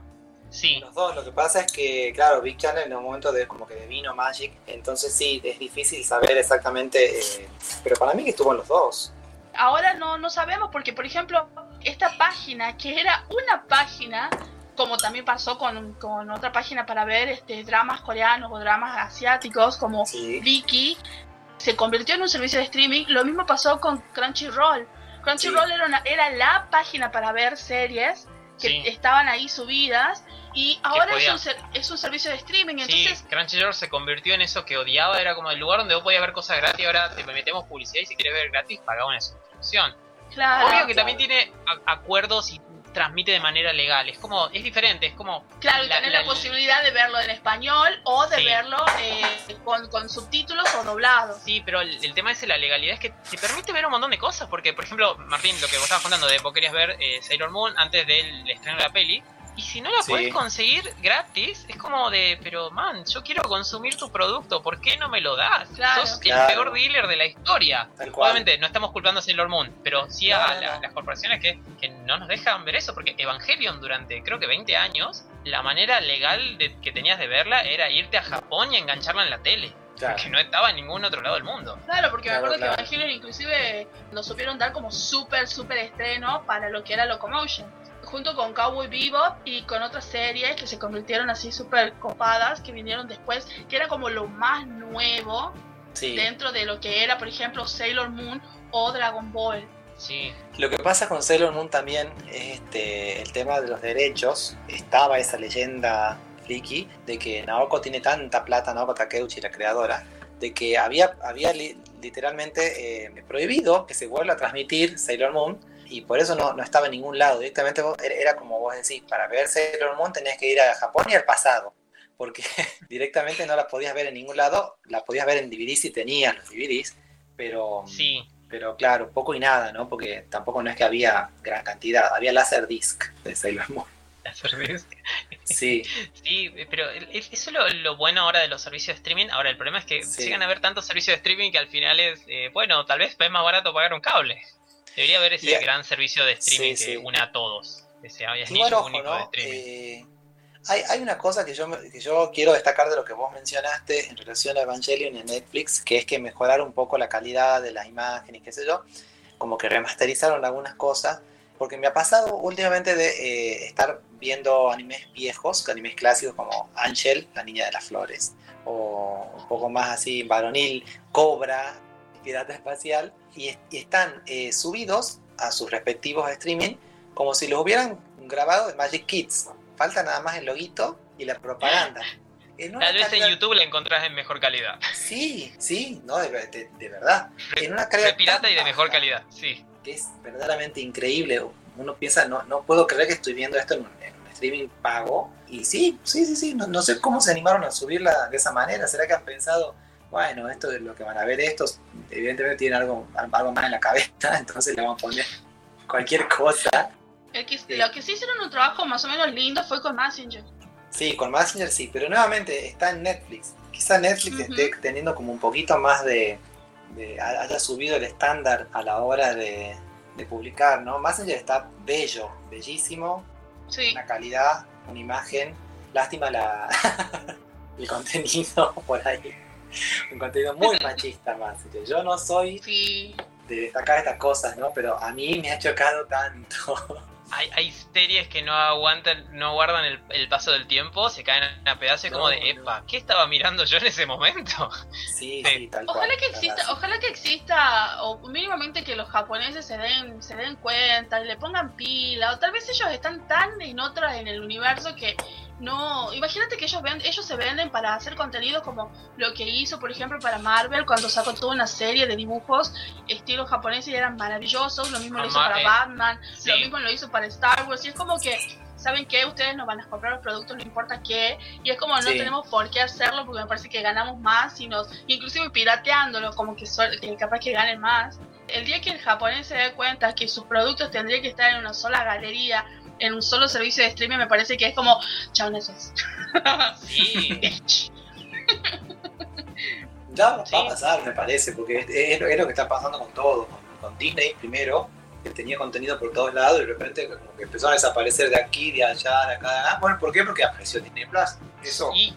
Sí. 0.50 0.78
Los 0.80 0.94
dos, 0.94 1.16
lo 1.16 1.24
que 1.24 1.32
pasa 1.32 1.60
es 1.62 1.72
que, 1.72 2.12
claro, 2.14 2.40
Big 2.40 2.56
Channel 2.56 2.84
en 2.84 2.96
un 2.96 3.02
momento 3.02 3.32
de 3.32 3.48
como 3.48 3.66
que 3.66 3.74
devino 3.74 4.14
Magic, 4.14 4.52
entonces 4.68 5.12
sí, 5.12 5.40
es 5.42 5.58
difícil 5.58 6.04
saber 6.04 6.38
exactamente, 6.38 7.18
eh, 7.18 7.48
pero 7.82 7.96
para 7.96 8.14
mí 8.14 8.22
que 8.22 8.30
estuvo 8.30 8.52
en 8.52 8.58
los 8.58 8.68
dos. 8.68 9.12
Ahora 9.56 9.94
no, 9.94 10.16
no 10.16 10.30
sabemos 10.30 10.70
porque, 10.70 10.92
por 10.92 11.06
ejemplo, 11.06 11.48
esta 11.82 12.16
página, 12.16 12.76
que 12.76 13.00
era 13.00 13.24
una 13.30 13.64
página, 13.66 14.30
como 14.76 14.96
también 14.96 15.24
pasó 15.24 15.58
con, 15.58 15.94
con 15.94 16.30
otra 16.30 16.52
página 16.52 16.86
para 16.86 17.04
ver 17.04 17.28
este, 17.28 17.64
dramas 17.64 18.00
coreanos 18.02 18.50
o 18.52 18.58
dramas 18.58 18.96
asiáticos, 18.98 19.76
como 19.76 20.06
Sí. 20.06 20.40
Viki, 20.40 20.96
se 21.58 21.76
convirtió 21.76 22.14
en 22.14 22.22
un 22.22 22.28
servicio 22.28 22.58
de 22.58 22.64
streaming. 22.66 23.06
Lo 23.08 23.24
mismo 23.24 23.46
pasó 23.46 23.80
con 23.80 23.98
Crunchyroll. 24.12 24.86
Crunchyroll 25.22 25.70
era, 25.70 25.86
una- 25.86 26.02
era 26.04 26.30
la 26.30 26.68
página 26.70 27.10
para 27.10 27.32
ver 27.32 27.56
series 27.56 28.26
que 28.60 28.68
Sí. 28.68 28.82
estaban 28.86 29.28
ahí 29.28 29.48
subidas 29.48 30.24
y 30.52 30.78
ahora 30.84 31.16
es 31.16 31.28
un, 31.30 31.38
ser- 31.38 31.56
es 31.72 31.90
un 31.90 31.98
servicio 31.98 32.30
de 32.30 32.36
streaming. 32.36 32.76
Sí, 32.86 33.06
Entonces, 33.06 33.26
Crunchyroll 33.28 33.74
se 33.74 33.88
convirtió 33.88 34.34
en 34.34 34.42
eso 34.42 34.64
que 34.64 34.76
odiaba, 34.76 35.20
era 35.20 35.34
como 35.34 35.50
el 35.50 35.58
lugar 35.58 35.80
donde 35.80 35.94
vos 35.94 36.04
podías 36.04 36.20
ver 36.20 36.32
cosas 36.32 36.58
gratis, 36.58 36.86
ahora 36.86 37.14
te 37.16 37.24
metemos 37.24 37.64
publicidad 37.64 38.02
y 38.02 38.06
si 38.06 38.14
quieres 38.16 38.34
ver 38.34 38.50
gratis, 38.50 38.78
paga 38.84 39.06
una 39.06 39.20
suscripción. 39.20 39.96
claro, 40.32 40.66
Obvio 40.68 40.86
que 40.86 40.92
claro. 40.92 40.96
también 40.96 41.18
tiene 41.18 41.52
acuerdos 41.86 42.50
y 42.52 42.60
transmite 42.94 43.32
de 43.32 43.40
manera 43.40 43.72
legal, 43.74 44.08
es 44.08 44.16
como, 44.18 44.46
es 44.50 44.62
diferente, 44.64 45.06
es 45.06 45.12
como... 45.14 45.44
claro, 45.60 45.84
y 45.84 45.88
la- 45.88 45.96
tener 45.96 46.12
la- 46.12 46.20
la, 46.20 46.26
posibilidad 46.26 46.82
de 46.82 46.90
verlo 46.92 47.20
en 47.20 47.28
español 47.30 48.00
o 48.04 48.26
de 48.28 48.36
Sí. 48.36 48.44
verlo 48.46 48.78
eh, 49.00 49.22
con, 49.64 49.90
con 49.90 50.08
subtítulos 50.08 50.72
o 50.76 50.84
doblados. 50.84 51.42
Sí, 51.42 51.60
pero 51.66 51.80
el, 51.82 52.02
el 52.02 52.14
tema 52.14 52.30
es 52.32 52.42
la 52.46 52.56
legalidad, 52.56 52.94
es 52.94 53.00
que 53.00 53.10
te 53.10 53.36
permite 53.36 53.72
ver 53.72 53.84
un 53.84 53.90
montón 53.90 54.10
de 54.10 54.18
cosas, 54.18 54.48
porque, 54.48 54.72
por 54.72 54.84
ejemplo, 54.84 55.16
Martín, 55.26 55.60
lo 55.60 55.68
que 55.68 55.74
vos 55.76 55.82
estabas 55.84 56.02
contando 56.02 56.26
de 56.26 56.38
vos 56.38 56.54
querías 56.54 56.72
ver 56.72 56.96
eh, 57.00 57.20
Sailor 57.20 57.50
Moon 57.50 57.74
antes 57.76 58.06
del 58.06 58.48
estreno 58.48 58.78
de 58.78 58.84
la 58.84 58.90
peli, 58.92 59.22
y 59.56 59.62
si 59.62 59.80
no 59.80 59.90
la 59.90 60.02
Sí. 60.02 60.10
podés 60.10 60.32
conseguir 60.32 60.92
gratis, 61.02 61.64
es 61.68 61.76
como 61.76 62.10
de, 62.10 62.38
pero 62.42 62.70
man, 62.70 63.04
yo 63.04 63.22
quiero 63.22 63.42
consumir 63.42 63.96
tu 63.96 64.10
producto, 64.10 64.62
¿por 64.62 64.80
qué 64.80 64.96
no 64.96 65.08
me 65.08 65.20
lo 65.20 65.36
das? 65.36 65.68
Claro. 65.74 66.06
Sos 66.06 66.18
Claro. 66.18 66.48
el 66.48 66.54
peor 66.54 66.72
dealer 66.72 67.06
de 67.06 67.16
la 67.16 67.24
historia. 67.26 67.88
Obviamente, 68.12 68.58
no 68.58 68.66
estamos 68.66 68.90
culpando 68.92 69.20
a 69.20 69.22
Sailor 69.22 69.48
Moon, 69.48 69.72
pero 69.84 70.10
sí 70.10 70.30
a 70.32 70.38
la- 70.60 70.74
no. 70.76 70.80
las 70.82 70.92
corporaciones 70.92 71.40
que, 71.40 71.60
que 71.80 71.88
no 71.88 72.18
nos 72.18 72.28
dejan 72.28 72.64
ver 72.64 72.76
eso, 72.76 72.94
porque 72.94 73.14
Evangelion 73.18 73.80
durante 73.80 74.22
creo 74.22 74.38
que 74.38 74.46
20 74.46 74.76
años, 74.76 75.24
la 75.44 75.62
manera 75.62 76.00
legal 76.00 76.58
de, 76.58 76.78
que 76.80 76.90
tenías 76.92 77.18
de 77.18 77.26
verla 77.28 77.62
era 77.62 77.90
irte 77.90 78.16
a 78.18 78.22
Japón 78.22 78.72
y 78.72 78.76
engancharla 78.78 79.24
en 79.24 79.30
la 79.30 79.38
tele, 79.38 79.72
Claro. 79.98 80.16
que 80.20 80.28
no 80.28 80.38
estaba 80.40 80.70
en 80.70 80.76
ningún 80.76 81.04
otro 81.04 81.20
lado 81.22 81.36
del 81.36 81.44
mundo. 81.44 81.78
Claro, 81.84 82.10
porque 82.10 82.24
Claro, 82.28 82.40
me 82.42 82.46
acuerdo 82.48 82.56
claro. 82.58 82.74
que 82.76 82.80
Evangelion 82.82 83.10
inclusive 83.10 83.86
lo 84.10 84.22
supieron 84.24 84.58
dar 84.58 84.72
como 84.72 84.90
súper, 84.90 85.46
súper 85.46 85.78
estreno 85.78 86.42
para 86.46 86.68
lo 86.70 86.82
que 86.82 86.94
era 86.94 87.04
Locomotion. 87.06 87.72
Junto 88.14 88.36
con 88.36 88.52
Cowboy 88.54 88.86
Bebop 88.86 89.38
y 89.44 89.62
con 89.62 89.82
otras 89.82 90.04
series 90.04 90.54
que 90.54 90.68
se 90.68 90.78
convirtieron 90.78 91.30
así 91.30 91.50
súper 91.50 91.94
copadas, 91.94 92.60
que 92.60 92.70
vinieron 92.70 93.08
después, 93.08 93.44
que 93.68 93.74
era 93.74 93.88
como 93.88 94.08
lo 94.08 94.28
más 94.28 94.68
nuevo 94.68 95.52
Sí. 95.94 96.14
dentro 96.14 96.52
de 96.52 96.64
lo 96.64 96.78
que 96.78 97.02
era, 97.02 97.18
por 97.18 97.26
ejemplo, 97.26 97.66
Sailor 97.66 98.10
Moon 98.10 98.40
o 98.70 98.92
Dragon 98.92 99.32
Ball. 99.32 99.66
Sí, 99.96 100.32
Lo 100.58 100.70
que 100.70 100.78
pasa 100.78 101.08
con 101.08 101.24
Sailor 101.24 101.52
Moon 101.54 101.68
también 101.68 102.08
es 102.32 102.60
este, 102.60 103.20
el 103.20 103.32
tema 103.32 103.60
de 103.60 103.66
los 103.66 103.82
derechos. 103.82 104.56
Estaba 104.68 105.18
esa 105.18 105.36
leyenda 105.36 106.16
friki 106.44 106.88
de 107.06 107.18
que 107.18 107.42
Naoko 107.42 107.80
tiene 107.80 108.00
tanta 108.00 108.44
plata, 108.44 108.72
Naoko 108.74 108.94
Takeuchi, 108.94 109.40
la 109.40 109.50
creadora, 109.50 110.04
de 110.38 110.54
que 110.54 110.78
había, 110.78 111.16
había 111.20 111.52
li- 111.52 111.76
literalmente 112.00 113.06
eh, 113.06 113.24
prohibido 113.26 113.86
que 113.86 113.94
se 113.94 114.06
vuelva 114.06 114.34
a 114.34 114.36
transmitir 114.36 115.00
Sailor 115.00 115.32
Moon 115.32 115.58
y 115.88 116.02
por 116.02 116.18
eso 116.18 116.34
no, 116.34 116.52
no 116.52 116.62
estaba 116.62 116.86
en 116.86 116.92
ningún 116.92 117.18
lado. 117.18 117.38
Directamente 117.38 117.82
vos- 117.82 117.96
era, 118.02 118.36
como 118.36 118.58
vos 118.60 118.74
decís, 118.74 119.02
para 119.08 119.26
ver 119.28 119.48
Sailor 119.48 119.96
Moon 119.96 120.12
tenías 120.12 120.38
que 120.38 120.50
ir 120.52 120.60
a 120.60 120.74
Japón 120.74 121.04
y 121.08 121.14
al 121.14 121.24
pasado, 121.24 121.74
porque 122.16 122.42
directamente 122.88 123.46
no 123.46 123.56
la 123.56 123.66
podías 123.68 123.94
ver 123.94 124.06
en 124.06 124.14
ningún 124.14 124.36
lado, 124.36 124.78
la 124.84 125.04
podías 125.04 125.26
ver 125.26 125.38
en 125.38 125.50
DVD 125.50 125.74
si 125.76 125.90
tenías 125.90 126.36
los 126.36 126.48
DVDs, 126.50 126.96
pero, 127.36 127.84
Sí, 127.86 128.26
pero 128.48 128.76
claro, 128.76 129.10
poco 129.10 129.34
y 129.34 129.40
nada, 129.40 129.72
¿no? 129.72 129.88
Porque 129.88 130.24
tampoco 130.30 130.62
no 130.62 130.70
es 130.70 130.76
que 130.76 130.84
había 130.84 131.30
gran 131.42 131.64
cantidad, 131.64 132.14
había 132.14 132.32
Laserdisc 132.32 133.04
de 133.24 133.34
Sailor 133.34 133.68
Moon. 133.70 133.86
Sí, 135.44 135.82
Sí, 136.14 136.50
pero 136.70 136.88
eso 136.90 137.28
es 137.32 137.52
lo, 137.52 137.68
lo 137.68 137.96
bueno 137.96 138.22
ahora 138.22 138.40
de 138.40 138.48
los 138.48 138.62
servicios 138.62 138.94
de 138.96 138.98
streaming. 139.00 139.28
Ahora, 139.30 139.50
el 139.50 139.56
problema 139.56 139.78
es 139.78 139.84
que 139.84 140.02
Sí. 140.02 140.22
llegan 140.22 140.40
a 140.42 140.46
haber 140.46 140.60
tantos 140.60 140.86
servicios 140.86 141.14
de 141.14 141.16
streaming 141.18 141.52
que 141.52 141.58
al 141.58 141.68
final 141.68 142.00
es, 142.00 142.22
eh, 142.26 142.48
bueno, 142.52 142.86
tal 142.86 143.00
vez 143.00 143.16
es 143.18 143.30
más 143.30 143.44
barato 143.44 143.74
pagar 143.74 143.92
un 143.92 144.00
cable. 144.00 144.40
Debería 144.96 145.18
haber 145.18 145.34
ese 145.34 145.50
Y 145.50 145.54
gran 145.56 145.84
servicio 145.84 146.24
de 146.24 146.32
streaming 146.32 146.76
Sí, 146.76 146.84
que 146.86 146.92
sí. 146.92 146.96
una 146.96 147.24
a 147.24 147.32
todos. 147.32 147.84
Que 148.02 148.10
sea 148.10 148.36
es 148.36 148.50
Igual, 148.50 148.74
ojo, 148.74 148.86
único 148.86 149.02
de 149.04 149.18
¿no? 149.18 149.24
streaming. 149.24 149.52
Eh, 149.54 150.06
hay, 150.66 150.82
hay 150.88 151.00
una 151.00 151.18
cosa 151.18 151.44
que 151.44 151.52
yo, 151.54 151.68
que 151.90 152.00
yo 152.00 152.30
quiero 152.32 152.52
destacar 152.52 152.88
de 152.88 152.96
lo 152.96 153.04
que 153.04 153.12
vos 153.12 153.32
mencionaste 153.32 154.08
en 154.08 154.16
relación 154.16 154.56
a 154.56 154.62
Evangelion 154.62 155.16
en 155.16 155.26
Netflix, 155.26 155.80
que 155.82 155.98
es 155.98 156.06
que 156.06 156.18
mejoraron 156.18 156.68
un 156.68 156.72
poco 156.72 156.96
la 156.96 157.08
calidad 157.08 157.60
de 157.62 157.72
las 157.72 157.86
imágenes, 157.86 158.42
qué 158.42 158.50
sé 158.52 158.64
yo, 158.66 158.82
como 159.36 159.58
que 159.58 159.68
remasterizaron 159.68 160.44
algunas 160.44 160.74
cosas, 160.76 161.20
porque 161.58 161.76
me 161.76 161.86
ha 161.86 161.92
pasado 161.92 162.36
últimamente 162.36 162.94
de 162.96 163.08
eh, 163.08 163.66
estar 163.66 164.00
viendo 164.18 164.70
animes 164.70 165.12
viejos, 165.12 165.68
animes 165.68 165.94
clásicos 165.96 166.34
como 166.34 166.70
Angel, 166.76 167.28
la 167.34 167.44
niña 167.44 167.66
de 167.66 167.72
las 167.72 167.84
flores, 167.84 168.34
o 168.64 169.30
un 169.36 169.48
poco 169.48 169.68
más 169.68 169.90
así, 169.90 170.22
varonil, 170.22 170.82
Cobra, 171.12 171.78
Pirata 172.24 172.52
Espacial, 172.54 173.12
y, 173.36 173.56
y 173.70 173.76
están 173.78 174.22
eh, 174.26 174.52
subidos 174.52 175.18
a 175.38 175.52
sus 175.52 175.70
respectivos 175.70 176.30
streaming 176.30 176.76
como 177.14 177.34
si 177.34 177.46
los 177.48 177.60
hubieran 177.60 177.98
grabado 178.22 178.68
de 178.68 178.74
Magic 178.74 179.06
Kids. 179.06 179.50
Falta 179.76 180.02
nada 180.02 180.20
más 180.20 180.36
el 180.38 180.46
loguito 180.46 180.98
y 181.18 181.24
la 181.24 181.38
propaganda. 181.38 182.02
En 182.56 182.76
una 182.76 182.86
Tal 182.86 182.94
vez 182.94 183.04
en 183.06 183.10
calidad- 183.10 183.28
YouTube 183.30 183.54
la 183.54 183.64
encontrás 183.64 184.04
en 184.04 184.14
mejor 184.14 184.38
calidad. 184.38 184.78
Sí, 184.94 185.52
sí, 185.58 186.00
no, 186.04 186.18
de, 186.18 186.28
de- 186.30 186.70
de 186.78 186.88
verdad. 186.88 187.30
Re- 187.50 187.64
En 187.64 187.72
una 187.72 187.88
calidad 187.88 188.16
pirata 188.16 188.48
y 188.48 188.54
de 188.54 188.62
mejor 188.62 188.90
calidad, 188.92 189.24
sí. 189.28 189.64
Que 189.82 189.94
es 189.94 190.04
verdaderamente 190.22 190.80
increíble. 190.80 191.44
Uno 191.76 191.96
piensa, 191.96 192.28
no, 192.28 192.44
no 192.44 192.62
puedo 192.62 192.86
creer 192.86 193.08
que 193.08 193.14
estoy 193.14 193.32
viendo 193.32 193.58
esto 193.58 193.74
en 193.74 193.80
un, 193.80 193.90
en 194.00 194.14
un 194.20 194.26
streaming 194.28 194.68
pago. 194.82 195.32
Y 195.48 195.64
sí, 195.64 195.98
sí, 196.04 196.24
sí, 196.24 196.36
sí. 196.36 196.54
No, 196.54 196.68
no 196.68 196.80
sé 196.82 197.00
cómo 197.00 197.20
se 197.20 197.32
animaron 197.32 197.64
a 197.64 197.72
subirla 197.72 198.28
de 198.28 198.36
esa 198.36 198.52
manera. 198.52 198.86
¿Será 198.86 199.08
que 199.08 199.14
han 199.14 199.24
pensado, 199.24 199.74
bueno, 200.14 200.48
esto 200.48 200.70
es 200.70 200.80
lo 200.80 200.94
que 200.94 201.02
van 201.02 201.18
a 201.18 201.24
ver 201.24 201.40
estos? 201.40 201.80
Evidentemente 202.08 202.56
tienen 202.56 202.80
algo, 202.80 203.08
algo 203.32 203.50
más 203.50 203.64
en 203.64 203.72
la 203.72 203.80
cabeza, 203.80 204.12
entonces 204.38 204.76
le 204.76 204.82
van 204.82 204.92
a 204.92 204.96
poner 204.96 205.26
cualquier 205.88 206.28
cosa. 206.28 206.90
El 207.32 207.44
que- 207.44 207.58
Sí. 207.58 207.76
Lo 207.76 207.90
que 207.90 208.00
sí 208.00 208.12
hicieron 208.12 208.40
un 208.40 208.48
trabajo 208.48 208.86
más 208.86 209.04
o 209.04 209.08
menos 209.08 209.28
lindo 209.32 209.62
fue 209.64 209.82
con 209.82 209.96
Messenger. 209.96 210.44
Sí, 210.90 211.16
con 211.16 211.32
Messenger 211.32 211.68
sí, 211.68 211.90
pero 211.92 212.08
nuevamente 212.08 212.68
está 212.68 212.90
en 212.90 213.02
Netflix. 213.02 213.54
Quizá 213.72 213.98
Netflix 213.98 214.38
esté 214.38 214.70
teniendo 214.80 215.16
como 215.16 215.32
un 215.32 215.40
poquito 215.40 215.76
más 215.78 216.04
de, 216.04 216.38
de- 216.94 217.20
haya 217.20 217.58
subido 217.58 217.96
el 217.96 218.04
estándar 218.04 218.68
a 218.72 218.82
la 218.82 218.98
hora 219.02 219.34
de, 219.34 219.74
de 220.16 220.26
publicar, 220.26 220.82
¿no? 220.82 221.00
Messenger 221.00 221.36
está 221.36 221.68
bello, 221.84 222.30
bellísimo, 222.50 223.24
Sí. 223.68 223.90
una 223.90 224.04
calidad, 224.06 224.64
una 224.88 225.00
imagen. 225.00 225.56
Lástima 225.92 226.30
la 226.30 226.68
el 227.78 227.88
contenido 227.88 228.72
por 228.86 229.06
ahí. 229.08 229.34
Un 230.12 230.18
contenido 230.18 230.54
muy 230.54 230.78
machista 230.80 231.36
Messenger. 231.36 231.84
Yo 231.84 232.02
no 232.02 232.16
soy 232.18 232.58
Sí. 232.58 233.14
de 233.48 233.56
destacar 233.62 233.98
estas 233.98 234.18
cosas, 234.18 234.56
¿no? 234.56 234.70
Pero 234.74 234.98
a 235.02 235.12
mí 235.12 235.38
me 235.40 235.50
ha 235.50 235.58
chocado 235.58 236.06
tanto. 236.06 236.56
Hay, 237.30 237.48
hay 237.54 237.72
series 237.72 238.28
que 238.28 238.42
no 238.42 238.52
aguantan, 238.52 239.26
no 239.36 239.54
guardan 239.54 239.84
el, 239.86 239.98
el 240.10 240.28
paso 240.28 240.52
del 240.52 240.66
tiempo, 240.68 241.08
se 241.08 241.24
caen 241.24 241.42
a 241.66 241.78
pedazos 241.78 242.04
y 242.04 242.10
No, 242.10 242.18
como 242.18 242.28
de, 242.28 242.38
no. 242.54 242.60
epa, 242.60 242.84
¿qué 242.86 242.98
estaba 242.98 243.26
mirando 243.26 243.64
yo 243.64 243.78
en 243.78 243.86
ese 243.86 244.04
momento? 244.06 244.70
Sí, 244.92 245.42
Sí. 245.42 245.44
sí, 245.44 245.68
tal 245.68 245.86
cual. 245.86 245.96
Ojalá 245.96 246.16
que 246.18 246.26
exista, 246.26 246.70
ojalá 246.70 246.98
que 247.00 247.06
exista, 247.08 248.02
o 248.04 248.18
mínimamente 248.28 248.84
que 248.84 248.94
los 248.94 249.08
japoneses 249.08 249.66
se 249.66 249.78
den, 249.78 250.22
se 250.22 250.36
den 250.36 250.54
cuenta, 250.56 251.18
le 251.18 251.36
pongan 251.38 251.74
pila, 251.74 252.34
o 252.34 252.38
tal 252.38 252.52
vez 252.52 252.68
ellos 252.68 252.88
están 252.92 253.26
tan 253.26 253.60
en 253.62 253.80
otra 253.80 254.18
en 254.20 254.28
el 254.28 254.40
universo 254.42 254.94
que 254.94 255.16
no. 255.64 256.12
Imagínate 256.12 256.56
que 256.56 256.66
ellos 256.66 256.82
ven, 256.82 257.00
ellos 257.04 257.24
se 257.24 257.36
venden 257.36 257.70
para 257.70 257.94
hacer 257.94 258.14
contenido 258.14 258.62
como 258.62 258.92
lo 259.16 259.32
que 259.34 259.48
hizo, 259.48 259.80
por 259.80 259.90
ejemplo, 259.90 260.18
para 260.20 260.38
Marvel 260.38 260.86
cuando 260.86 261.08
sacó 261.08 261.34
toda 261.34 261.54
una 261.54 261.66
serie 261.66 262.06
de 262.06 262.16
dibujos 262.16 262.72
estilo 263.08 263.46
japonés 263.46 263.88
y 263.88 263.94
eran 263.94 264.16
maravillosos, 264.16 264.90
lo 264.90 265.00
mismo 265.00 265.18
lo 265.18 265.26
hizo 265.26 265.38
para 265.38 265.60
eh, 265.60 265.64
Batman, 265.64 266.20
sí. 266.36 266.50
lo 266.50 266.56
mismo 266.58 266.78
lo 266.78 266.90
hizo 266.90 267.10
para 267.10 267.26
Star 267.26 267.66
Wars, 267.68 267.84
y 267.84 267.88
es 267.88 267.94
como 267.94 268.18
que 268.20 268.38
¿saben 268.76 269.06
qué? 269.06 269.24
Ustedes 269.24 269.56
nos 269.56 269.66
van 269.66 269.80
a 269.80 269.88
comprar 269.88 270.12
los 270.12 270.22
productos, 270.22 270.56
no 270.56 270.62
importa 270.62 271.00
qué. 271.02 271.38
Y 271.62 271.70
es 271.70 271.78
como 271.78 271.94
no 271.96 272.02
Sí. 272.02 272.18
tenemos 272.18 272.46
por 272.48 272.68
qué 272.70 272.82
hacerlo 272.82 273.24
porque 273.24 273.40
me 273.40 273.46
parece 273.46 273.68
que 273.70 273.80
ganamos 273.80 274.20
más, 274.20 274.60
y 274.60 274.68
nos, 274.68 274.88
inclusive 275.06 275.48
pirateándolo, 275.50 276.32
como 276.34 276.54
que, 276.54 276.64
que 277.00 277.16
capaz 277.16 277.38
que 277.38 277.52
ganen 277.52 277.80
más. 277.80 278.20
El 278.48 278.66
día 278.66 278.82
que 278.82 278.90
el 278.90 278.98
japonés 279.00 279.46
se 279.46 279.56
dé 279.56 279.72
cuenta 279.72 280.14
que 280.14 280.28
sus 280.28 280.44
productos 280.44 280.90
tendrían 280.90 281.22
que 281.22 281.28
estar 281.28 281.50
en 281.50 281.60
una 281.60 281.72
sola 281.72 282.04
galería, 282.04 282.66
en 282.98 283.14
un 283.14 283.22
solo 283.22 283.48
servicio 283.48 283.82
de 283.82 283.90
streaming, 283.90 284.18
me 284.18 284.26
parece 284.26 284.56
que 284.56 284.66
es 284.68 284.74
como, 284.74 284.98
chao, 285.32 285.50
Netflix. 285.50 285.92
Sí, 286.80 287.40
Ya 290.14 290.36
va 290.36 290.46
Sí. 290.46 290.54
a 290.54 290.64
pasar, 290.68 291.02
me 291.04 291.10
parece, 291.12 291.52
porque 291.52 291.78
es, 291.80 291.86
es 291.88 292.20
lo- 292.20 292.28
es 292.28 292.38
lo 292.38 292.44
que 292.46 292.52
está 292.52 292.68
pasando 292.68 292.98
con 292.98 293.10
todo. 293.12 293.46
Con, 293.46 293.58
con 293.80 293.98
Disney 293.98 294.34
primero, 294.38 294.88
que 295.24 295.30
tenía 295.30 295.58
contenido 295.58 295.98
por 295.98 296.12
todos 296.12 296.32
lados 296.32 296.58
y 296.58 296.60
de 296.60 296.66
repente 296.66 297.08
como 297.08 297.36
que 297.36 297.42
empezaron 297.44 297.72
a 297.72 297.74
desaparecer 297.74 298.30
de 298.30 298.36
aquí, 298.36 298.70
de 298.70 298.84
allá, 298.84 299.26
de 299.26 299.34
acá, 299.34 299.50
de 299.52 299.58
allá. 299.58 299.78
Bueno, 299.80 299.98
¿por 299.98 300.12
qué? 300.12 300.22
Porque 300.22 300.44
apareció 300.44 300.80
Disney 300.80 301.06
Plus. 301.06 301.30
Eso. 301.64 301.90
y, 301.94 302.04
y- 302.10 302.16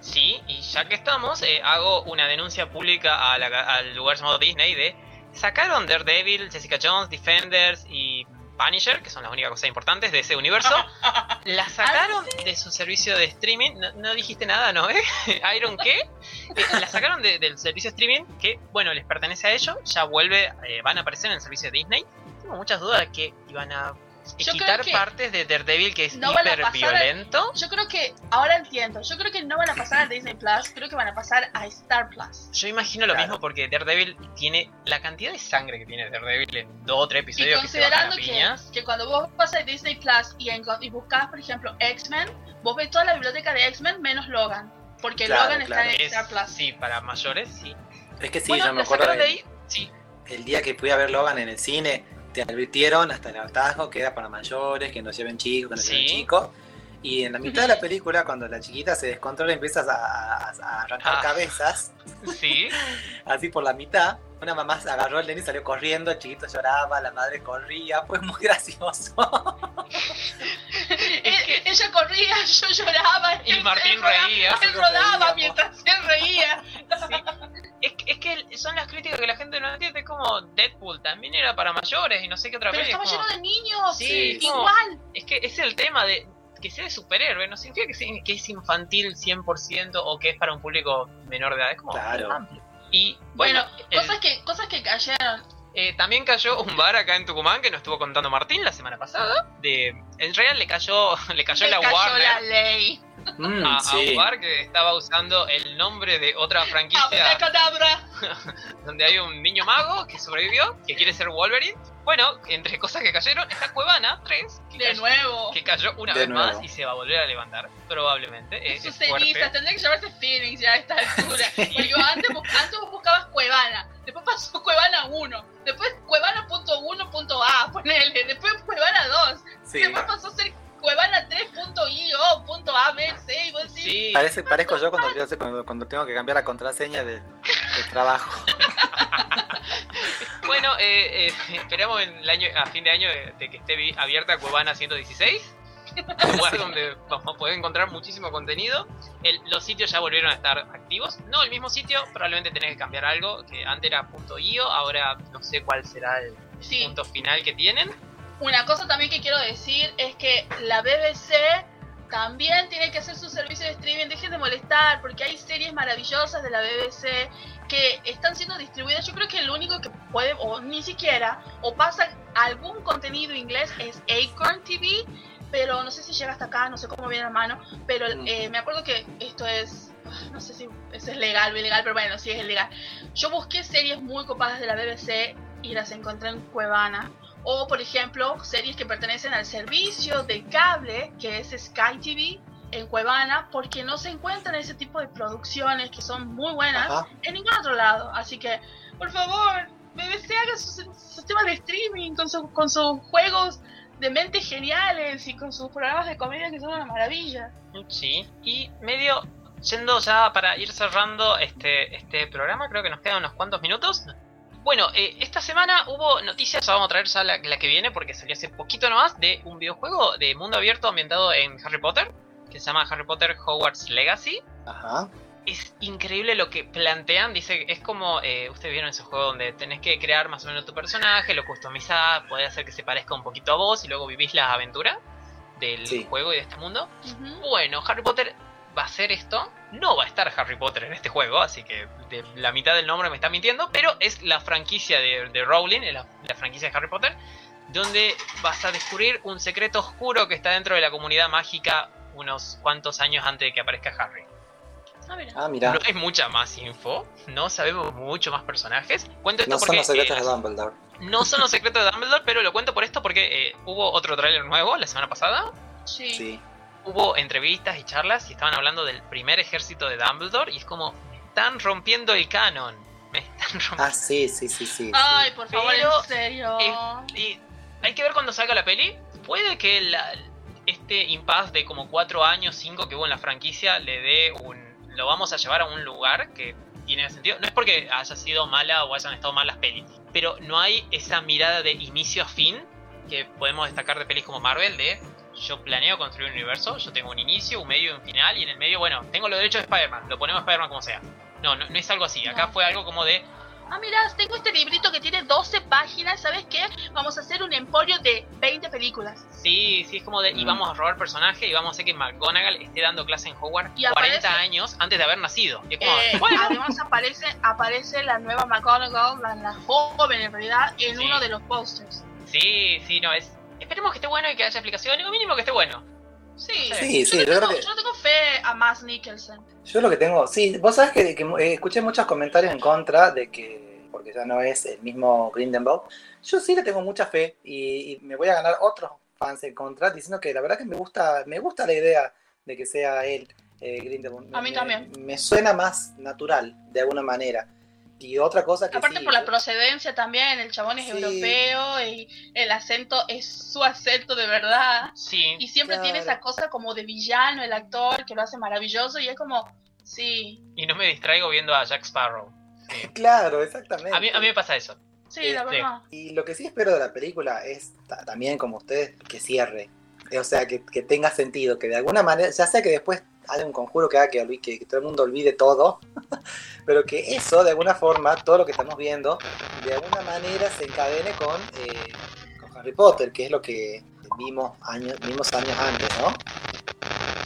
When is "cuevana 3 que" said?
113.72-114.78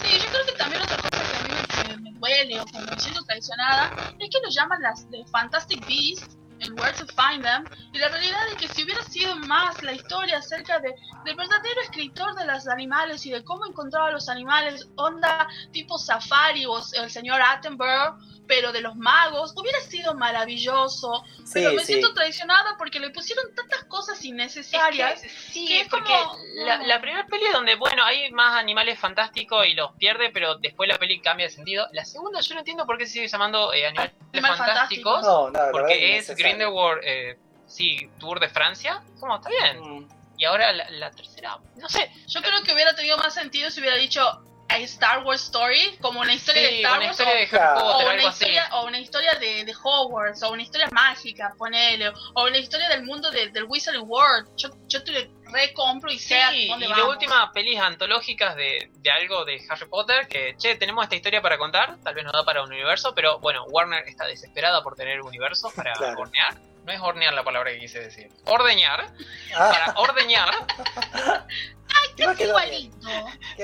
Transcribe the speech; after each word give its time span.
Sí, 0.02 0.18
yo 0.18 0.28
creo 0.30 0.46
que 0.46 0.52
también 0.52 0.82
otra 0.82 0.96
cosa 0.96 1.22
que 1.22 1.36
a 1.36 1.84
mí 1.88 1.98
me, 2.02 2.10
me- 2.10 2.18
duele 2.18 2.60
o 2.60 2.64
que 2.66 2.78
me 2.78 3.22
traicionada 3.26 3.90
es 4.18 4.28
que 4.30 4.38
lo 4.42 4.50
llaman 4.50 4.82
las 4.82 5.10
de 5.10 5.24
Fantastic 5.26 5.86
Beasts 5.86 6.36
en 6.60 6.78
Where 6.78 6.92
to 6.92 7.06
Find 7.06 7.42
Them. 7.42 7.64
Y 7.92 7.98
la 7.98 8.08
realidad 8.08 8.40
es 8.48 8.56
que 8.56 8.68
si 8.68 8.84
hubiera 8.84 9.02
sido 9.02 9.34
más 9.36 9.82
la 9.82 9.92
historia 9.92 10.38
acerca 10.38 10.78
de, 10.80 10.94
del 11.24 11.36
verdadero 11.36 11.80
escritor 11.82 12.34
de 12.34 12.44
los 12.46 12.68
animales 12.68 13.24
y 13.26 13.30
de 13.30 13.42
cómo 13.44 13.66
encontraba 13.66 14.08
a 14.08 14.12
los 14.12 14.28
animales, 14.28 14.88
onda 14.96 15.48
tipo 15.72 15.98
Safari 15.98 16.66
o 16.66 16.78
el 16.78 17.10
señor 17.10 17.40
Attenborough, 17.42 18.18
pero 18.46 18.72
de 18.72 18.80
los 18.80 18.96
magos, 18.96 19.54
hubiera 19.56 19.78
sido 19.80 20.12
maravilloso. 20.14 21.22
Sí, 21.44 21.52
pero 21.54 21.72
me 21.72 21.84
sí. 21.84 21.92
siento 21.92 22.12
traicionada 22.14 22.76
porque 22.78 22.98
le 22.98 23.10
pusieron 23.10 23.44
tantas 23.54 23.84
cosas 23.84 24.24
innecesarias. 24.24 25.22
Es 25.22 25.22
que, 25.22 25.28
sí, 25.52 25.66
que 25.68 25.80
es 25.82 25.88
porque 25.88 26.12
como- 26.12 26.36
la, 26.66 26.78
la 26.78 27.00
primera 27.00 27.26
peli 27.26 27.46
es 27.46 27.52
donde, 27.52 27.76
bueno, 27.76 28.04
hay 28.04 28.28
más 28.32 28.56
animales 28.56 28.98
fantásticos 28.98 29.66
y 29.66 29.74
los 29.74 29.92
pierde, 29.92 30.30
pero 30.32 30.56
después 30.56 30.88
la 30.88 30.98
peli 30.98 31.20
cambia 31.20 31.46
de 31.46 31.52
sentido. 31.52 31.86
La 31.92 32.04
segunda 32.04 32.40
yo 32.40 32.54
no 32.54 32.60
entiendo 32.60 32.86
por 32.86 32.98
qué 32.98 33.06
se 33.06 33.12
sigue 33.12 33.28
llamando 33.28 33.72
eh, 33.72 33.86
Animales 33.86 34.14
Animales 34.32 34.58
Fantásticos, 34.58 35.12
Fantásticos. 35.12 35.22
No, 35.22 35.66
no, 35.66 35.72
porque 35.72 36.18
es. 36.18 36.28
Grindelwald, 36.50 37.00
eh, 37.04 37.38
sí, 37.66 38.10
Tour 38.18 38.40
de 38.40 38.48
Francia. 38.48 39.02
¿Cómo? 39.18 39.36
Está 39.36 39.48
bien. 39.48 39.80
Mm. 39.80 40.08
Y 40.36 40.44
ahora 40.44 40.72
la, 40.72 40.88
la 40.90 41.10
tercera, 41.10 41.58
no 41.76 41.88
sé. 41.88 42.10
Yo 42.26 42.40
creo 42.40 42.62
que 42.62 42.72
hubiera 42.72 42.94
tenido 42.94 43.18
más 43.18 43.34
sentido 43.34 43.70
si 43.70 43.80
hubiera 43.80 43.96
dicho 43.96 44.22
Star 44.78 45.24
Wars 45.24 45.42
Story, 45.42 45.96
como 46.00 46.20
una 46.20 46.32
historia 46.34 46.62
de 46.62 46.76
Star 46.82 46.98
Wars. 47.00 47.10
historia 47.12 47.32
o- 47.32 47.34
de 47.36 47.40
Harry 47.42 47.48
Claro. 47.50 47.80
Potter, 47.80 48.06
o 48.06 48.10
algo 48.10 48.22
una 48.22 48.30
historia, 48.32 48.68
o 48.72 48.86
una 48.86 48.98
historia 48.98 49.34
de, 49.34 49.64
de 49.64 49.74
Hogwarts, 49.82 50.42
o 50.42 50.50
una 50.52 50.62
historia 50.62 50.88
mágica, 50.92 51.52
ponele, 51.58 52.08
o 52.34 52.44
una 52.44 52.58
historia 52.58 52.88
del 52.88 53.02
mundo 53.04 53.30
de- 53.30 53.48
del 53.50 53.64
Wizarding 53.64 54.02
World. 54.06 54.48
Yo, 54.56 54.68
yo 54.88 55.02
te 55.04 55.30
recompro 55.52 56.10
y 56.12 56.18
Sí, 56.18 56.28
sé 56.28 56.42
a 56.42 56.54
y 56.54 56.68
dónde 56.68 56.86
de 56.86 56.92
vamos. 56.92 57.08
última 57.08 57.50
pelis 57.52 57.80
antológicas 57.80 58.54
de, 58.56 58.90
de 58.94 59.10
algo 59.10 59.44
de 59.44 59.60
Harry 59.68 59.86
Potter, 59.88 60.28
que, 60.28 60.54
che, 60.56 60.76
tenemos 60.76 61.02
esta 61.04 61.16
historia 61.16 61.42
para 61.42 61.58
contar, 61.58 61.98
tal 62.04 62.14
vez 62.14 62.24
nos 62.24 62.32
da 62.32 62.44
para 62.44 62.62
un 62.62 62.70
universo, 62.72 63.14
pero 63.14 63.38
bueno, 63.40 63.64
Warner 63.64 64.06
está 64.08 64.26
desesperada 64.26 64.82
por 64.82 64.94
tener 64.94 65.20
universo 65.22 65.70
para 65.74 65.92
Claro. 65.94 66.20
hornear. 66.20 66.54
No 66.84 66.92
es 66.92 67.00
hornear 67.00 67.34
la 67.34 67.44
palabra 67.44 67.72
que 67.72 67.78
quise 67.78 68.00
decir. 68.00 68.28
Ordeñar. 68.46 69.12
Ah, 69.54 69.70
Para 69.70 69.92
ordeñar, 70.00 70.50
bien, 72.16 72.36
igualito. 72.48 73.08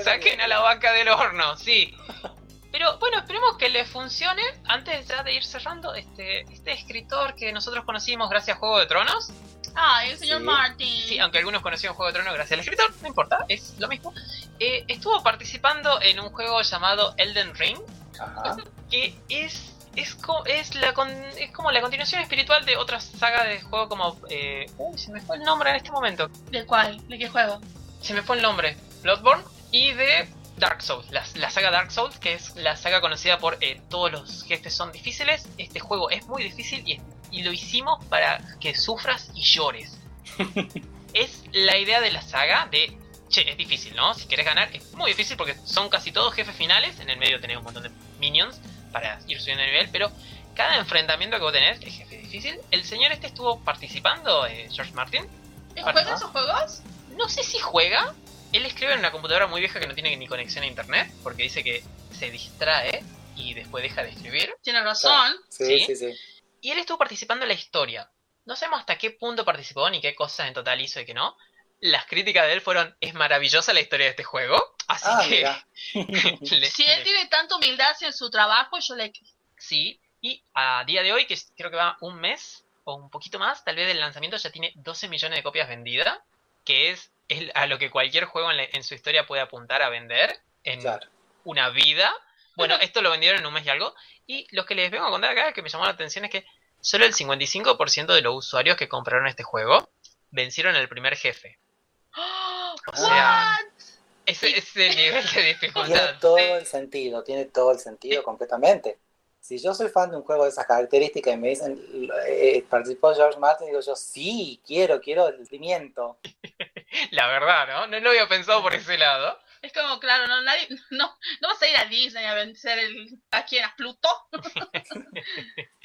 saquen 0.03 0.21
bien. 0.23 0.41
a 0.41 0.47
la 0.47 0.59
vaca 0.59 0.91
del 0.93 1.09
horno, 1.09 1.57
sí. 1.57 1.93
Pero 2.71 2.97
bueno, 2.99 3.17
esperemos 3.19 3.57
que 3.57 3.69
le 3.69 3.85
funcione. 3.85 4.41
Antes 4.65 5.07
ya 5.07 5.23
de 5.23 5.33
ir 5.33 5.43
cerrando, 5.43 5.95
este, 5.95 6.41
este 6.41 6.73
escritor 6.73 7.33
que 7.35 7.51
nosotros 7.51 7.85
conocimos 7.85 8.29
gracias 8.29 8.57
a 8.57 8.59
Juego 8.59 8.79
de 8.79 8.85
Tronos, 8.85 9.31
Ah, 9.79 10.05
el 10.05 10.17
señor 10.17 10.39
Sí. 10.39 10.43
Martin. 10.45 11.01
Sí, 11.07 11.19
aunque 11.19 11.37
algunos 11.37 11.61
conocían 11.61 11.93
Juego 11.93 12.07
de 12.11 12.13
Tronos 12.13 12.33
gracias 12.33 12.53
al 12.53 12.59
escritor, 12.61 12.91
no 13.01 13.07
importa, 13.07 13.45
es 13.47 13.75
lo 13.79 13.87
mismo. 13.87 14.11
Eh, 14.59 14.83
estuvo 14.87 15.21
participando 15.21 16.01
en 16.01 16.19
un 16.19 16.29
juego 16.31 16.61
llamado 16.63 17.13
Elden 17.17 17.53
Ring, 17.55 17.77
Ajá. 18.19 18.57
que 18.89 19.15
es 19.29 19.73
es, 19.95 20.13
co- 20.15 20.45
es, 20.45 20.75
la 20.75 20.93
con- 20.93 21.09
es 21.37 21.51
como 21.51 21.71
la 21.71 21.81
continuación 21.81 22.21
espiritual 22.21 22.65
de 22.65 22.75
otras 22.77 23.03
sagas 23.05 23.47
de 23.47 23.61
juego 23.61 23.89
como... 23.89 24.19
Eh, 24.29 24.67
uy, 24.77 24.95
se 24.97 25.11
me 25.11 25.19
fue 25.21 25.37
el 25.37 25.43
nombre 25.43 25.71
en 25.71 25.75
este 25.77 25.89
momento. 25.91 26.27
¿De 26.51 26.65
cuál? 26.67 26.99
¿De 27.07 27.17
qué 27.17 27.27
juego? 27.29 27.59
Se 28.07 28.13
me 28.13 28.21
fue 28.21 28.37
el 28.37 28.41
nombre. 28.41 28.77
Bloodborne 29.01 29.43
y 29.69 29.91
de 29.91 30.29
Dark 30.55 30.81
Souls, 30.81 31.11
la, 31.11 31.25
la 31.35 31.49
saga 31.49 31.71
Dark 31.71 31.91
Souls, 31.91 32.17
que 32.19 32.35
es 32.35 32.55
la 32.55 32.77
saga 32.77 33.01
conocida 33.01 33.37
por 33.37 33.57
eh, 33.59 33.81
todos 33.89 34.09
los 34.13 34.43
jefes 34.45 34.73
son 34.73 34.93
difíciles. 34.93 35.49
Este 35.57 35.81
juego 35.81 36.09
es 36.09 36.25
muy 36.25 36.41
difícil 36.41 36.87
y, 36.87 37.01
y 37.31 37.43
lo 37.43 37.51
hicimos 37.51 38.01
para 38.05 38.41
que 38.61 38.73
sufras 38.75 39.29
y 39.35 39.41
llores. 39.41 39.99
es 41.13 41.43
la 41.51 41.77
idea 41.77 41.99
de 41.99 42.11
la 42.11 42.21
saga 42.21 42.69
de, 42.71 42.97
che, 43.27 43.51
es 43.51 43.57
difícil, 43.57 43.93
¿no? 43.93 44.13
Si 44.13 44.25
querés 44.25 44.45
ganar, 44.45 44.73
es 44.73 44.93
muy 44.93 45.11
difícil 45.11 45.35
porque 45.35 45.57
son 45.65 45.89
casi 45.89 46.13
todos 46.13 46.33
jefes 46.33 46.55
finales. 46.55 47.01
En 47.01 47.09
el 47.09 47.17
medio 47.17 47.41
tenés 47.41 47.57
un 47.57 47.65
montón 47.65 47.83
de 47.83 47.91
minions 48.21 48.61
para 48.93 49.19
ir 49.27 49.41
subiendo 49.41 49.63
de 49.63 49.71
nivel, 49.71 49.89
pero 49.91 50.13
cada 50.55 50.77
enfrentamiento 50.77 51.35
que 51.35 51.43
vos 51.43 51.51
tenés 51.51 51.81
es 51.81 51.93
jefe 51.93 52.19
difícil. 52.19 52.57
El 52.71 52.85
señor 52.85 53.11
este 53.11 53.27
estuvo 53.27 53.59
participando, 53.59 54.45
eh, 54.45 54.69
George 54.71 54.93
Martin. 54.93 55.27
¿Juega 55.75 56.15
esos 56.15 56.31
juegos? 56.31 56.81
No 57.17 57.29
sé 57.29 57.43
si 57.43 57.59
juega. 57.59 58.15
Él 58.53 58.65
escribe 58.65 58.93
en 58.93 58.99
una 58.99 59.11
computadora 59.11 59.47
muy 59.47 59.59
vieja 59.59 59.79
que 59.79 59.87
no 59.87 59.93
tiene 59.93 60.15
ni 60.15 60.27
conexión 60.27 60.63
a 60.63 60.67
internet, 60.67 61.11
porque 61.23 61.43
dice 61.43 61.63
que 61.63 61.83
se 62.11 62.31
distrae 62.31 63.03
y 63.35 63.53
después 63.53 63.83
deja 63.83 64.03
de 64.03 64.09
escribir. 64.09 64.53
Tiene 64.63 64.81
razón. 64.81 65.35
Sí, 65.49 65.65
¿Sí? 65.79 65.85
sí, 65.87 65.95
sí. 65.95 66.19
Y 66.61 66.71
él 66.71 66.79
estuvo 66.79 66.97
participando 66.97 67.43
en 67.43 67.49
la 67.49 67.53
historia. 67.55 68.09
No 68.45 68.55
sabemos 68.55 68.79
hasta 68.79 68.97
qué 68.97 69.11
punto 69.11 69.43
participó 69.43 69.89
ni 69.89 69.99
qué 70.01 70.15
cosas 70.15 70.47
en 70.47 70.53
total 70.53 70.79
hizo 70.79 70.99
y 71.01 71.05
qué 71.05 71.13
no. 71.13 71.35
Las 71.79 72.05
críticas 72.05 72.47
de 72.47 72.53
él 72.53 72.61
fueron, 72.61 72.95
es 73.01 73.13
maravillosa 73.13 73.73
la 73.73 73.81
historia 73.81 74.05
de 74.05 74.11
este 74.11 74.23
juego. 74.23 74.55
Así 74.87 75.05
Ah, 75.05 75.25
que... 75.27 75.99
le- 76.55 76.69
Si 76.69 76.83
él 76.83 76.99
le- 76.99 77.03
tiene 77.03 77.25
tanta 77.27 77.55
humildad 77.57 77.93
en 78.01 78.13
su 78.13 78.29
trabajo, 78.29 78.79
yo 78.79 78.95
le... 78.95 79.11
Sí, 79.57 79.99
y 80.21 80.43
a 80.53 80.83
día 80.85 81.03
de 81.03 81.11
hoy, 81.13 81.25
que 81.27 81.37
creo 81.55 81.69
que 81.69 81.75
va 81.77 81.97
un 82.01 82.15
mes 82.19 82.63
o 82.85 82.95
un 82.95 83.09
poquito 83.09 83.37
más, 83.37 83.63
tal 83.65 83.75
vez 83.75 83.87
del 83.87 83.99
lanzamiento 83.99 84.37
ya 84.37 84.49
tiene 84.51 84.71
12 84.75 85.09
millones 85.09 85.37
de 85.37 85.43
copias 85.43 85.67
vendidas, 85.67 86.17
que 86.67 86.91
es, 86.91 87.09
es 87.29 87.49
a 87.55 87.65
lo 87.65 87.79
que 87.79 87.89
cualquier 87.89 88.25
juego 88.25 88.51
en, 88.51 88.57
la- 88.57 88.63
en 88.73 88.83
su 88.83 88.93
historia 88.93 89.25
puede 89.25 89.41
apuntar 89.41 89.81
a 89.81 89.89
vender 89.89 90.37
en 90.65 90.81
Claro. 90.81 91.07
una 91.45 91.69
vida. 91.69 92.13
Bueno, 92.57 92.75
esto 92.75 93.01
lo 93.01 93.11
vendieron 93.11 93.39
en 93.39 93.45
un 93.47 93.53
mes 93.53 93.65
y 93.65 93.69
algo. 93.69 93.95
Y 94.25 94.47
lo 94.55 94.65
que 94.65 94.75
les 94.75 94.91
vengo 94.91 95.05
a 95.05 95.09
contar 95.09 95.31
acá, 95.31 95.53
que 95.53 95.61
me 95.61 95.69
llamó 95.69 95.85
la 95.85 95.91
atención, 95.91 96.25
es 96.25 96.31
que 96.31 96.45
solo 96.81 97.05
el 97.05 97.13
55% 97.13 98.13
de 98.13 98.21
los 98.21 98.35
usuarios 98.35 98.75
que 98.77 98.89
compraron 98.89 99.27
este 99.27 99.43
juego 99.43 99.89
vencieron 100.31 100.75
el 100.75 100.89
primer 100.89 101.15
jefe. 101.15 101.57
O 102.91 102.95
sea, 102.95 103.59
ese, 104.25 104.57
ese 104.57 104.89
nivel 104.95 105.23
de 105.23 105.29
Tiene 105.31 105.47
dificultad. 105.49 106.19
todo 106.19 106.37
Sí. 106.37 106.43
el 106.43 106.65
sentido, 106.65 107.23
tiene 107.23 107.45
todo 107.45 107.71
el 107.71 107.79
sentido 107.79 108.23
completamente. 108.23 108.97
Si 109.47 109.57
yo 109.59 109.73
soy 109.73 109.87
fan 109.87 110.11
de 110.11 110.17
un 110.17 110.23
juego 110.23 110.43
de 110.43 110.49
esas 110.49 110.65
características 110.65 111.33
y 111.33 111.37
me 111.37 111.47
dicen, 111.47 111.81
eh, 112.27 112.65
participó 112.69 113.15
George 113.15 113.39
Martin, 113.39 113.67
digo 113.67 113.79
yo, 113.79 113.95
sí, 113.95 114.61
quiero, 114.67 114.99
quiero 114.99 115.29
el 115.29 115.37
sentimiento. 115.37 116.19
La 117.11 117.27
verdad, 117.27 117.65
¿no? 117.67 117.87
No 117.87 117.99
lo 118.01 118.09
había 118.09 118.27
pensado 118.27 118.61
por 118.61 118.75
ese 118.75 118.97
lado. 118.97 119.39
Es 119.61 119.71
como, 119.71 119.99
claro, 120.01 120.27
no, 120.27 120.41
nadie, 120.41 120.67
no, 120.89 121.17
no 121.41 121.47
vas 121.47 121.61
a 121.61 121.69
ir 121.69 121.77
a 121.77 121.85
Disney 121.85 122.25
a 122.25 122.33
vencer 122.33 122.77
el, 122.77 123.19
a 123.31 123.45
quién, 123.45 123.63
a 123.63 123.73
Pluto. 123.75 124.09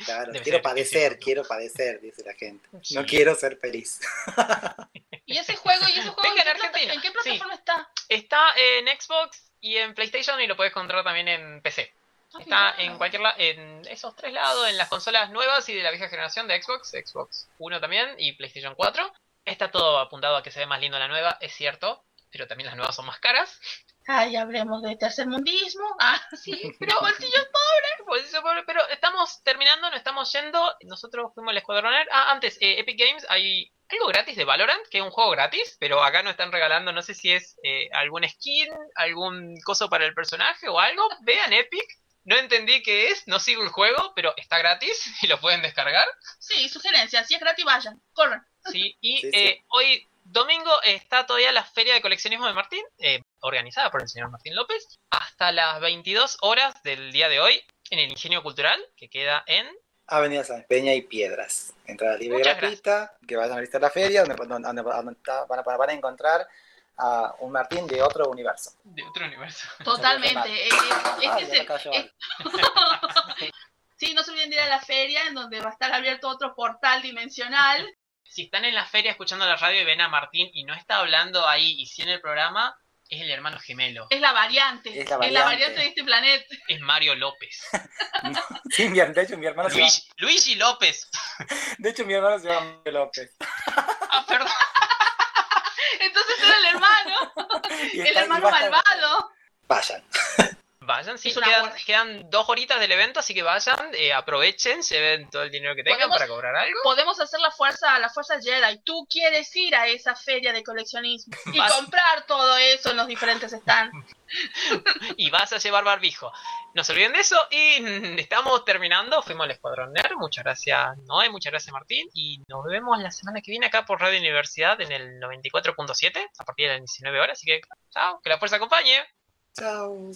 Claro, 0.04 0.32
Debe 0.32 0.42
quiero 0.42 0.60
padecer, 0.62 1.18
quiero 1.20 1.44
padecer, 1.44 2.00
dice 2.00 2.24
la 2.24 2.34
gente. 2.34 2.68
Sí. 2.82 2.94
No 2.96 3.06
quiero 3.06 3.34
ser 3.36 3.56
feliz. 3.58 4.00
Y 5.24 5.38
ese 5.38 5.54
juego, 5.54 5.86
y 5.88 5.92
ese 6.00 6.08
juego 6.08 6.34
¿en, 6.34 6.42
en 6.42 6.48
Argentina. 6.48 6.92
¿en 6.94 7.00
qué 7.00 7.08
Sí. 7.08 7.14
plataforma 7.14 7.54
está? 7.54 7.88
Está 8.08 8.38
en 8.56 8.86
Xbox 8.88 9.52
y 9.60 9.76
en 9.76 9.94
PlayStation 9.94 10.38
y 10.40 10.48
lo 10.48 10.56
puedes 10.56 10.72
encontrar 10.72 11.04
también 11.04 11.28
en 11.28 11.62
PC. 11.62 11.90
Está 12.38 12.74
en 12.78 12.96
cualquier 12.98 13.22
lado, 13.22 13.36
en 13.38 13.82
esos 13.88 14.14
tres 14.16 14.32
lados, 14.32 14.68
en 14.68 14.76
las 14.76 14.88
consolas 14.88 15.30
nuevas 15.30 15.68
y 15.68 15.74
de 15.74 15.82
la 15.82 15.90
vieja 15.90 16.08
generación 16.08 16.48
de 16.48 16.62
Xbox, 16.62 16.90
Xbox 16.90 17.48
1 17.58 17.80
también 17.80 18.14
y 18.18 18.32
PlayStation 18.32 18.74
4. 18.74 19.12
Está 19.44 19.70
todo 19.70 19.98
apuntado 19.98 20.36
a 20.36 20.42
que 20.42 20.50
se 20.50 20.60
ve 20.60 20.66
más 20.66 20.80
lindo 20.80 20.98
la 20.98 21.08
nueva, 21.08 21.36
es 21.40 21.52
cierto, 21.52 22.04
pero 22.30 22.46
también 22.46 22.68
las 22.68 22.76
nuevas 22.76 22.94
son 22.94 23.06
más 23.06 23.18
caras. 23.18 23.60
Ay, 24.06 24.36
hablemos 24.36 24.82
de 24.82 24.96
tercermundismo. 24.96 25.96
Ah, 26.00 26.20
Sí, 26.42 26.72
pero 26.78 27.00
bolsillos 27.00 27.46
pobres, 27.46 28.06
bolsillos 28.06 28.42
pobres, 28.42 28.64
pero 28.66 28.86
estamos 28.88 29.42
terminando, 29.42 29.88
nos 29.90 29.98
estamos 29.98 30.32
yendo. 30.32 30.76
Nosotros 30.82 31.32
fuimos 31.34 31.50
al 31.50 31.58
Escuadroner. 31.58 32.08
Ah, 32.10 32.32
antes, 32.32 32.56
eh, 32.60 32.80
Epic 32.80 32.98
Games, 32.98 33.26
hay 33.28 33.70
algo 33.88 34.06
gratis 34.08 34.36
de 34.36 34.44
Valorant, 34.44 34.86
que 34.90 34.98
es 34.98 35.04
un 35.04 35.10
juego 35.10 35.30
gratis, 35.30 35.76
pero 35.78 36.02
acá 36.02 36.22
nos 36.22 36.32
están 36.32 36.50
regalando, 36.50 36.92
no 36.92 37.02
sé 37.02 37.14
si 37.14 37.32
es 37.32 37.56
eh, 37.62 37.90
algún 37.92 38.28
skin, 38.28 38.68
algún 38.96 39.54
coso 39.64 39.88
para 39.88 40.06
el 40.06 40.14
personaje 40.14 40.68
o 40.68 40.78
algo. 40.80 41.08
Vean 41.20 41.52
Epic. 41.52 42.01
No 42.24 42.36
entendí 42.36 42.82
qué 42.82 43.08
es, 43.08 43.26
no 43.26 43.40
sigo 43.40 43.62
el 43.62 43.68
juego, 43.70 44.12
pero 44.14 44.32
está 44.36 44.58
gratis 44.58 45.04
y 45.22 45.26
lo 45.26 45.40
pueden 45.40 45.62
descargar. 45.62 46.06
sí, 46.38 46.68
sugerencia. 46.68 47.24
Si 47.24 47.34
es 47.34 47.40
gratis, 47.40 47.64
vayan. 47.64 48.00
Corran. 48.12 48.46
Sí, 48.70 48.96
y 49.00 49.18
Sí, 49.20 49.30
sí. 49.32 49.38
eh, 49.38 49.64
hoy 49.68 50.06
domingo 50.24 50.70
está 50.84 51.26
todavía 51.26 51.50
la 51.52 51.64
Feria 51.64 51.94
de 51.94 52.00
Coleccionismo 52.00 52.46
de 52.46 52.54
Martín, 52.54 52.84
eh, 52.98 53.20
organizada 53.40 53.90
por 53.90 54.02
el 54.02 54.08
señor 54.08 54.30
Martín 54.30 54.54
López, 54.54 55.00
hasta 55.10 55.50
las 55.50 55.80
22 55.80 56.38
horas 56.42 56.80
del 56.84 57.10
día 57.10 57.28
de 57.28 57.40
hoy 57.40 57.60
en 57.90 57.98
el 57.98 58.10
Ingenio 58.10 58.42
Cultural, 58.42 58.80
que 58.96 59.10
queda 59.10 59.42
en... 59.46 59.66
Avenida 60.06 60.44
San 60.44 60.64
Peña 60.68 60.94
y 60.94 61.02
Piedras. 61.02 61.72
Entrada 61.86 62.16
libre 62.16 62.36
y 62.36 62.38
Muchas 62.38 62.56
gratuita, 62.58 63.16
que 63.26 63.36
vayan 63.36 63.56
a 63.56 63.60
visitar 63.60 63.80
la 63.80 63.90
feria, 63.90 64.22
donde, 64.24 64.36
donde- 64.46 64.66
donde 64.66 64.80
a- 65.30 65.44
van 65.76 65.90
a 65.90 65.92
encontrar 65.92 66.46
a 67.04 67.34
un 67.40 67.52
Martín 67.52 67.86
de 67.86 68.00
otro 68.02 68.28
universo. 68.30 68.70
de 68.84 69.02
otro 69.02 69.24
universo. 69.26 69.66
Totalmente. 69.84 70.48
Eh, 70.50 70.68
eh, 70.68 70.70
Ah, 71.28 71.36
este 71.40 71.58
es 71.62 71.86
es- 71.86 73.52
Sí, 73.96 74.14
no 74.14 74.22
se 74.24 74.30
olviden 74.32 74.50
de 74.50 74.56
ir 74.56 74.62
a 74.62 74.68
la 74.68 74.80
feria, 74.80 75.26
en 75.28 75.34
donde 75.34 75.60
va 75.60 75.68
a 75.70 75.72
estar 75.72 75.92
abierto 75.92 76.28
otro 76.28 76.54
portal 76.54 77.02
dimensional. 77.02 77.86
Si 78.24 78.44
están 78.44 78.64
en 78.64 78.74
la 78.74 78.84
feria 78.86 79.10
escuchando 79.12 79.46
la 79.46 79.56
radio 79.56 79.80
y 79.80 79.84
ven 79.84 80.00
a 80.00 80.08
Martín 80.08 80.50
y 80.52 80.64
no 80.64 80.74
está 80.74 80.96
hablando 80.96 81.46
ahí 81.46 81.80
y 81.80 81.86
sí 81.86 82.02
en 82.02 82.08
el 82.08 82.20
programa, 82.20 82.74
es 83.08 83.20
el 83.20 83.30
hermano 83.30 83.58
gemelo, 83.60 84.06
Es 84.08 84.20
la 84.20 84.32
variante. 84.32 84.98
Es 84.98 85.08
la 85.08 85.18
variante. 85.18 85.70
de 85.80 85.86
este 85.86 86.02
planeta. 86.02 86.44
es 86.66 86.80
Mario 86.80 87.14
López. 87.14 87.62
Sí, 88.70 88.88
de 88.88 89.22
hecho 89.22 89.36
mi 89.36 89.44
hermano 89.46 89.68
se 89.68 89.76
llama, 89.76 89.90
Luigi, 89.90 90.02
Luigi 90.16 90.54
López. 90.54 91.10
de 91.78 91.90
hecho 91.90 92.06
mi 92.06 92.14
hermano 92.14 92.38
se 92.38 92.48
llama 92.48 92.76
Mario 92.78 92.92
López. 93.00 93.36
Entonces 96.28 96.44
era 96.44 96.58
el 96.58 96.66
hermano. 96.74 97.32
El 97.92 98.16
hermano 98.16 98.50
malvado. 98.50 99.32
Vayan. 99.68 100.02
Vayan, 100.84 101.16
sí, 101.18 101.32
quedan, 101.32 101.72
quedan 101.86 102.30
dos 102.30 102.48
horitas 102.48 102.80
del 102.80 102.92
evento, 102.92 103.20
así 103.20 103.34
que 103.34 103.42
vayan, 103.42 103.90
eh, 103.94 104.12
aprovechen, 104.12 104.82
se 104.82 105.00
ven 105.00 105.30
todo 105.30 105.42
el 105.42 105.50
dinero 105.50 105.74
que 105.74 105.82
tengan 105.82 106.00
Podemos- 106.00 106.16
para 106.16 106.28
cobrar 106.28 106.56
algo. 106.56 106.80
Podemos 106.82 107.20
hacer 107.20 107.40
la 107.40 107.50
fuerza, 107.50 107.98
la 107.98 108.08
fuerza 108.08 108.40
Jedi. 108.40 108.80
Tú 108.84 109.06
quieres 109.08 109.54
ir 109.54 109.74
a 109.76 109.86
esa 109.86 110.14
feria 110.16 110.52
de 110.52 110.62
coleccionismo 110.62 111.36
y 111.52 111.58
Vas- 111.58 111.72
comprar 111.74 112.26
todo 112.26 112.56
eso 112.56 112.90
en 112.90 112.96
los 112.96 113.06
diferentes 113.06 113.52
stands. 113.52 113.94
y 115.16 115.30
vas 115.30 115.52
a 115.52 115.58
llevar 115.58 115.84
barbijo. 115.84 116.32
No 116.74 116.84
se 116.84 116.92
olviden 116.92 117.12
de 117.12 117.20
eso 117.20 117.36
y 117.50 117.80
mm, 117.80 118.18
estamos 118.18 118.64
terminando. 118.64 119.22
Fuimos 119.22 119.44
al 119.44 119.50
Escuadrón 119.50 119.92
Nerd. 119.92 120.14
Muchas 120.16 120.44
gracias 120.44 120.96
Noé, 121.06 121.28
muchas 121.30 121.52
gracias 121.52 121.72
Martín 121.72 122.08
y 122.14 122.40
nos 122.48 122.64
vemos 122.64 122.98
la 122.98 123.10
semana 123.10 123.40
que 123.40 123.50
viene 123.50 123.66
acá 123.66 123.84
por 123.84 124.00
Radio 124.00 124.18
Universidad 124.18 124.80
en 124.80 124.92
el 124.92 125.20
94.7 125.20 126.30
a 126.38 126.44
partir 126.44 126.66
de 126.68 126.72
las 126.74 126.80
19 126.80 127.20
horas. 127.20 127.38
Así 127.38 127.46
que 127.46 127.60
chao, 127.90 128.20
que 128.22 128.30
la 128.30 128.38
fuerza 128.38 128.56
acompañe. 128.56 129.04
Chao. 129.58 130.12